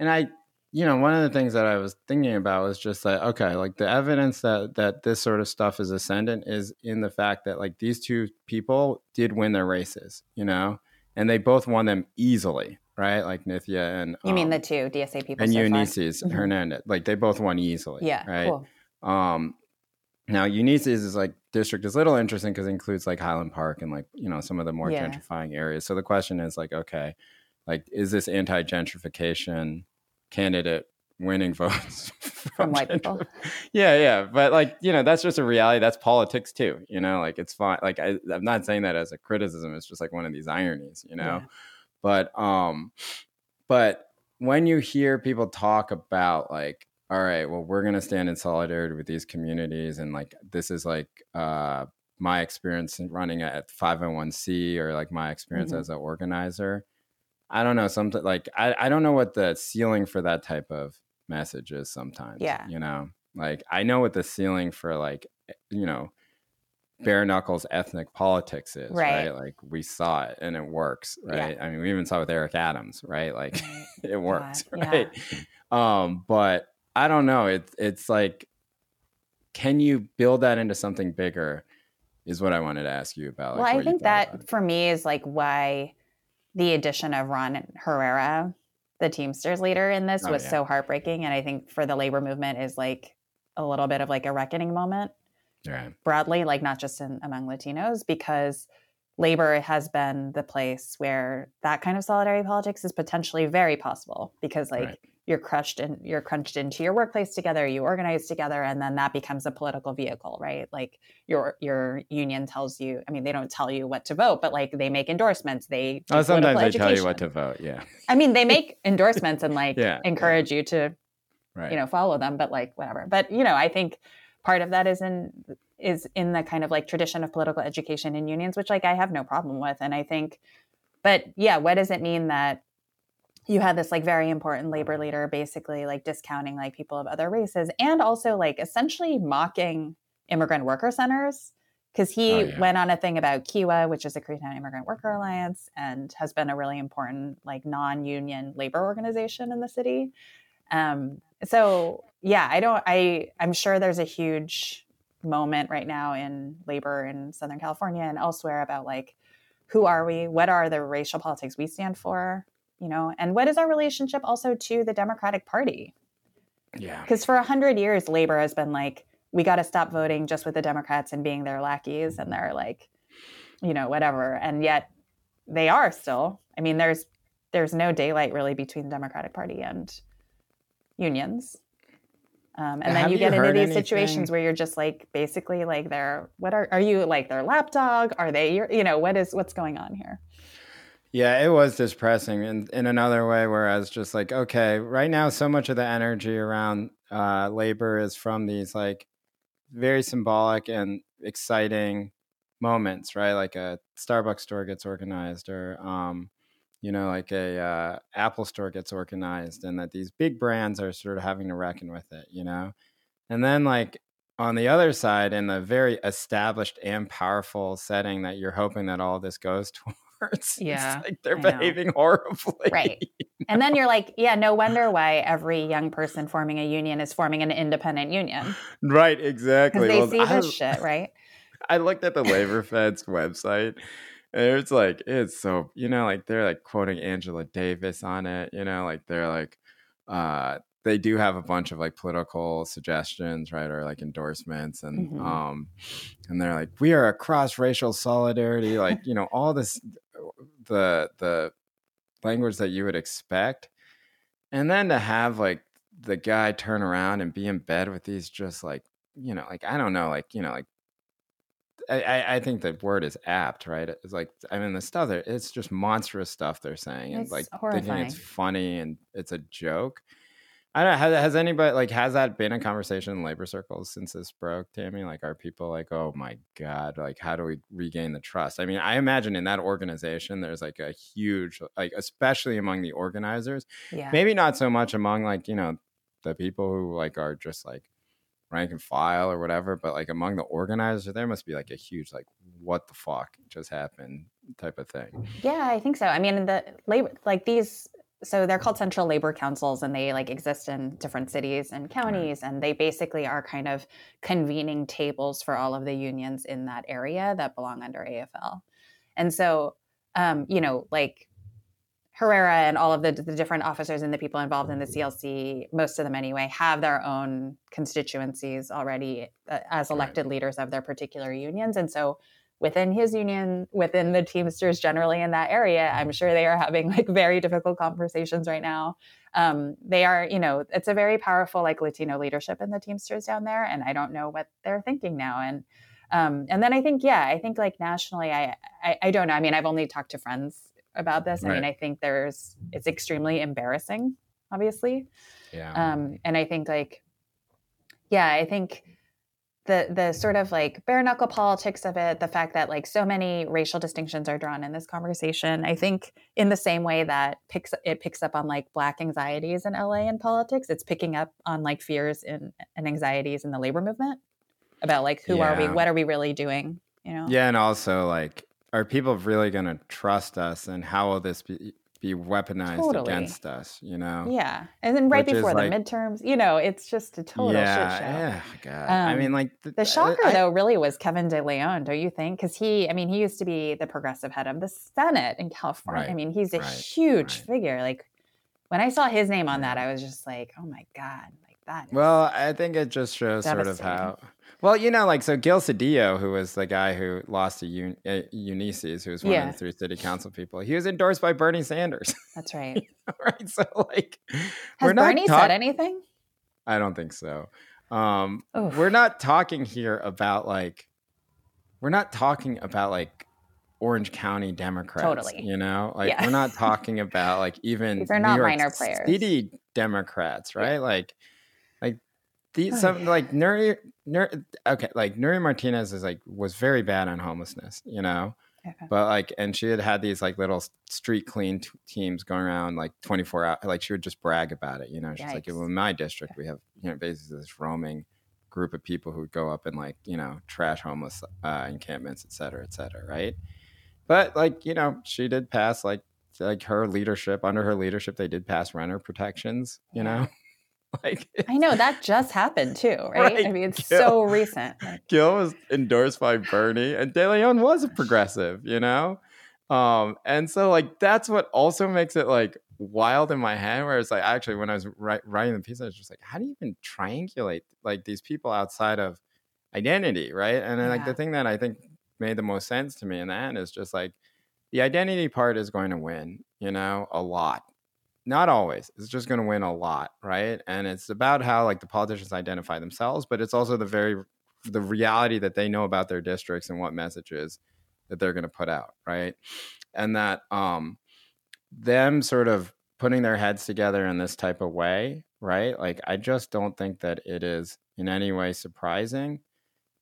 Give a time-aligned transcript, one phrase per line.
[0.00, 0.26] And I,
[0.74, 3.54] you know, one of the things that I was thinking about was just like, okay,
[3.54, 7.44] like the evidence that that this sort of stuff is ascendant is in the fact
[7.44, 10.80] that like these two people did win their races, you know,
[11.14, 13.20] and they both won them easily, right?
[13.20, 15.58] Like Nithya and You mean um, the two DSA people and so?
[15.60, 16.32] Eunisses Mhm.
[16.32, 18.24] Hernandez, like they both won easily, Yeah.
[18.26, 18.48] right?
[18.48, 18.66] Cool.
[19.02, 19.54] Um,
[20.28, 23.82] now Eunisses is like district is a little interesting because it includes like Highland Park
[23.82, 25.06] and like you know some of the more Yeah.
[25.06, 25.84] gentrifying areas.
[25.84, 27.14] So the question is like, okay,
[27.66, 29.84] like is this anti gentrification
[30.32, 30.86] candidate
[31.20, 32.10] winning votes
[32.56, 33.20] From white people.
[33.72, 35.78] Yeah, yeah, but like you know that's just a reality.
[35.78, 36.80] That's politics too.
[36.88, 37.78] You know, like it's fine.
[37.82, 39.74] Like I, I'm not saying that as a criticism.
[39.76, 41.04] It's just like one of these ironies.
[41.08, 41.44] You know, Yeah.
[42.02, 42.90] but um
[43.68, 44.06] but
[44.38, 48.34] when you hear people talk about like all right well we're going to stand in
[48.34, 51.84] solidarity with these communities and like this is like uh
[52.18, 55.78] my experience in running at 501c or like my experience Mhm.
[55.80, 56.84] as an organizer
[57.52, 60.70] i don't know something like I, I don't know what the ceiling for that type
[60.70, 60.98] of
[61.28, 62.66] message is sometimes Yeah.
[62.68, 66.10] you know like i know what the ceiling for like eh, you know
[67.00, 69.26] bare knuckles ethnic politics is Right.
[69.28, 71.36] right, like we saw it and it works Yeah.
[71.36, 73.60] right i mean we even saw it with eric adams right like
[74.02, 74.90] it works yeah.
[74.90, 75.08] right
[75.70, 78.48] um but i don't know it's it's like
[79.54, 81.64] can you build that into something bigger
[82.24, 84.48] is what i wanted to ask you about like, well, I think thought about that
[84.48, 85.94] for me is like why
[86.54, 88.54] the addition of Ron Herrera,
[89.00, 90.50] the Teamsters leader in this, Oh, was yeah.
[90.50, 91.24] so heartbreaking.
[91.24, 93.14] And I think for the labor movement is like
[93.56, 95.12] a little bit of like a reckoning moment
[95.66, 98.66] right broadly, like not just in, among Latinos, because
[99.18, 104.32] labor has been the place where that kind of solidarity politics is potentially very possible
[104.40, 104.98] because like Right.
[105.26, 109.12] You're crushed and you're crunched into your workplace together, you organize together, and then that
[109.12, 110.68] becomes a political vehicle, right?
[110.72, 114.42] Like your your union tells you, I mean, they don't tell you what to vote,
[114.42, 117.82] but like they make endorsements, they oh, sometimes they tell you what to vote yeah
[118.08, 120.00] I mean, they make endorsements and like Yeah, yeah.
[120.04, 120.94] encourage you to
[121.54, 123.98] right you know follow them but like whatever but you know i think
[124.44, 125.32] part of that is in
[125.78, 128.94] is in the kind of like tradition of political education in unions which like i
[128.94, 130.40] have no problem with and i think
[131.02, 132.62] but yeah what does it mean that
[133.46, 137.28] you had this like very important labor leader basically like discounting like people of other
[137.28, 139.96] races and also like essentially mocking
[140.28, 141.52] immigrant worker centers
[141.92, 142.58] because he Oh, yeah.
[142.58, 146.32] went on a thing about KIWA, which is a Koreatown Immigrant Worker Alliance, and has
[146.32, 150.12] been a really important like non-union labor organization in the city.
[150.70, 152.82] Um, so yeah, I don't.
[152.86, 154.86] I I'm sure there's a huge
[155.22, 159.14] moment right now in labor in Southern California and elsewhere about like
[159.66, 160.28] who are we?
[160.28, 162.46] What are the racial politics we stand for?
[162.82, 165.94] You know, and what is our relationship also to the Democratic Party?
[166.76, 167.00] Yeah.
[167.02, 170.44] Because for a hundred years, labor has been like, we got to stop voting just
[170.44, 172.88] with the Democrats and being their lackeys and they're like,
[173.62, 174.34] you know, whatever.
[174.34, 174.90] And yet
[175.46, 176.40] they are still.
[176.58, 177.06] I mean, there's
[177.52, 179.88] there's no daylight really between the Democratic Party and
[180.98, 181.56] unions.
[182.58, 185.64] Um, and then you you get into these anything- situations where you're just like, basically,
[185.64, 188.12] like, they're what are are you like their lapdog?
[188.18, 190.18] Are they your, you know, what is what's going on here?
[191.12, 195.48] Yeah, it was depressing in, in another way, whereas just like, okay, right now, so
[195.48, 199.06] much of the energy around uh, labor is from these like
[199.72, 202.12] very symbolic and exciting
[202.60, 203.34] moments, right?
[203.34, 206.30] Like a Starbucks store gets organized or, um,
[206.82, 210.92] you know, like a uh, Apple store gets organized and that these big brands are
[210.92, 212.72] sort of having to reckon with it, you know?
[213.30, 213.98] And then like
[214.38, 219.00] on the other side, in the very established and powerful setting that you're hoping that
[219.00, 219.72] all this goes
[220.32, 222.70] it's Yeah, like they're behaving horribly.
[222.70, 223.02] Right.
[223.48, 227.12] And then you're like, yeah, no wonder why every young person forming a union is
[227.12, 229.88] forming an independent union right, exactly.
[229.88, 231.10] they Well, see I, this shit, right?
[231.68, 233.74] I looked at the Labor Fed's website.
[234.34, 238.48] And it's like it's so you know like they're like quoting Angela Davis on it.
[238.54, 239.58] You know like they're like
[240.08, 245.10] uh they do have a bunch of like political suggestions, right, or like endorsements, and
[245.10, 245.20] Mhm.
[245.20, 245.68] um,
[246.28, 249.80] and they're like, we are a cross racial solidarity, like you know all this,
[250.66, 251.52] the the
[252.22, 253.68] language that you would expect,
[254.50, 255.62] and then to have like
[256.00, 258.82] the guy turn around and be in bed with these just like
[259.14, 260.66] you know like I don't know like you know like
[261.88, 263.88] I, I, think the word is apt, right?
[263.88, 267.32] It's like I mean the stuff there, it's just monstrous stuff they're saying, and It's
[267.32, 268.06] like thinking horrifying.
[268.06, 270.00] it's funny and it's a joke.
[270.74, 270.98] I don't know.
[270.98, 274.72] Has, has anybody like has that been a conversation in labor circles since this broke,
[274.72, 275.04] Tammy?
[275.04, 278.58] Like, are people like, oh my god, like how do we regain the trust?
[278.58, 282.92] I mean, I imagine in that organization, there's like a huge, like especially among the
[282.92, 284.10] organizers, Yeah.
[284.12, 285.76] maybe not so much among like you know
[286.22, 287.82] the people who like are just like
[288.50, 291.74] rank and file or whatever but like among the organizers there must be like a
[291.74, 292.26] huge like
[292.60, 294.26] what the fuck just happened
[294.58, 296.04] type of thing Yeah, I think so.
[296.06, 297.88] I mean, the labor, like these,
[298.24, 302.42] so they're called central labor councils and they like exist in different cities and counties.
[302.42, 303.86] And they basically are kind of
[304.20, 308.60] convening tables for all of the unions in that area that belong under AFL.
[309.16, 309.76] And so,
[310.14, 311.26] um, you know, like
[312.12, 315.64] Herrera and all of the, the different officers and the people involved in the CLC,
[315.72, 320.82] most of them anyway, have their own constituencies already uh, as elected leaders of their
[320.82, 321.76] particular unions.
[321.76, 322.18] And so,
[322.62, 326.88] within his union, within the Teamsters generally in that area, I'm sure they are having
[326.90, 328.96] like very difficult conversations right now.
[329.34, 333.26] Um, they are, you know, it's a very powerful like Latino leadership in the Teamsters
[333.26, 335.40] down there, and I don't know what they're thinking now.
[335.40, 335.64] And
[336.12, 339.34] um, and then I think, yeah, I think like nationally, I, I I don't know.
[339.34, 340.60] I mean, I've only talked to friends
[340.94, 341.44] about this.
[341.44, 344.16] I mean, I think there's it's extremely embarrassing,
[344.52, 345.08] obviously.
[345.52, 347.02] yeah Um, and I think like,
[348.08, 348.91] yeah, I think
[349.66, 353.04] the the sort of like bare knuckle politics of it, the fact that like so
[353.04, 357.38] many racial distinctions are drawn in this conversation, I think in the same way that
[357.48, 361.32] picks it picks up on like black anxieties in LA in politics, it's picking up
[361.46, 364.20] on like fears in, and anxieties in the labor movement
[364.82, 367.26] about like who are we, what are we really doing, you know?
[367.28, 371.42] yeah and also like are people really going to trust us and how will this
[371.42, 371.72] be
[372.02, 373.10] be weaponized Totally.
[373.12, 376.56] against us you know Yeah, and then right Which before the like- midterms, you know,
[376.58, 378.12] it's just a total yeah shit show.
[378.18, 381.40] yeah god i Um, mean like th- The shocker, I- though, really was Kevin De
[381.42, 382.38] Leon, don't you think?
[382.40, 385.48] Because he, I mean, he used to be the progressive head of the Senate in
[385.48, 386.06] California.
[386.10, 387.46] I mean, he's a right, huge right.
[387.46, 387.80] figure.
[387.80, 388.04] Like,
[388.68, 391.58] when I saw his name on that, I was just like, oh my God, like
[391.66, 391.86] that.
[391.92, 394.18] Well, I think it just shows sort of how.
[394.62, 397.96] Well, you know, like so, Gil Cedillo, who was the guy who lost to Un-
[398.06, 399.48] uh, Eunisses, who was one Yeah.
[399.48, 402.82] of the three city council people, he was endorsed by Bernie Sanders, That's right.
[403.24, 403.48] right?
[403.48, 404.18] So, like,
[404.78, 406.00] Has Bernie talk- said anything?
[406.66, 407.48] I don't think so.
[407.90, 408.76] Um, Oof.
[408.76, 410.88] we're not talking here about like,
[411.80, 413.26] we're not talking about like
[413.80, 415.02] Orange County Democrats.
[415.04, 415.42] Totally.
[415.42, 416.24] You know, like Yeah.
[416.24, 418.98] we're not talking about like even These are New not York minor players.
[419.04, 420.62] City Democrats, Yeah.
[420.62, 420.78] right?
[420.78, 421.14] Like,
[421.82, 421.98] like
[422.54, 423.76] these some like Nury,
[424.66, 428.34] Okay, like Nury Martinez is like was very bad on homelessness, you know,
[428.66, 428.86] Okay.
[428.88, 432.76] but like, and she had had these like little street clean t- teams going around
[432.76, 435.14] like 24 hours, like she would just brag about it, you know.
[435.16, 435.54] She's like, Yikes.
[435.54, 438.04] well, in my district, we have, you know, basically this roaming
[438.50, 442.24] group of people who would go up and like you know trash homeless uh, encampments,
[442.24, 443.34] et cetera, et cetera, right?
[444.06, 446.02] But like you know, she did pass like
[446.40, 449.80] like her leadership under her leadership, they did pass renter protections.
[449.94, 450.28] You know,
[451.04, 453.14] like I know that just happened too, right?
[453.34, 453.46] right?
[453.46, 454.76] I mean, it's Gil, so recent.
[455.08, 458.60] Gil was endorsed by Bernie, and De Leon was a progressive.
[458.64, 459.20] You know.
[459.70, 463.98] Um, and so like that's what also makes it like wild in my head where
[463.98, 466.38] it's like actually when I was write, writing the piece, I was just like, how
[466.38, 469.18] do you even triangulate like these people outside of
[469.74, 470.56] identity, right?
[470.56, 470.96] And then yeah.
[470.96, 471.78] like the thing that I think
[472.20, 474.12] made the most sense to me in the end is just like
[474.72, 477.62] the identity part is going to win, you know, a lot.
[478.24, 478.90] Not always.
[478.96, 480.60] It's just going to win a lot, right?
[480.68, 484.16] And it's about how like the politicians identify themselves, but it's also the very
[484.64, 487.58] the reality that they know about their districts and what messages
[488.08, 489.34] that they're going to put out, right?
[489.94, 490.98] And that um
[491.72, 495.78] them sort of putting their heads together in this type of way, right?
[495.78, 499.40] Like, I just don't think that it is in any way surprising.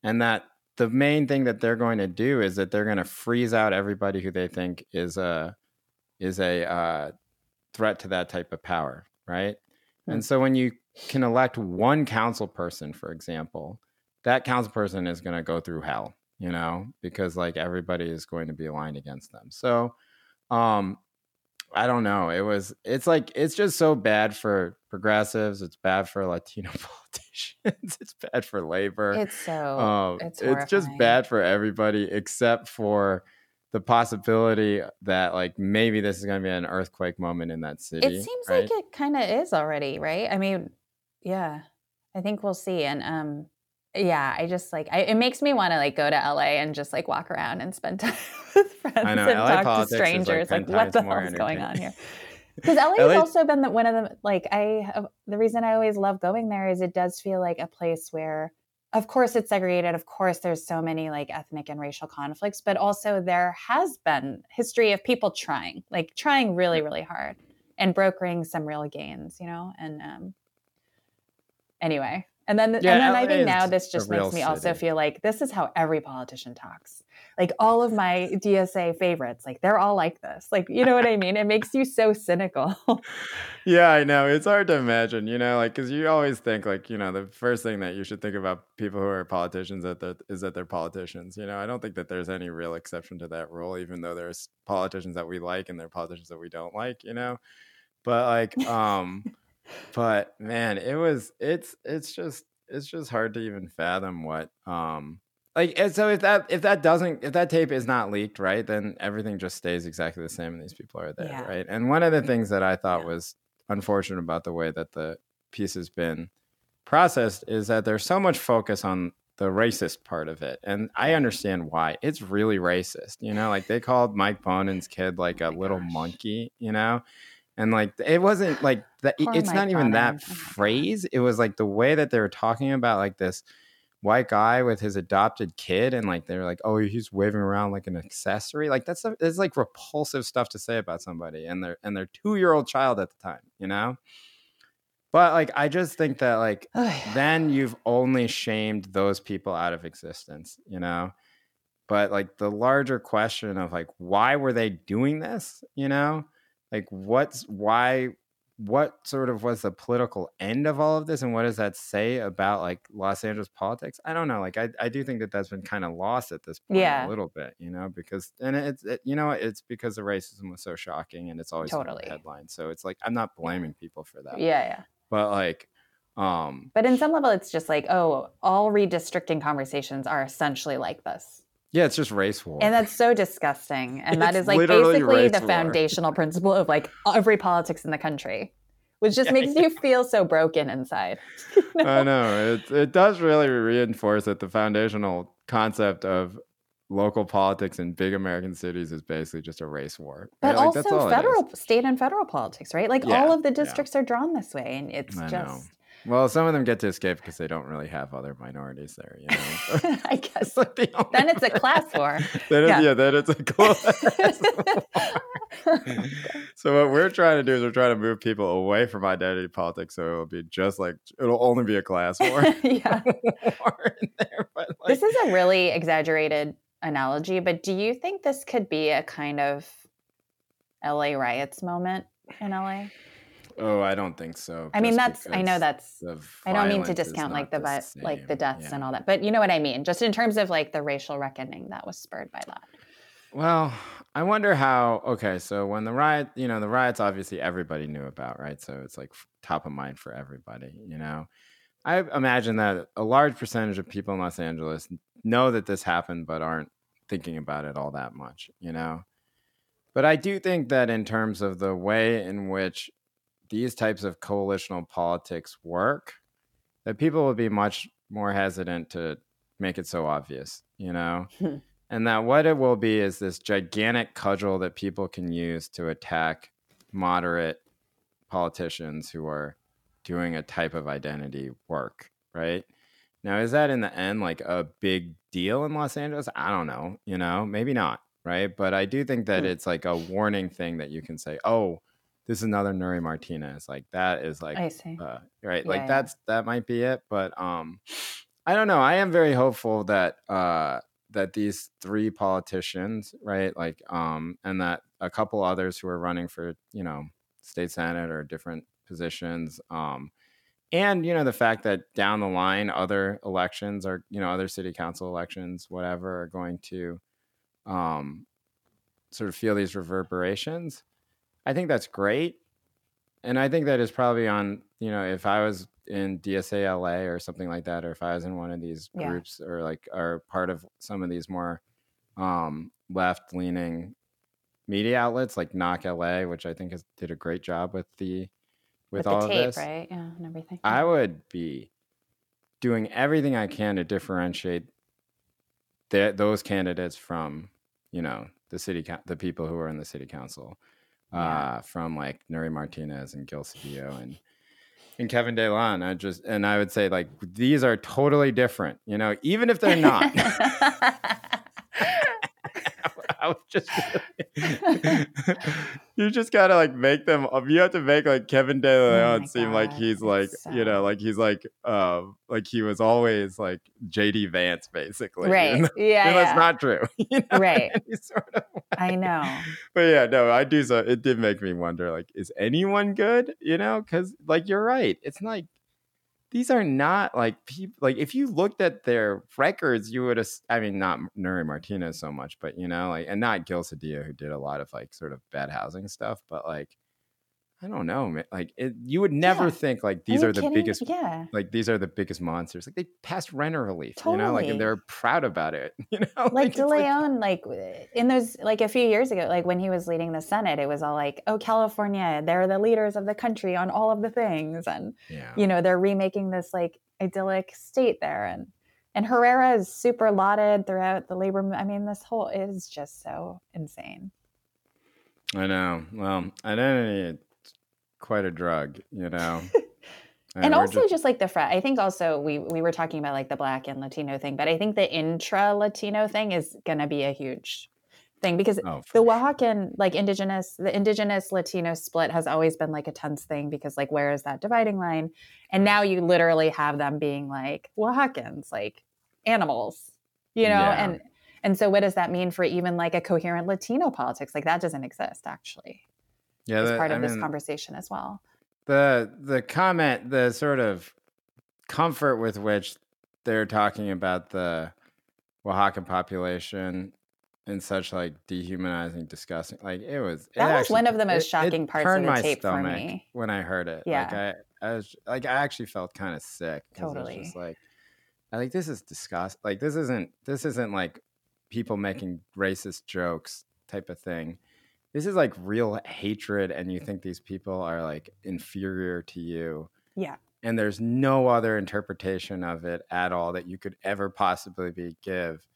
[0.03, 0.45] And that
[0.77, 3.73] the main thing that they're going to do is that they're going to freeze out
[3.73, 5.57] everybody who they think is a
[6.21, 7.13] is a uh,
[7.75, 9.55] threat to that type of power, right?
[9.55, 10.13] Mm-hmm.
[10.13, 10.73] And so when you
[11.09, 13.81] can elect one council person, for example,
[14.25, 18.27] that council person is going to go through hell, you know, because like everybody is
[18.27, 19.47] going to be aligned against them.
[19.51, 19.95] So
[20.51, 20.99] um,
[21.75, 22.31] I don't know.
[22.31, 25.63] It was it's like it's just so bad for progressives.
[25.63, 27.99] It's bad for Latino politicians.
[28.01, 29.13] it's bad for labor.
[29.13, 33.25] It's so um, it's, it's just bad for everybody except for
[33.73, 37.81] the possibility that like maybe this is going to be an earthquake moment in that
[37.81, 38.07] city.
[38.07, 38.63] It seems right?
[38.63, 40.29] like it kind of is already, right?
[40.31, 40.71] I mean,
[41.23, 41.63] yeah.
[42.15, 43.47] I think we'll see and um
[43.95, 46.75] yeah, I just like I, it makes me want to like go to LA and
[46.75, 48.15] just like walk around and spend time
[48.55, 50.51] with friends and LA talk to strangers.
[50.51, 51.93] Like, like what the hell is going on here?
[52.55, 55.75] Because LA, has also been the, one of the like I have, the reason I
[55.75, 58.53] always love going there is it does feel like a place where,
[58.93, 59.95] of course, it's segregated.
[59.95, 64.43] Of course, there's so many like ethnic and racial conflicts, but also there has been
[64.51, 67.37] history of people trying, like trying really, really hard
[67.79, 69.73] and brokering some real gains, you know.
[69.79, 70.35] And um,
[71.81, 74.43] anyway, and then, yeah, and then I think now this just makes me city.
[74.43, 77.05] also feel like this is how every politician talks.
[77.41, 80.49] Like all of my DSA favorites, like they're all like this.
[80.53, 81.39] Like, you know what I mean?
[81.39, 82.77] It makes you so cynical.
[83.65, 84.27] yeah, I know.
[84.29, 87.29] It's hard to imagine, you know, like, cause you always think like, you know, the
[87.29, 90.53] first thing that you should think about people who are politicians that they're, is that
[90.53, 91.39] they're politicians.
[91.39, 94.15] You know, I don't think that there's any real exception to that rule, even though
[94.15, 97.39] there's politicians that we like and there are politicians that we don't like, you know,
[98.05, 99.25] but like, um,
[99.95, 105.21] but man, it was it's it's just it's just hard to even fathom what um
[105.57, 108.67] like and so if that if that doesn't if that tape is not leaked right
[108.67, 111.43] then everything just stays exactly the same and these people are there yeah.
[111.43, 111.67] right?
[111.69, 113.07] And one of the things that i thought yeah.
[113.07, 113.35] was
[113.69, 115.17] unfortunate about the way that the
[115.53, 116.29] piece has been
[116.85, 121.15] processed is that there's so much focus on the racist part of it and i
[121.15, 121.97] understand why.
[122.03, 123.49] It's really racist you know?
[123.49, 125.93] Like they called mike bonin's kid like a oh little gosh.
[125.93, 127.03] monkey you know?
[127.57, 131.57] And like it wasn't like that it's not even that oh phrase it was like
[131.57, 133.43] the way that they were talking about like this
[134.03, 137.87] white guy with his adopted kid and like they're like oh he's waving around like
[137.87, 138.69] an accessory.
[138.69, 142.37] Like that's it's like repulsive stuff to say about somebody and their and their two
[142.37, 143.97] year old child at the time you know?
[145.13, 146.69] But like i just think that like
[147.15, 151.13] then you've only shamed those people out of existence you know?
[151.89, 156.25] But like the larger question of like why were they doing this you know?
[156.73, 158.11] Like what's why
[158.67, 161.75] what sort of was the political end of all of this and what does that
[161.77, 163.99] say about like los angeles politics?
[164.05, 166.43] I don't know like i, I do think that that's been kind of lost at
[166.43, 167.07] this point yeah.
[167.07, 170.51] a little bit you know because and it's it, you know it's because the racism
[170.51, 172.05] was so shocking and it's always totally.
[172.07, 174.39] headline so it's like i'm not blaming people for that.
[174.39, 174.83] Yeah yeah.
[175.09, 175.69] But like
[176.19, 181.03] um but in some level it's just like oh all redistricting conversations are essentially like
[181.03, 181.43] this
[181.73, 182.59] yeah, it's just race war.
[182.61, 184.01] And that's so disgusting.
[184.01, 185.49] And that is like basically the war.
[185.49, 188.53] foundational principle of like every politics in the country,
[188.99, 189.63] which just yeah, makes yeah.
[189.63, 191.19] you feel so broken inside.
[191.55, 191.85] you know?
[191.85, 192.55] I know.
[192.55, 196.39] It, it does really reinforce that the foundational concept of
[196.89, 200.29] local politics in big American cities is basically just a race war.
[200.41, 200.67] But right?
[200.67, 202.89] also like, federal, state and federal politics, right?
[202.89, 204.77] Like yeah, all of the districts are drawn this way.
[204.77, 205.47] And it's I just.
[205.47, 205.61] Know.
[206.07, 209.19] Well, some of them get to escape because they don't really have other minorities there.
[209.21, 210.57] You know, I guess.
[210.57, 212.19] like the then it's a class war.
[212.49, 212.81] then yeah.
[212.81, 213.85] yeah, then it's a class
[214.19, 214.83] war.
[216.55, 219.49] so what we're trying to do is we're trying to move people away from identity
[219.49, 222.45] politics, so it'll be just like it'll only be a class war.
[222.63, 223.03] yeah.
[223.05, 228.69] war there, like, this is a really exaggerated analogy, but do you think this could
[228.69, 229.69] be a kind of
[230.85, 232.07] LA riots moment
[232.41, 232.87] in LA?
[233.61, 234.71] Oh, I don't think so.
[234.75, 236.03] I mean, that's I know that's
[236.47, 238.75] I don't mean to discount like not the vi- like the deaths Yeah.
[238.77, 239.85] and all that, but you know what I mean.
[239.85, 242.63] Just in terms of like the racial reckoning that was spurred by that.
[243.33, 243.73] Well,
[244.15, 245.03] I wonder how.
[245.07, 248.61] Okay, so when the riot, you know, the riots obviously everybody knew about, right?
[248.61, 251.27] So it's like top of mind for everybody, you know.
[251.85, 254.89] I imagine that a large percentage of people in Los Angeles
[255.25, 256.71] know that this happened, but aren't
[257.09, 259.03] thinking about it all that much, you know.
[259.95, 262.91] But I do think that in terms of the way in which
[263.51, 266.15] these types of coalitional politics work,
[266.85, 269.19] that people will be much more hesitant to
[269.59, 271.27] make it so obvious, you know?
[271.39, 271.57] Hmm.
[271.91, 275.89] and that what it will be is this gigantic cudgel that people can use to
[275.89, 276.51] attack
[276.93, 277.61] moderate
[278.31, 279.57] politicians who are
[280.05, 282.65] doing a type of identity work, right?
[283.23, 286.29] Now, is that in the end like a big deal in Los Angeles?
[286.35, 288.55] I don't know, you know, maybe not, right?
[288.57, 289.51] But I do think that Hmm.
[289.51, 291.83] it's like a warning thing that you can say, oh,
[292.27, 293.69] this is another Nury Martinez.
[293.69, 294.63] Like that is like
[294.99, 295.87] uh, right Yeah, like yeah.
[295.87, 297.81] that's that might be it but um
[298.47, 303.83] i don't know i am very hopeful that uh that these three politicians right like
[303.93, 307.05] um and that a couple others who are running for you know
[307.43, 310.11] state senate or different positions um
[310.73, 314.49] and you know the fact that down the line other elections or you know other
[314.49, 317.01] city council elections whatever are going to
[317.67, 318.27] um
[319.11, 320.85] sort of feel these reverberations
[321.47, 322.37] i think that's great
[323.23, 327.01] and I think that is probably on, you know, if I was in DSA LA
[327.07, 329.09] or something like that, or if I was in one of these Yeah.
[329.09, 331.61] groups or like are part of some of these more
[332.17, 333.95] um, left leaning
[334.69, 338.29] media outlets like Knock LA, which I think has did a great job with the
[338.91, 339.57] with, With, all the of this.
[339.57, 339.89] right?
[339.91, 340.61] Yeah, and everything.
[340.65, 341.73] I would be
[342.61, 344.69] doing everything I can to differentiate
[345.91, 347.51] th- those candidates from,
[347.93, 350.59] you know, the city, coun the people who are in the city council,
[351.13, 354.17] uh, from like Nury Martinez and Gil Cedillo and
[354.99, 355.83] and Kevin De Leon.
[355.83, 359.61] I just and I would say like these are totally different, you know, even if
[359.61, 360.13] they're not.
[363.21, 363.69] I was just
[365.97, 369.21] you just gotta like make them you have to make like Kevin De Oh Leon
[369.21, 373.39] my seem like he's like you know like he's like um like he was always
[373.39, 375.61] like JD Vance basically right.
[375.63, 376.05] though- Yeah.
[376.05, 376.25] even though yeah.
[376.25, 377.71] that's not true you know, Right.
[378.01, 378.43] sort of
[378.79, 379.23] I know.
[379.75, 383.35] but yeah no I do so it did make me wonder like is anyone good
[383.41, 385.47] you know because like you're right it's like
[386.31, 390.29] these are not like people like if you looked at their records you would have
[390.49, 394.05] i mean not nury martinez so much but you know like and not gil Cedillo,
[394.05, 396.69] who did a lot of like sort of bad housing stuff but like
[397.63, 398.25] i don't know man.
[398.33, 399.51] like it, you would never Yeah.
[399.51, 400.55] think like these you are the kidding?
[400.55, 401.27] biggest Yeah.
[401.33, 404.61] like these are the biggest monsters like they passed renter relief you know like and
[404.61, 407.43] they're proud about it you know like it's De Leon, like
[407.95, 410.69] in those, like a few years ago, like when he was leading the Senate, it
[410.69, 414.11] was all like, "Oh, California, they're the leaders of the country on all of the
[414.11, 418.47] things," and yeah you know they're remaking this like idyllic state there, and
[418.95, 421.53] and Herrera is super lauded throughout the labor.
[421.55, 424.11] I mean, this whole is just so insane.
[425.35, 427.19] i know well identity
[428.01, 429.43] quite a drug you know?
[430.37, 433.15] And we're also just, like the frat i think also we we were talking about
[433.15, 436.87] like the black and latino thing but i think the intra latino thing is to
[436.87, 437.69] be a huge
[438.21, 442.87] thing because oh, the oaxacan like indigenous the indigenous latino split has always been like
[442.87, 445.11] a tense thing because like where is that dividing line?
[445.51, 448.83] And now you literally have them being like oaxacans like
[449.27, 449.91] animals
[450.35, 450.51] you know?
[450.51, 450.85] Yeah.
[450.85, 451.01] and
[451.43, 454.35] and so what does that mean for even like a coherent latino politics?
[454.35, 455.81] Like that doesn't exist actually
[456.47, 458.21] yeah the- part of I this mean, conversation as well
[458.67, 460.93] the the comment the sort of
[461.69, 462.77] comfort with which
[463.25, 464.73] they're talking about the
[465.45, 466.93] Oaxacan population
[467.47, 471.07] in such like dehumanizing disgusting like it was it That was actually- one of the
[471.07, 473.09] most it- it shocking parts of the my tape for me.
[473.13, 476.63] when i heard it like i i was like i actually felt kind of sick
[476.77, 477.23] it was Totally.
[477.23, 477.57] just like
[478.33, 481.01] i like this is disgust like this isn't this isn't like
[481.51, 484.39] people making racist jokes type of thing
[484.93, 486.87] this is like real hatred and you mm.
[486.87, 490.17] think these people are like inferior to you yeah.
[490.43, 494.97] and there's no other interpretation of it at all that you could ever possibly be
[495.03, 495.47] give.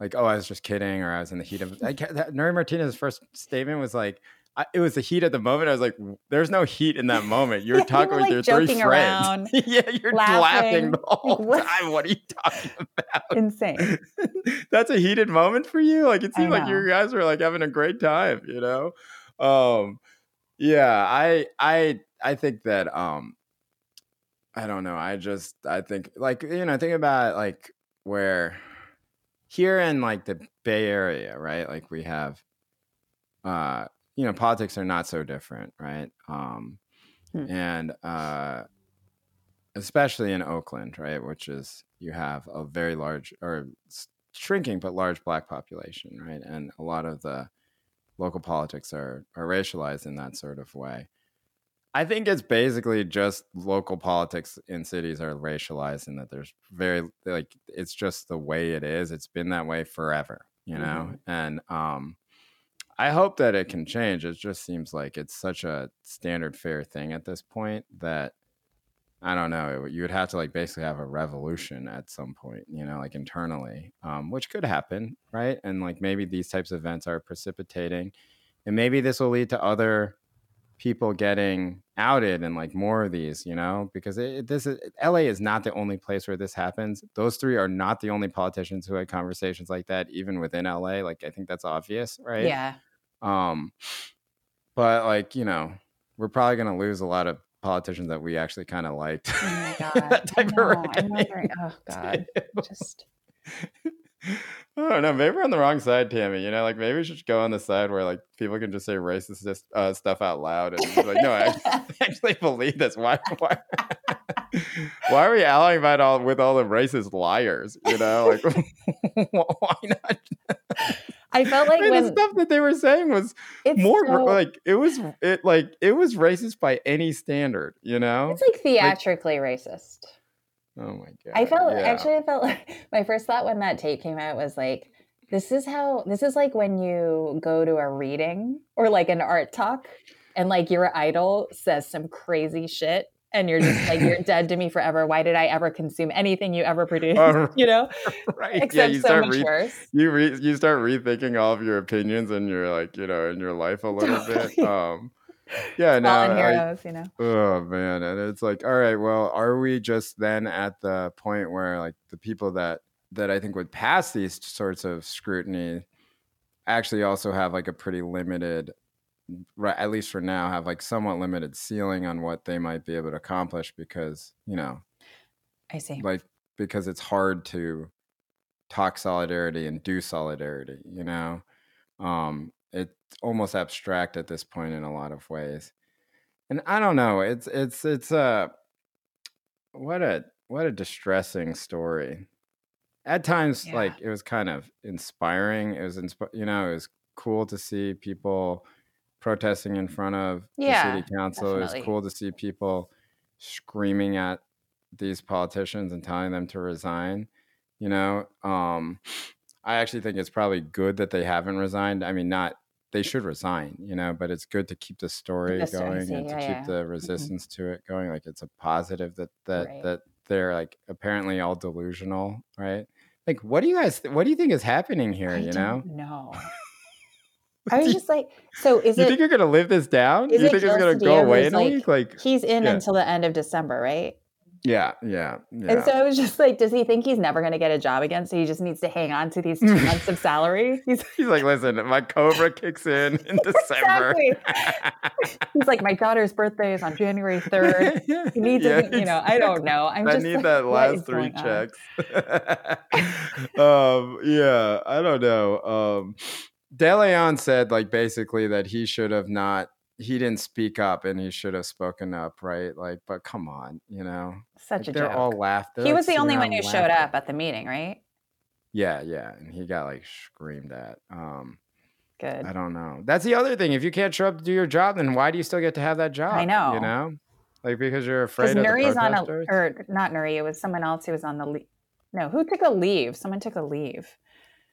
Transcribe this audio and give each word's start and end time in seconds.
Like 0.00 0.14
oh 0.16 0.24
i 0.24 0.34
was 0.34 0.48
just 0.48 0.64
kidding 0.64 1.02
or 1.02 1.12
i 1.12 1.20
was 1.20 1.30
in 1.30 1.38
the 1.38 1.44
heat 1.44 1.62
of 1.62 1.80
like 1.80 1.98
Nury 1.98 2.52
martinez's 2.52 2.96
first 2.96 3.22
statement 3.32 3.78
was 3.80 3.94
like 3.94 4.20
I, 4.56 4.66
it 4.72 4.78
was 4.80 4.94
the 4.94 5.00
heat 5.00 5.24
at 5.24 5.32
the 5.32 5.40
moment 5.40 5.68
i 5.68 5.72
was 5.72 5.80
like 5.80 5.96
there's 6.30 6.48
no 6.50 6.62
heat 6.64 6.96
in 6.96 7.08
that 7.08 7.24
moment 7.36 7.64
you're 7.64 7.78
Yeah, 7.78 7.84
talking 7.84 8.12
with 8.14 8.20
like, 8.22 8.30
your 8.32 8.42
three 8.42 8.66
friends. 8.66 8.82
around, 8.82 9.48
yeah 9.52 9.88
you're 9.90 10.12
laughing. 10.12 10.40
laughing. 10.40 10.90
the 10.92 11.00
whole 11.02 11.36
what- 11.38 11.64
time 11.66 11.90
what 11.90 12.04
are 12.04 12.08
you 12.08 12.16
talking 12.42 12.70
about? 12.98 13.36
Insane. 13.36 13.98
That's 14.70 14.90
a 14.90 14.98
heated 14.98 15.28
moment 15.28 15.66
for 15.66 15.80
you? 15.80 16.06
Like 16.06 16.22
it 16.22 16.34
seemed 16.34 16.50
like 16.50 16.68
you 16.68 16.86
guys 16.88 17.12
were 17.12 17.24
like 17.24 17.40
having 17.40 17.62
a 17.62 17.68
great 17.68 17.98
time 18.00 18.42
you 18.46 18.60
know? 18.60 18.92
Um 19.40 19.98
yeah 20.58 21.04
i 21.08 21.46
i 21.58 21.98
i 22.22 22.36
think 22.36 22.62
that 22.62 22.96
um 22.96 23.34
i 24.54 24.68
don't 24.68 24.84
know 24.84 24.94
i 24.96 25.16
just 25.16 25.56
i 25.66 25.80
think 25.80 26.10
like 26.16 26.44
you 26.44 26.64
know 26.64 26.76
think 26.78 26.92
about 26.94 27.34
like 27.34 27.72
where 28.04 28.56
here 29.48 29.80
in 29.80 30.00
like 30.00 30.24
the 30.26 30.38
bay 30.64 30.86
area 30.86 31.36
right 31.36 31.68
like 31.68 31.90
we 31.90 32.04
have 32.04 32.40
uh 33.44 33.86
you 34.16 34.24
know 34.24 34.32
politics 34.32 34.78
are 34.78 34.84
not 34.84 35.06
so 35.06 35.22
different 35.24 35.74
right 35.78 36.12
um 36.28 36.78
Hmm. 37.32 37.46
and 37.46 37.92
uh, 38.02 38.64
especially 39.74 40.32
in 40.32 40.42
Oakland, 40.42 40.98
right, 40.98 41.22
which 41.22 41.48
is 41.48 41.84
you 41.98 42.12
have 42.12 42.48
a 42.52 42.64
very 42.64 42.94
large 42.94 43.34
or 43.42 43.68
shrinking 44.32 44.78
but 44.80 44.94
large 44.94 45.22
black 45.24 45.48
population, 45.48 46.20
right, 46.20 46.42
and 46.42 46.70
a 46.78 46.82
lot 46.82 47.04
of 47.04 47.22
the 47.22 47.48
local 48.18 48.40
politics 48.40 48.92
are 48.94 49.26
are 49.36 49.46
racialized 49.46 50.06
in 50.06 50.16
that 50.16 50.36
sort 50.36 50.58
of 50.58 50.74
way. 50.74 51.08
I 51.94 52.04
think 52.04 52.28
it's 52.28 52.42
basically 52.42 53.04
just 53.04 53.44
local 53.54 53.96
politics 53.98 54.58
in 54.68 54.84
cities 54.84 55.20
are 55.20 55.34
racialized 55.34 56.08
and 56.08 56.18
that 56.20 56.30
there's 56.30 56.54
very 56.72 57.08
like 57.26 57.56
it's 57.68 57.94
just 57.94 58.28
the 58.28 58.38
way 58.38 58.72
it 58.72 58.84
is. 58.84 59.12
It's 59.12 59.28
been 59.28 59.50
that 59.50 59.66
way 59.66 59.84
forever, 59.84 60.46
you 60.66 60.78
know? 60.78 61.16
And 61.26 61.60
um 61.68 62.16
I 62.98 63.10
hope 63.10 63.36
that 63.38 63.54
it 63.54 63.68
can 63.68 63.86
change. 63.86 64.24
It 64.24 64.36
just 64.36 64.64
seems 64.64 64.92
like 64.94 65.16
it's 65.16 65.34
such 65.34 65.64
a 65.64 65.90
standard 66.02 66.56
fair 66.56 66.84
thing 66.84 67.12
at 67.12 67.24
this 67.24 67.42
point 67.42 67.84
that 67.98 68.34
I 69.22 69.34
don't 69.34 69.50
know. 69.50 69.86
You 69.86 70.02
would 70.02 70.10
have 70.10 70.28
to 70.30 70.36
like 70.36 70.52
basically 70.52 70.82
have 70.84 70.98
a 70.98 71.06
revolution 71.06 71.88
at 71.88 72.10
some 72.10 72.34
point, 72.34 72.64
you 72.68 72.84
know, 72.84 72.98
like 72.98 73.14
internally, 73.14 73.92
um, 74.02 74.30
which 74.30 74.50
could 74.50 74.64
happen, 74.64 75.16
right? 75.32 75.58
And 75.64 75.80
like 75.80 76.00
maybe 76.00 76.24
these 76.26 76.48
types 76.48 76.72
of 76.72 76.80
events 76.80 77.06
are 77.06 77.20
precipitating, 77.20 78.12
and 78.66 78.76
maybe 78.76 79.00
this 79.00 79.20
will 79.20 79.30
lead 79.30 79.50
to 79.50 79.62
other 79.62 80.16
people 80.78 81.12
getting 81.12 81.82
outed 81.96 82.42
and 82.42 82.54
like 82.56 82.74
more 82.74 83.04
of 83.04 83.12
these, 83.12 83.46
you 83.46 83.54
know, 83.54 83.90
because 83.94 84.18
it, 84.18 84.46
this 84.46 84.66
is 84.66 84.78
LA 85.02 85.18
is 85.20 85.40
not 85.40 85.62
the 85.64 85.72
only 85.74 85.96
place 85.96 86.26
where 86.26 86.36
this 86.36 86.54
happens. 86.54 87.04
Those 87.14 87.36
three 87.36 87.56
are 87.56 87.68
not 87.68 88.00
the 88.00 88.10
only 88.10 88.28
politicians 88.28 88.86
who 88.86 88.94
had 88.94 89.08
conversations 89.08 89.70
like 89.70 89.86
that, 89.86 90.08
even 90.10 90.40
within 90.40 90.64
LA. 90.64 91.00
Like 91.02 91.22
I 91.24 91.30
think 91.30 91.48
that's 91.48 91.64
obvious, 91.64 92.18
right? 92.24 92.44
Yeah. 92.46 92.74
Um, 93.22 93.72
but 94.76 95.04
like 95.04 95.34
you 95.36 95.44
know, 95.44 95.72
we're 96.16 96.28
probably 96.28 96.56
gonna 96.56 96.76
lose 96.76 97.00
a 97.00 97.06
lot 97.06 97.26
of 97.26 97.38
politicians 97.62 98.08
that 98.08 98.20
we 98.20 98.36
actually 98.36 98.64
kind 98.66 98.86
of 98.86 98.94
liked. 98.94 99.32
Oh 99.32 99.46
my 99.46 99.76
god. 99.94 100.10
that 100.10 100.22
I 100.38 100.42
type 100.42 100.48
of 100.48 100.56
know, 100.56 100.62
I'm 100.70 100.82
reckoning. 100.82 101.10
wondering. 101.10 101.48
Oh 101.62 101.72
god. 101.88 102.26
Just 102.68 103.06
I 104.76 104.88
don't 104.88 105.02
know. 105.02 105.12
Maybe 105.12 105.36
we're 105.36 105.44
on 105.44 105.50
the 105.50 105.58
wrong 105.58 105.78
side, 105.78 106.10
Tammy. 106.10 106.42
You 106.42 106.50
know, 106.50 106.64
like 106.64 106.76
maybe 106.76 106.98
we 106.98 107.04
should 107.04 107.24
go 107.26 107.40
on 107.40 107.52
the 107.52 107.60
side 107.60 107.92
where 107.92 108.02
like 108.02 108.20
people 108.36 108.58
can 108.58 108.72
just 108.72 108.86
say 108.86 108.94
racist 108.94 109.62
uh, 109.74 109.92
stuff 109.92 110.20
out 110.20 110.40
loud 110.40 110.74
and 110.74 110.94
be 110.94 111.02
like, 111.02 111.22
no, 111.22 111.30
I 111.30 111.54
actually, 112.00 112.34
believe 112.34 112.78
this. 112.78 112.96
Why? 112.96 113.20
Why? 113.38 113.56
why 115.10 115.26
are 115.26 115.32
we 115.32 115.44
allying 115.44 115.78
about 115.78 116.00
all 116.00 116.18
with 116.18 116.40
all 116.40 116.56
the 116.56 116.64
racist 116.64 117.12
liars? 117.12 117.76
You 117.86 117.98
know, 117.98 118.36
like 118.42 118.56
why 119.30 119.76
not? 119.84 120.18
I 121.32 121.44
felt 121.44 121.68
like 121.68 121.78
I 121.78 121.82
mean, 121.82 121.90
when 121.92 122.04
the 122.04 122.12
stuff 122.12 122.32
that 122.36 122.48
they 122.48 122.58
were 122.58 122.74
saying 122.74 123.10
was 123.10 123.32
more 123.76 124.06
so- 124.06 124.24
like 124.24 124.58
it 124.64 124.74
was 124.74 124.98
it 125.22 125.44
like 125.44 125.72
it 125.80 125.92
was 125.92 126.16
racist 126.16 126.58
by 126.58 126.80
any 126.84 127.12
standard. 127.12 127.74
You 127.82 128.00
know? 128.00 128.32
it's 128.32 128.42
like 128.42 128.60
theatrically 128.60 129.36
racist. 129.36 130.00
Oh 130.78 130.96
my 130.96 131.06
god! 131.24 131.32
I 131.34 131.46
felt 131.46 131.72
yeah. 131.72 131.80
actually 131.80 132.16
I 132.16 132.22
felt 132.22 132.42
like 132.42 132.86
my 132.92 133.04
first 133.04 133.26
thought 133.26 133.44
when 133.44 133.60
that 133.60 133.78
tape 133.78 134.02
came 134.02 134.18
out 134.18 134.36
was 134.36 134.56
like 134.56 134.90
this 135.30 135.50
is 135.52 135.66
how 135.66 136.04
this 136.06 136.22
is 136.22 136.36
like 136.36 136.54
when 136.54 136.78
you 136.78 137.40
go 137.42 137.64
to 137.64 137.76
a 137.76 137.90
reading 137.90 138.60
or 138.76 138.88
like 138.90 139.08
an 139.08 139.20
art 139.20 139.52
talk 139.52 139.88
and 140.36 140.48
like 140.48 140.70
your 140.70 140.96
idol 140.96 141.48
says 141.52 141.88
some 141.88 142.08
crazy 142.08 142.66
shit 142.66 143.06
and 143.34 143.50
you're 143.50 143.60
just 143.60 143.88
like 143.88 144.00
you're 144.00 144.22
dead 144.22 144.48
to 144.48 144.56
me 144.56 144.68
forever. 144.68 145.06
Why 145.06 145.22
did 145.22 145.34
I 145.34 145.46
ever 145.46 145.70
consume 145.70 146.10
anything 146.14 146.54
you 146.54 146.62
ever 146.62 146.86
produced? 146.94 147.18
Oh, 147.18 147.48
you 147.56 147.66
know? 147.66 147.90
right? 148.36 148.62
Except 148.62 148.74
yeah, 148.74 148.86
you 148.86 149.00
so 149.00 149.08
start 149.08 149.26
much 149.26 149.34
re- 149.34 149.42
worse. 149.42 149.86
you 149.92 150.10
re- 150.10 150.38
you 150.40 150.56
start 150.56 150.78
rethinking 150.78 151.38
all 151.38 151.52
of 151.52 151.62
your 151.62 151.78
opinions 151.78 152.30
and 152.30 152.48
your 152.48 152.70
like 152.70 152.96
you 152.96 153.06
know 153.08 153.28
in 153.28 153.40
your 153.40 153.52
life 153.52 153.84
a 153.84 153.88
little 153.88 154.24
bit. 154.24 154.58
Um, 154.60 155.10
yeah, 155.78 155.98
no, 155.98 156.08
Fallen 156.08 156.30
I, 156.32 156.36
heroes, 156.36 156.84
you 156.84 156.92
know. 156.92 157.04
oh 157.18 157.60
man, 157.62 158.02
and 158.02 158.20
it's 158.20 158.42
like, 158.42 158.64
all 158.64 158.74
right, 158.74 158.96
well, 158.96 159.30
are 159.34 159.58
we 159.58 159.80
just 159.80 160.18
then 160.18 160.46
at 160.46 160.80
the 160.80 161.12
point 161.16 161.50
where 161.50 161.78
like 161.78 161.94
the 162.10 162.16
people 162.16 162.52
that 162.52 162.80
that 163.12 163.30
I 163.30 163.38
think 163.40 163.54
would 163.56 163.70
pass 163.70 164.12
these 164.12 164.44
sorts 164.44 164.84
of 164.84 165.04
scrutiny 165.04 165.84
actually 166.66 167.02
also 167.02 167.32
have 167.32 167.52
like 167.52 167.68
a 167.68 167.72
pretty 167.72 168.02
limited 168.02 168.70
right 169.56 169.76
at 169.78 169.90
least 169.90 170.10
for 170.10 170.20
now 170.20 170.50
have 170.50 170.66
like 170.66 170.82
somewhat 170.82 171.18
limited 171.18 171.56
ceiling 171.56 172.04
on 172.06 172.20
what 172.20 172.44
they 172.44 172.58
might 172.58 172.84
be 172.84 172.94
able 172.94 173.10
to 173.10 173.16
accomplish 173.16 173.72
because 173.76 174.34
you 174.46 174.56
know 174.56 174.82
I 175.72 175.78
see. 175.78 176.00
like 176.02 176.22
because 176.56 176.88
it's 176.88 177.00
hard 177.00 177.44
to 177.46 177.90
talk 178.68 178.98
solidarity 178.98 179.66
and 179.66 179.82
do 179.82 180.00
solidarity 180.00 180.78
you 180.84 181.04
know 181.04 181.42
um 182.00 182.52
it's 182.74 182.94
almost 183.22 183.54
abstract 183.56 184.16
at 184.18 184.28
this 184.28 184.44
point 184.44 184.74
in 184.74 184.84
a 184.84 184.92
lot 184.94 185.12
of 185.12 185.28
ways. 185.30 185.72
And 186.50 186.62
i 186.66 186.80
don't 186.80 186.96
know 186.96 187.20
it's 187.22 187.46
it's 187.48 187.84
it's 187.86 188.12
uh 188.12 188.48
what 189.72 190.02
a 190.02 190.24
what 190.48 190.66
a 190.66 190.72
distressing 190.72 191.54
story. 191.54 192.28
At 193.06 193.24
times 193.24 193.66
Yeah. 193.66 193.74
like 193.74 194.00
it 194.00 194.08
was 194.10 194.22
kind 194.22 194.48
of 194.50 194.70
inspiring 194.84 195.76
it 195.76 195.82
was 195.82 195.98
insp- 195.98 196.34
you 196.34 196.46
know 196.46 196.70
it 196.70 196.74
was 196.74 196.88
cool 197.16 197.46
to 197.46 197.58
see 197.58 197.94
people 197.94 198.66
protesting 199.20 199.76
in 199.76 199.88
front 199.88 200.16
of 200.16 200.48
Yeah, 200.56 200.66
the 200.66 200.74
city 200.74 201.04
council 201.18 201.56
it 201.58 201.60
was 201.62 201.74
cool 201.74 202.02
to 202.02 202.10
see 202.10 202.32
people 202.32 202.92
screaming 203.38 204.16
at 204.18 204.40
these 204.92 205.20
politicians 205.22 205.92
and 205.92 206.04
telling 206.04 206.32
them 206.32 206.46
to 206.48 206.60
resign 206.60 207.28
you 207.80 207.88
know 207.90 208.28
um 208.44 209.00
i 209.64 209.76
actually 209.76 210.00
think 210.02 210.18
it's 210.18 210.30
probably 210.30 210.60
good 210.60 210.96
that 210.98 211.10
they 211.10 211.24
haven't 211.24 211.56
resigned 211.58 212.04
i 212.04 212.12
mean 212.12 212.28
not 212.28 212.56
they 212.94 213.02
should 213.02 213.24
resign 213.24 213.76
you 213.80 213.96
know 213.96 214.12
but 214.12 214.30
it's 214.30 214.44
good 214.44 214.68
to 214.68 214.76
keep 214.76 214.98
the 215.00 215.08
story 215.08 215.58
the 215.58 215.66
going 215.66 215.98
and 215.98 216.28
to 216.28 216.34
yeah, 216.34 216.38
keep 216.38 216.48
yeah. 216.48 216.62
Mm-hmm. 216.62 216.72
the 216.72 216.86
resistance 216.86 217.46
to 217.48 217.72
it 217.72 217.82
going 217.88 218.08
like 218.08 218.24
it's 218.24 218.42
a 218.42 218.48
positive 218.58 219.16
that 219.16 219.30
that 219.46 219.66
Right. 219.66 219.82
that 219.82 220.00
they're 220.28 220.54
like 220.54 220.78
apparently 220.88 221.40
all 221.40 221.56
delusional 221.56 222.40
right 222.56 222.86
like 223.26 223.40
what 223.40 223.62
do 223.62 223.68
you 223.68 223.74
guys 223.74 224.00
what 224.10 224.24
do 224.24 224.30
you 224.30 224.36
think 224.36 224.52
is 224.52 224.62
happening 224.62 225.12
here 225.12 225.30
I 225.30 225.38
you 225.38 225.52
know 225.52 225.82
don't. 225.84 226.36
I 227.72 227.78
was 227.78 227.94
just 227.94 228.10
like, 228.10 228.28
so 228.52 228.78
is 228.78 228.98
you 228.98 229.04
it 229.04 229.06
think 229.06 229.18
you're 229.18 229.28
gonna 229.28 229.46
live 229.46 229.70
this 229.70 229.86
down 229.86 230.28
you 230.28 230.38
think 230.38 230.52
it's 230.52 230.64
gonna 230.64 230.94
go 230.94 231.20
away 231.20 231.46
in 231.46 231.54
a 231.54 231.58
like, 231.58 231.72
week 231.72 231.88
like 231.88 232.20
he's 232.20 232.44
in 232.44 232.64
yeah. 232.64 232.72
until 232.72 232.92
the 232.92 233.06
end 233.08 233.24
of 233.24 233.32
December, 233.32 233.80
right? 233.80 234.16
Yeah 234.66 234.92
yeah 235.02 235.36
yeah 235.52 235.72
And 235.72 235.84
so 235.84 235.90
I 235.92 236.02
was 236.02 236.16
just 236.16 236.38
like, 236.38 236.56
does 236.56 236.72
he 236.72 236.84
think 236.84 237.04
he's 237.04 237.18
never 237.18 237.40
going 237.40 237.52
to 237.52 237.58
get 237.58 237.70
a 237.70 237.78
job 237.78 238.02
again? 238.02 238.26
So 238.26 238.36
he 238.36 238.46
just 238.46 238.60
needs 238.62 238.80
to 238.80 238.88
hang 238.88 239.12
on 239.12 239.28
to 239.30 239.42
these 239.42 239.60
two 239.60 239.66
months 239.84 240.08
of 240.08 240.18
salary? 240.18 240.82
He's, 240.86 241.04
He's 241.16 241.26
like, 241.26 241.42
listen, 241.42 241.76
my 241.86 242.00
Cobra 242.00 242.50
kicks 242.50 242.86
in 242.86 243.16
in 243.26 243.38
December. 243.44 244.14
he's 245.52 245.66
like, 245.66 245.82
my 245.82 245.92
daughter's 245.92 246.32
birthday 246.32 246.72
is 246.72 246.82
on 246.82 246.96
January 246.96 247.40
3rd. 247.40 248.32
He 248.32 248.40
needs 248.40 248.64
Yeah, 248.64 248.80
to, 248.82 248.98
you 248.98 249.04
know, 249.04 249.22
I 249.24 249.38
don't 249.38 249.64
know. 249.64 249.86
I'm 249.88 250.08
I 250.08 250.12
just 250.14 250.24
need 250.24 250.34
like, 250.36 250.44
that 250.44 250.64
last 250.66 251.04
three 251.06 251.30
checks. 251.32 251.78
um, 253.58 254.18
yeah, 254.24 254.80
I 254.86 255.02
don't 255.02 255.20
know. 255.20 255.60
Um, 255.60 256.14
De 256.74 256.96
Leon 256.96 257.36
said 257.36 257.70
like 257.70 257.90
basically 257.90 258.46
that 258.48 258.66
he 258.66 258.86
should 258.86 259.10
have 259.10 259.28
not. 259.28 259.68
He 259.98 260.18
didn't 260.18 260.40
speak 260.40 260.78
up, 260.78 261.04
and 261.04 261.20
he 261.20 261.30
should 261.30 261.54
have 261.54 261.66
spoken 261.66 262.14
up, 262.14 262.42
right? 262.42 262.76
Like, 262.76 263.00
but 263.06 263.22
come 263.22 263.48
on, 263.48 263.80
you 263.88 264.02
know, 264.02 264.34
Such 264.58 264.80
Like, 264.80 264.88
a 264.88 264.92
they're 264.92 265.06
joke. 265.08 265.16
all 265.16 265.30
laughed. 265.30 265.78
he 265.80 265.92
was 265.92 266.06
the 266.06 266.16
only 266.16 266.36
one 266.36 266.50
who 266.50 266.62
showed 266.62 266.90
up 266.90 267.14
at 267.14 267.26
the 267.26 267.32
meeting, 267.32 267.66
right? 267.66 268.00
Yeah, 268.72 269.02
yeah, 269.02 269.32
and 269.38 269.52
he 269.54 269.66
got 269.66 269.84
like 269.86 270.04
screamed 270.04 270.72
at. 270.72 270.98
Um, 271.10 271.58
Good. 272.20 272.44
I 272.44 272.52
don't 272.52 272.72
know. 272.72 273.02
That's 273.04 273.24
the 273.24 273.34
other 273.34 273.54
thing. 273.54 273.72
If 273.72 273.84
you 273.84 273.90
can't 273.90 274.14
show 274.14 274.26
up 274.26 274.38
to 274.38 274.44
do 274.44 274.52
your 274.52 274.66
job, 274.66 274.96
then 274.96 275.14
why 275.14 275.30
do 275.30 275.36
you 275.38 275.44
still 275.44 275.60
get 275.60 275.74
to 275.74 275.80
have 275.80 275.98
that 275.98 276.12
job? 276.12 276.34
I 276.34 276.44
know. 276.44 276.74
You 276.74 276.80
know, 276.80 277.14
like 277.62 277.78
because 277.78 278.04
you're 278.06 278.24
afraid 278.24 278.50
of 278.50 278.56
the 278.56 278.62
Nury's 278.68 278.96
on 278.96 279.14
a, 279.14 279.22
or 279.24 279.84
not 279.88 280.12
Nury, 280.12 280.34
it 280.34 280.42
was 280.42 280.60
someone 280.60 280.82
else 280.82 281.06
who 281.06 281.12
was 281.12 281.22
on 281.22 281.38
the 281.38 281.46
leave. 281.46 281.66
No, 282.12 282.28
who 282.28 282.44
took 282.44 282.62
a 282.62 282.70
leave? 282.70 283.16
Someone 283.16 283.40
took 283.40 283.56
a 283.56 283.62
leave. 283.62 284.08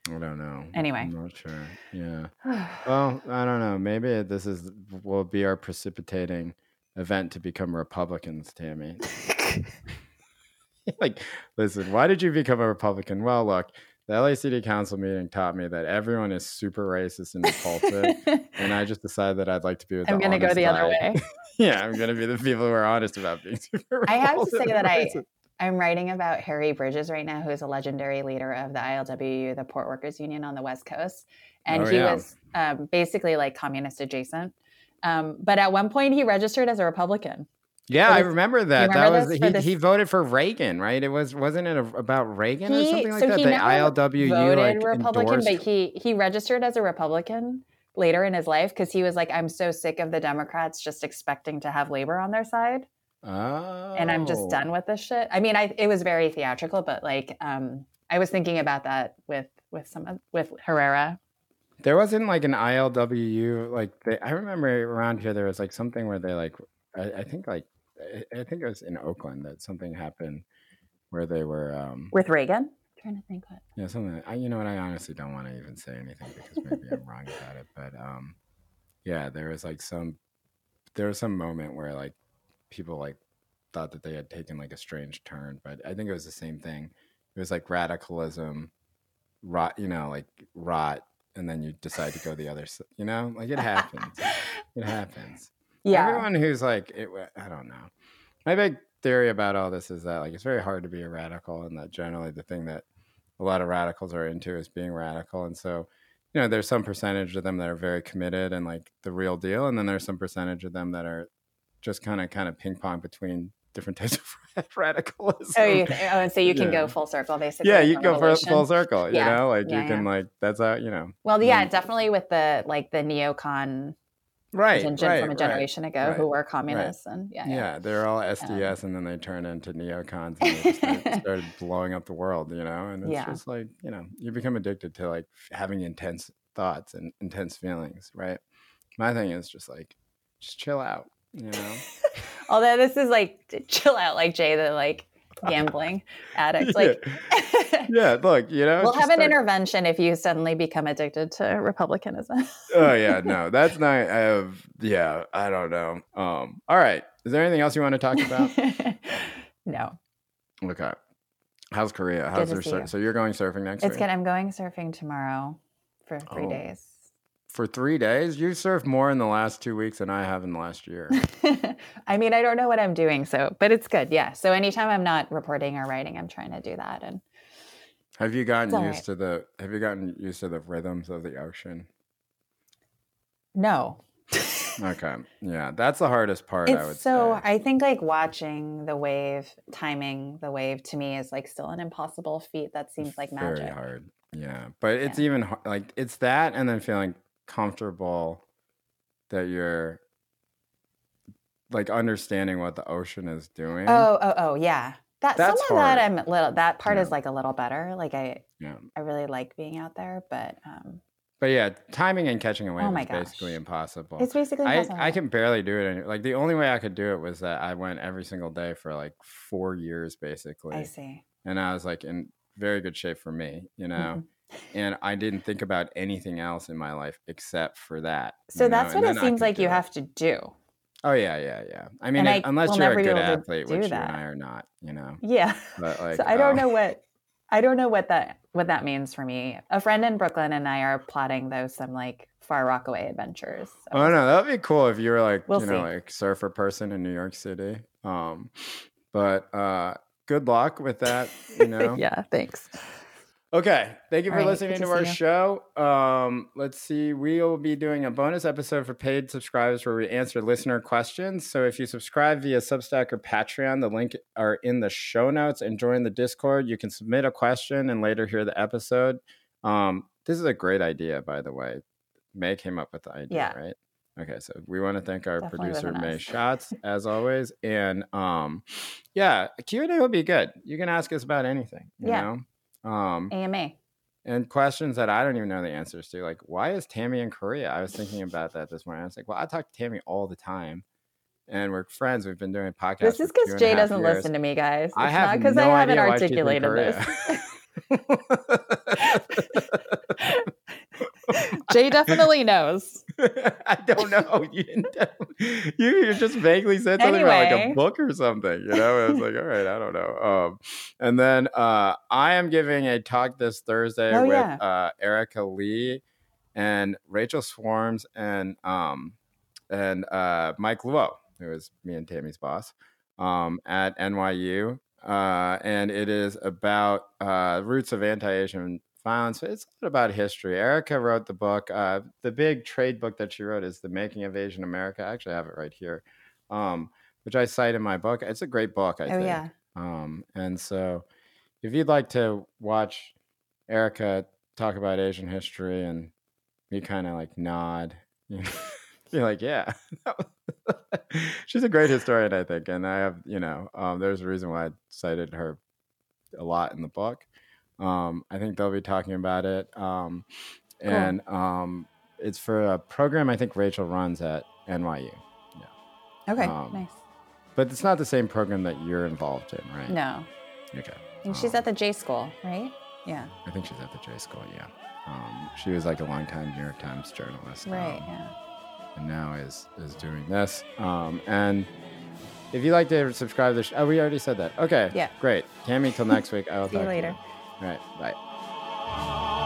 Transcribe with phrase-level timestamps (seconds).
[0.09, 0.65] I don't know.
[0.73, 0.99] Anyway.
[0.99, 1.67] I'm not sure.
[1.93, 2.27] Yeah.
[2.87, 3.77] Well, I don't know.
[3.77, 4.71] Maybe this is
[5.03, 6.53] will be our precipitating
[6.95, 8.97] event to become Republicans, Tammy.
[10.99, 11.19] like,
[11.57, 13.23] listen, why did you become a Republican?
[13.23, 13.69] Well, look,
[14.07, 18.17] the LA City Council meeting taught me that everyone is super racist and pulpit,
[18.57, 20.09] and I just decided that I'd like to be with.
[20.09, 21.15] I'm going to go the other way.
[21.57, 24.03] yeah, I'm gonna be the people who are honest about being super.
[24.09, 25.25] I have to say that I- racist.
[25.61, 29.55] I'm writing about Harry Bridges right now, who is a legendary leader of the ILWU,
[29.55, 31.27] the Port Workers Union on the West Coast.
[31.65, 32.13] And Oh, he yeah.
[32.15, 34.53] was um, basically like communist adjacent.
[35.03, 37.45] Um, but at one point, he registered as a Republican.
[37.87, 38.89] Yeah, for I remember that.
[38.89, 41.03] remember that was he, this- he voted for Reagan, right?
[41.03, 43.37] It was wasn't it a, about Reagan or something like so that?
[43.39, 45.47] he the ILWU voted like Republican, endorsed.
[45.47, 47.63] but he he registered as a Republican
[47.95, 51.03] later in his life because he was like, I'm so sick of the Democrats just
[51.03, 52.85] expecting to have labor on their side.
[53.23, 53.95] Oh.
[53.97, 55.27] And I'm just done with this shit.
[55.31, 59.15] I mean, I it was very theatrical, but like um I was thinking about that
[59.27, 61.19] with with some of, with Herrera.
[61.83, 66.07] There wasn't like an ILWU like they, I remember around here there was like something
[66.07, 66.55] where they like
[66.95, 67.65] I, I think like
[67.99, 70.43] I, I think it was in Oakland that something happened
[71.11, 72.69] where they were um With Reagan?
[72.69, 73.59] I'm trying to think what.
[73.77, 76.57] yeah something I, you know what I honestly don't want to even say anything because
[76.63, 78.35] maybe I'm wrong about it but um
[79.05, 80.17] yeah there was like some
[80.95, 82.13] there was some moment where like
[82.71, 83.17] people like
[83.73, 86.31] thought that they had taken like a strange turn but I think it was the
[86.31, 86.89] same thing.
[87.35, 88.71] It was like radicalism
[89.43, 91.03] rot you know like rot
[91.35, 93.33] and then you decide to go the other side you know?
[93.35, 94.19] Like it happens.
[94.73, 95.51] It happens.
[95.83, 96.07] Yeah.
[96.07, 97.89] everyone who's like it, i don't know.
[98.45, 101.09] My big theory about all this is that like it's very hard to be a
[101.09, 102.85] radical and that generally the thing that
[103.39, 105.87] a lot of radicals are into is being radical and so
[106.33, 109.37] you know there's some percentage of them that are very committed and like the real
[109.37, 111.29] deal and then there's some percentage of them that are
[111.81, 114.17] just kind of kind of ping pong between different types
[114.57, 116.81] of radicalism Oh, you, oh, so you can Yeah.
[116.81, 117.71] go full circle, basically.
[117.71, 119.35] yeah you go for full circle you Yeah.
[119.37, 121.69] know like Yeah, you can like that's how you know Well, yeah, Mm.
[121.69, 123.95] definitely with the like the neocon
[124.53, 125.37] right contingent right, from a right.
[125.37, 127.79] generation ago right, who were communists, and yeah, Yeah, yeah.
[127.79, 131.93] they're all SDS, and then they turn into neocons, and they just start- started blowing
[131.93, 132.89] up the world, you know.
[132.89, 137.13] And it's just like you know, you become addicted to like having intense thoughts and
[137.21, 138.39] intense feelings, right?
[138.97, 139.95] My thing is just like,
[140.41, 141.73] just chill out, you know.
[142.49, 145.05] Although this is like chill out, like Jay, the like
[145.47, 146.03] gambling
[146.35, 146.75] addict.
[146.75, 147.03] Like,
[147.89, 152.47] yeah, look, you know, we'll have an intervention if you suddenly become addicted to republicanism.
[152.75, 153.89] oh yeah, no, that's not.
[153.89, 156.01] I have, yeah, I don't know.
[156.15, 158.51] Um, all right, is there anything else you want to talk about?
[159.65, 159.97] no,
[160.63, 160.91] okay,
[161.71, 162.29] how's Korea?
[162.29, 162.87] How's see sur- you.
[162.87, 163.91] so you're going surfing next week?
[163.91, 164.09] it's week good.
[164.09, 165.57] I'm going surfing tomorrow
[166.05, 166.49] for three Oh.
[166.49, 166.85] days.
[167.53, 168.39] For three days?
[168.39, 171.09] You surfed more in the last two weeks than I have in the last year.
[172.07, 174.11] I mean, I don't know what I'm doing, so but it's good.
[174.11, 174.31] Yeah.
[174.33, 177.03] So anytime I'm not reporting or writing, I'm trying to do that.
[177.03, 177.21] And
[178.17, 179.03] Have you gotten used right.
[179.05, 181.87] to the Have you gotten used to the rhythms of the ocean?
[183.53, 184.03] no,
[184.81, 186.69] Okay, yeah, that's the hardest part.
[186.69, 187.39] I would it's so.
[187.43, 187.49] say.
[187.51, 191.79] I think like watching the wave, timing the wave to me is like still an
[191.81, 192.71] impossible feat.
[192.73, 193.57] That seems like magic.
[193.65, 194.05] Very hard.
[194.33, 195.25] Yeah, but it's Yeah.
[195.25, 197.15] even like it's that, and then feeling
[197.51, 198.47] comfortable
[199.29, 200.01] that you're
[201.71, 203.87] like understanding what the ocean is doing.
[203.87, 204.95] Oh, oh, oh, yeah.
[205.21, 205.97] That That's some of that.
[205.99, 206.51] I'm a little.
[206.53, 207.03] That part Yeah.
[207.03, 207.93] is like a little better.
[207.95, 211.01] Like I, Yeah, I really like being out there, but um,
[211.39, 214.19] but yeah, timing and catching a wave Oh is basically impossible.
[214.19, 214.95] it's basically I, impossible.
[214.99, 215.85] I can barely do it.
[215.91, 218.49] Any, like the only way I could do it was that I went every single
[218.51, 220.75] day for like four years, basically.
[220.75, 221.23] I see.
[221.45, 224.19] and I was like in very good shape for me, you know.
[224.19, 224.27] Mhm.
[224.73, 228.35] And I didn't think about anything else in my life except for that.
[228.49, 229.71] So you know, that's and what it seems like you it.
[229.71, 230.53] have to do.
[231.03, 231.87] Oh yeah, yeah, yeah.
[231.99, 234.09] I mean, I unless you're a good athlete, which you that.
[234.09, 235.17] and I are not, you know.
[235.21, 235.55] Yeah.
[235.79, 237.03] But like, so I don't uh, know what
[237.49, 239.59] I don't know what that what that means for me.
[239.69, 243.69] A friend in Brooklyn and I are plotting those some like far rockaway adventures.
[243.69, 245.93] So Oh no, that'd be cool if you were like, We'll you know, see.
[245.93, 247.77] like surfer person in New York City.
[248.03, 248.51] Um,
[249.11, 249.95] but uh,
[250.27, 251.29] good luck with that.
[251.59, 251.95] You know.
[251.97, 252.69] yeah, thanks.
[253.53, 253.97] Okay.
[254.09, 255.05] Thank you All for right, listening to to our you.
[255.05, 255.63] show.
[255.75, 257.11] Um, let's see.
[257.11, 261.49] We'll be doing a bonus episode for paid subscribers where we answer listener questions.
[261.51, 265.61] So if you subscribe via Substack or Patreon, the link are in the show notes
[265.61, 266.69] and join the Discord.
[266.69, 269.17] You can submit a question and later hear the episode.
[269.65, 271.81] Um, this is a great idea, by the way.
[272.33, 273.53] May came up with the idea, Yeah.
[273.53, 273.73] right?
[274.19, 276.17] Okay, so we want to thank our Definitely producer May.
[276.19, 278.61] Shots as always, and um,
[279.13, 280.51] yeah, Q and A will be good.
[280.63, 282.21] You can ask us about anything, you Yeah.
[282.21, 282.37] know.
[282.83, 283.71] Um, AMA.
[284.25, 286.23] and questions that I don't even know the answers to.
[286.23, 287.69] Like, why is Tammy in Korea?
[287.71, 289.03] I was thinking about that this morning.
[289.03, 290.83] I was like, well, I talk to Tammy all the time,
[291.47, 292.25] and we're friends.
[292.25, 292.99] We've been doing podcasts.
[292.99, 294.15] This is because Jay doesn't years.
[294.15, 294.89] listen to me, guys.
[294.89, 297.27] It's I not have because no I haven't idea why she's in articulated this.
[301.73, 303.03] Jay definitely knows.
[303.19, 304.45] I don't know.
[304.51, 304.83] You.
[305.77, 308.61] You you just vaguely said something about like a book or something.
[308.61, 310.17] You know, I was like, all right, I don't know.
[310.17, 310.59] Um,
[310.99, 314.55] and then uh, I am giving a talk this Thursday Oh, with yeah.
[314.55, 316.01] uh, Erika Lee
[316.55, 319.13] and Rachel Swarns and um,
[319.69, 322.73] and uh, Mike Luo, who is me and Tammy's boss
[323.17, 324.79] um, at NYU.
[325.03, 329.43] Uh, and it is about uh, roots of anti-Asian violence.
[329.43, 330.57] It's not about history.
[330.57, 331.69] Erika wrote the book.
[331.71, 335.13] Uh, the big trade book that she wrote is "The Making of Asian America." I
[335.13, 336.03] actually have it right here,
[336.49, 336.89] um,
[337.23, 338.21] which I cite in my book.
[338.23, 338.97] It's a great book.
[338.99, 339.23] I oh think.
[339.23, 339.49] yeah.
[339.75, 341.05] Um, and so,
[341.63, 343.13] if you'd like to watch
[343.69, 344.25] Erika
[344.57, 346.11] talk about Asian history and
[346.69, 347.95] you kind of like nod.
[348.29, 349.73] You're like, yeah.
[351.45, 354.49] She's a great historian, I think, and I have, you know, um, there's a reason
[354.49, 355.57] why I cited her
[356.37, 357.19] a lot in the book.
[357.81, 360.23] Um, I think they'll be talking about it, um,
[360.81, 360.91] Cool.
[360.91, 361.87] and um,
[362.19, 365.11] it's for a program I think Rachel runs at NYU,
[366.29, 366.91] Okay, Um, nice.
[367.55, 369.89] but it's not the same program that you're involved in, right?
[369.89, 370.23] No,
[370.77, 370.93] Okay.
[371.25, 372.71] and she's Um, at the J school, right?
[373.07, 374.43] Yeah, I think she's at the J School.
[374.55, 374.67] Yeah.
[375.07, 377.65] Um, she was like a longtime New York Times journalist.
[377.65, 377.97] right.
[377.97, 378.27] um, Yeah.
[378.97, 380.63] and now is is doing this.
[380.77, 381.65] Um, and
[382.53, 384.51] if you'd like to subscribe to the sh- oh, we already said that.
[384.59, 384.91] Okay.
[384.93, 385.07] Yeah.
[385.19, 385.45] Great.
[385.65, 386.51] Tammy, till next week.
[386.51, 387.15] I will See you talk to later.
[387.61, 387.79] All right.
[387.99, 389.40] Bye.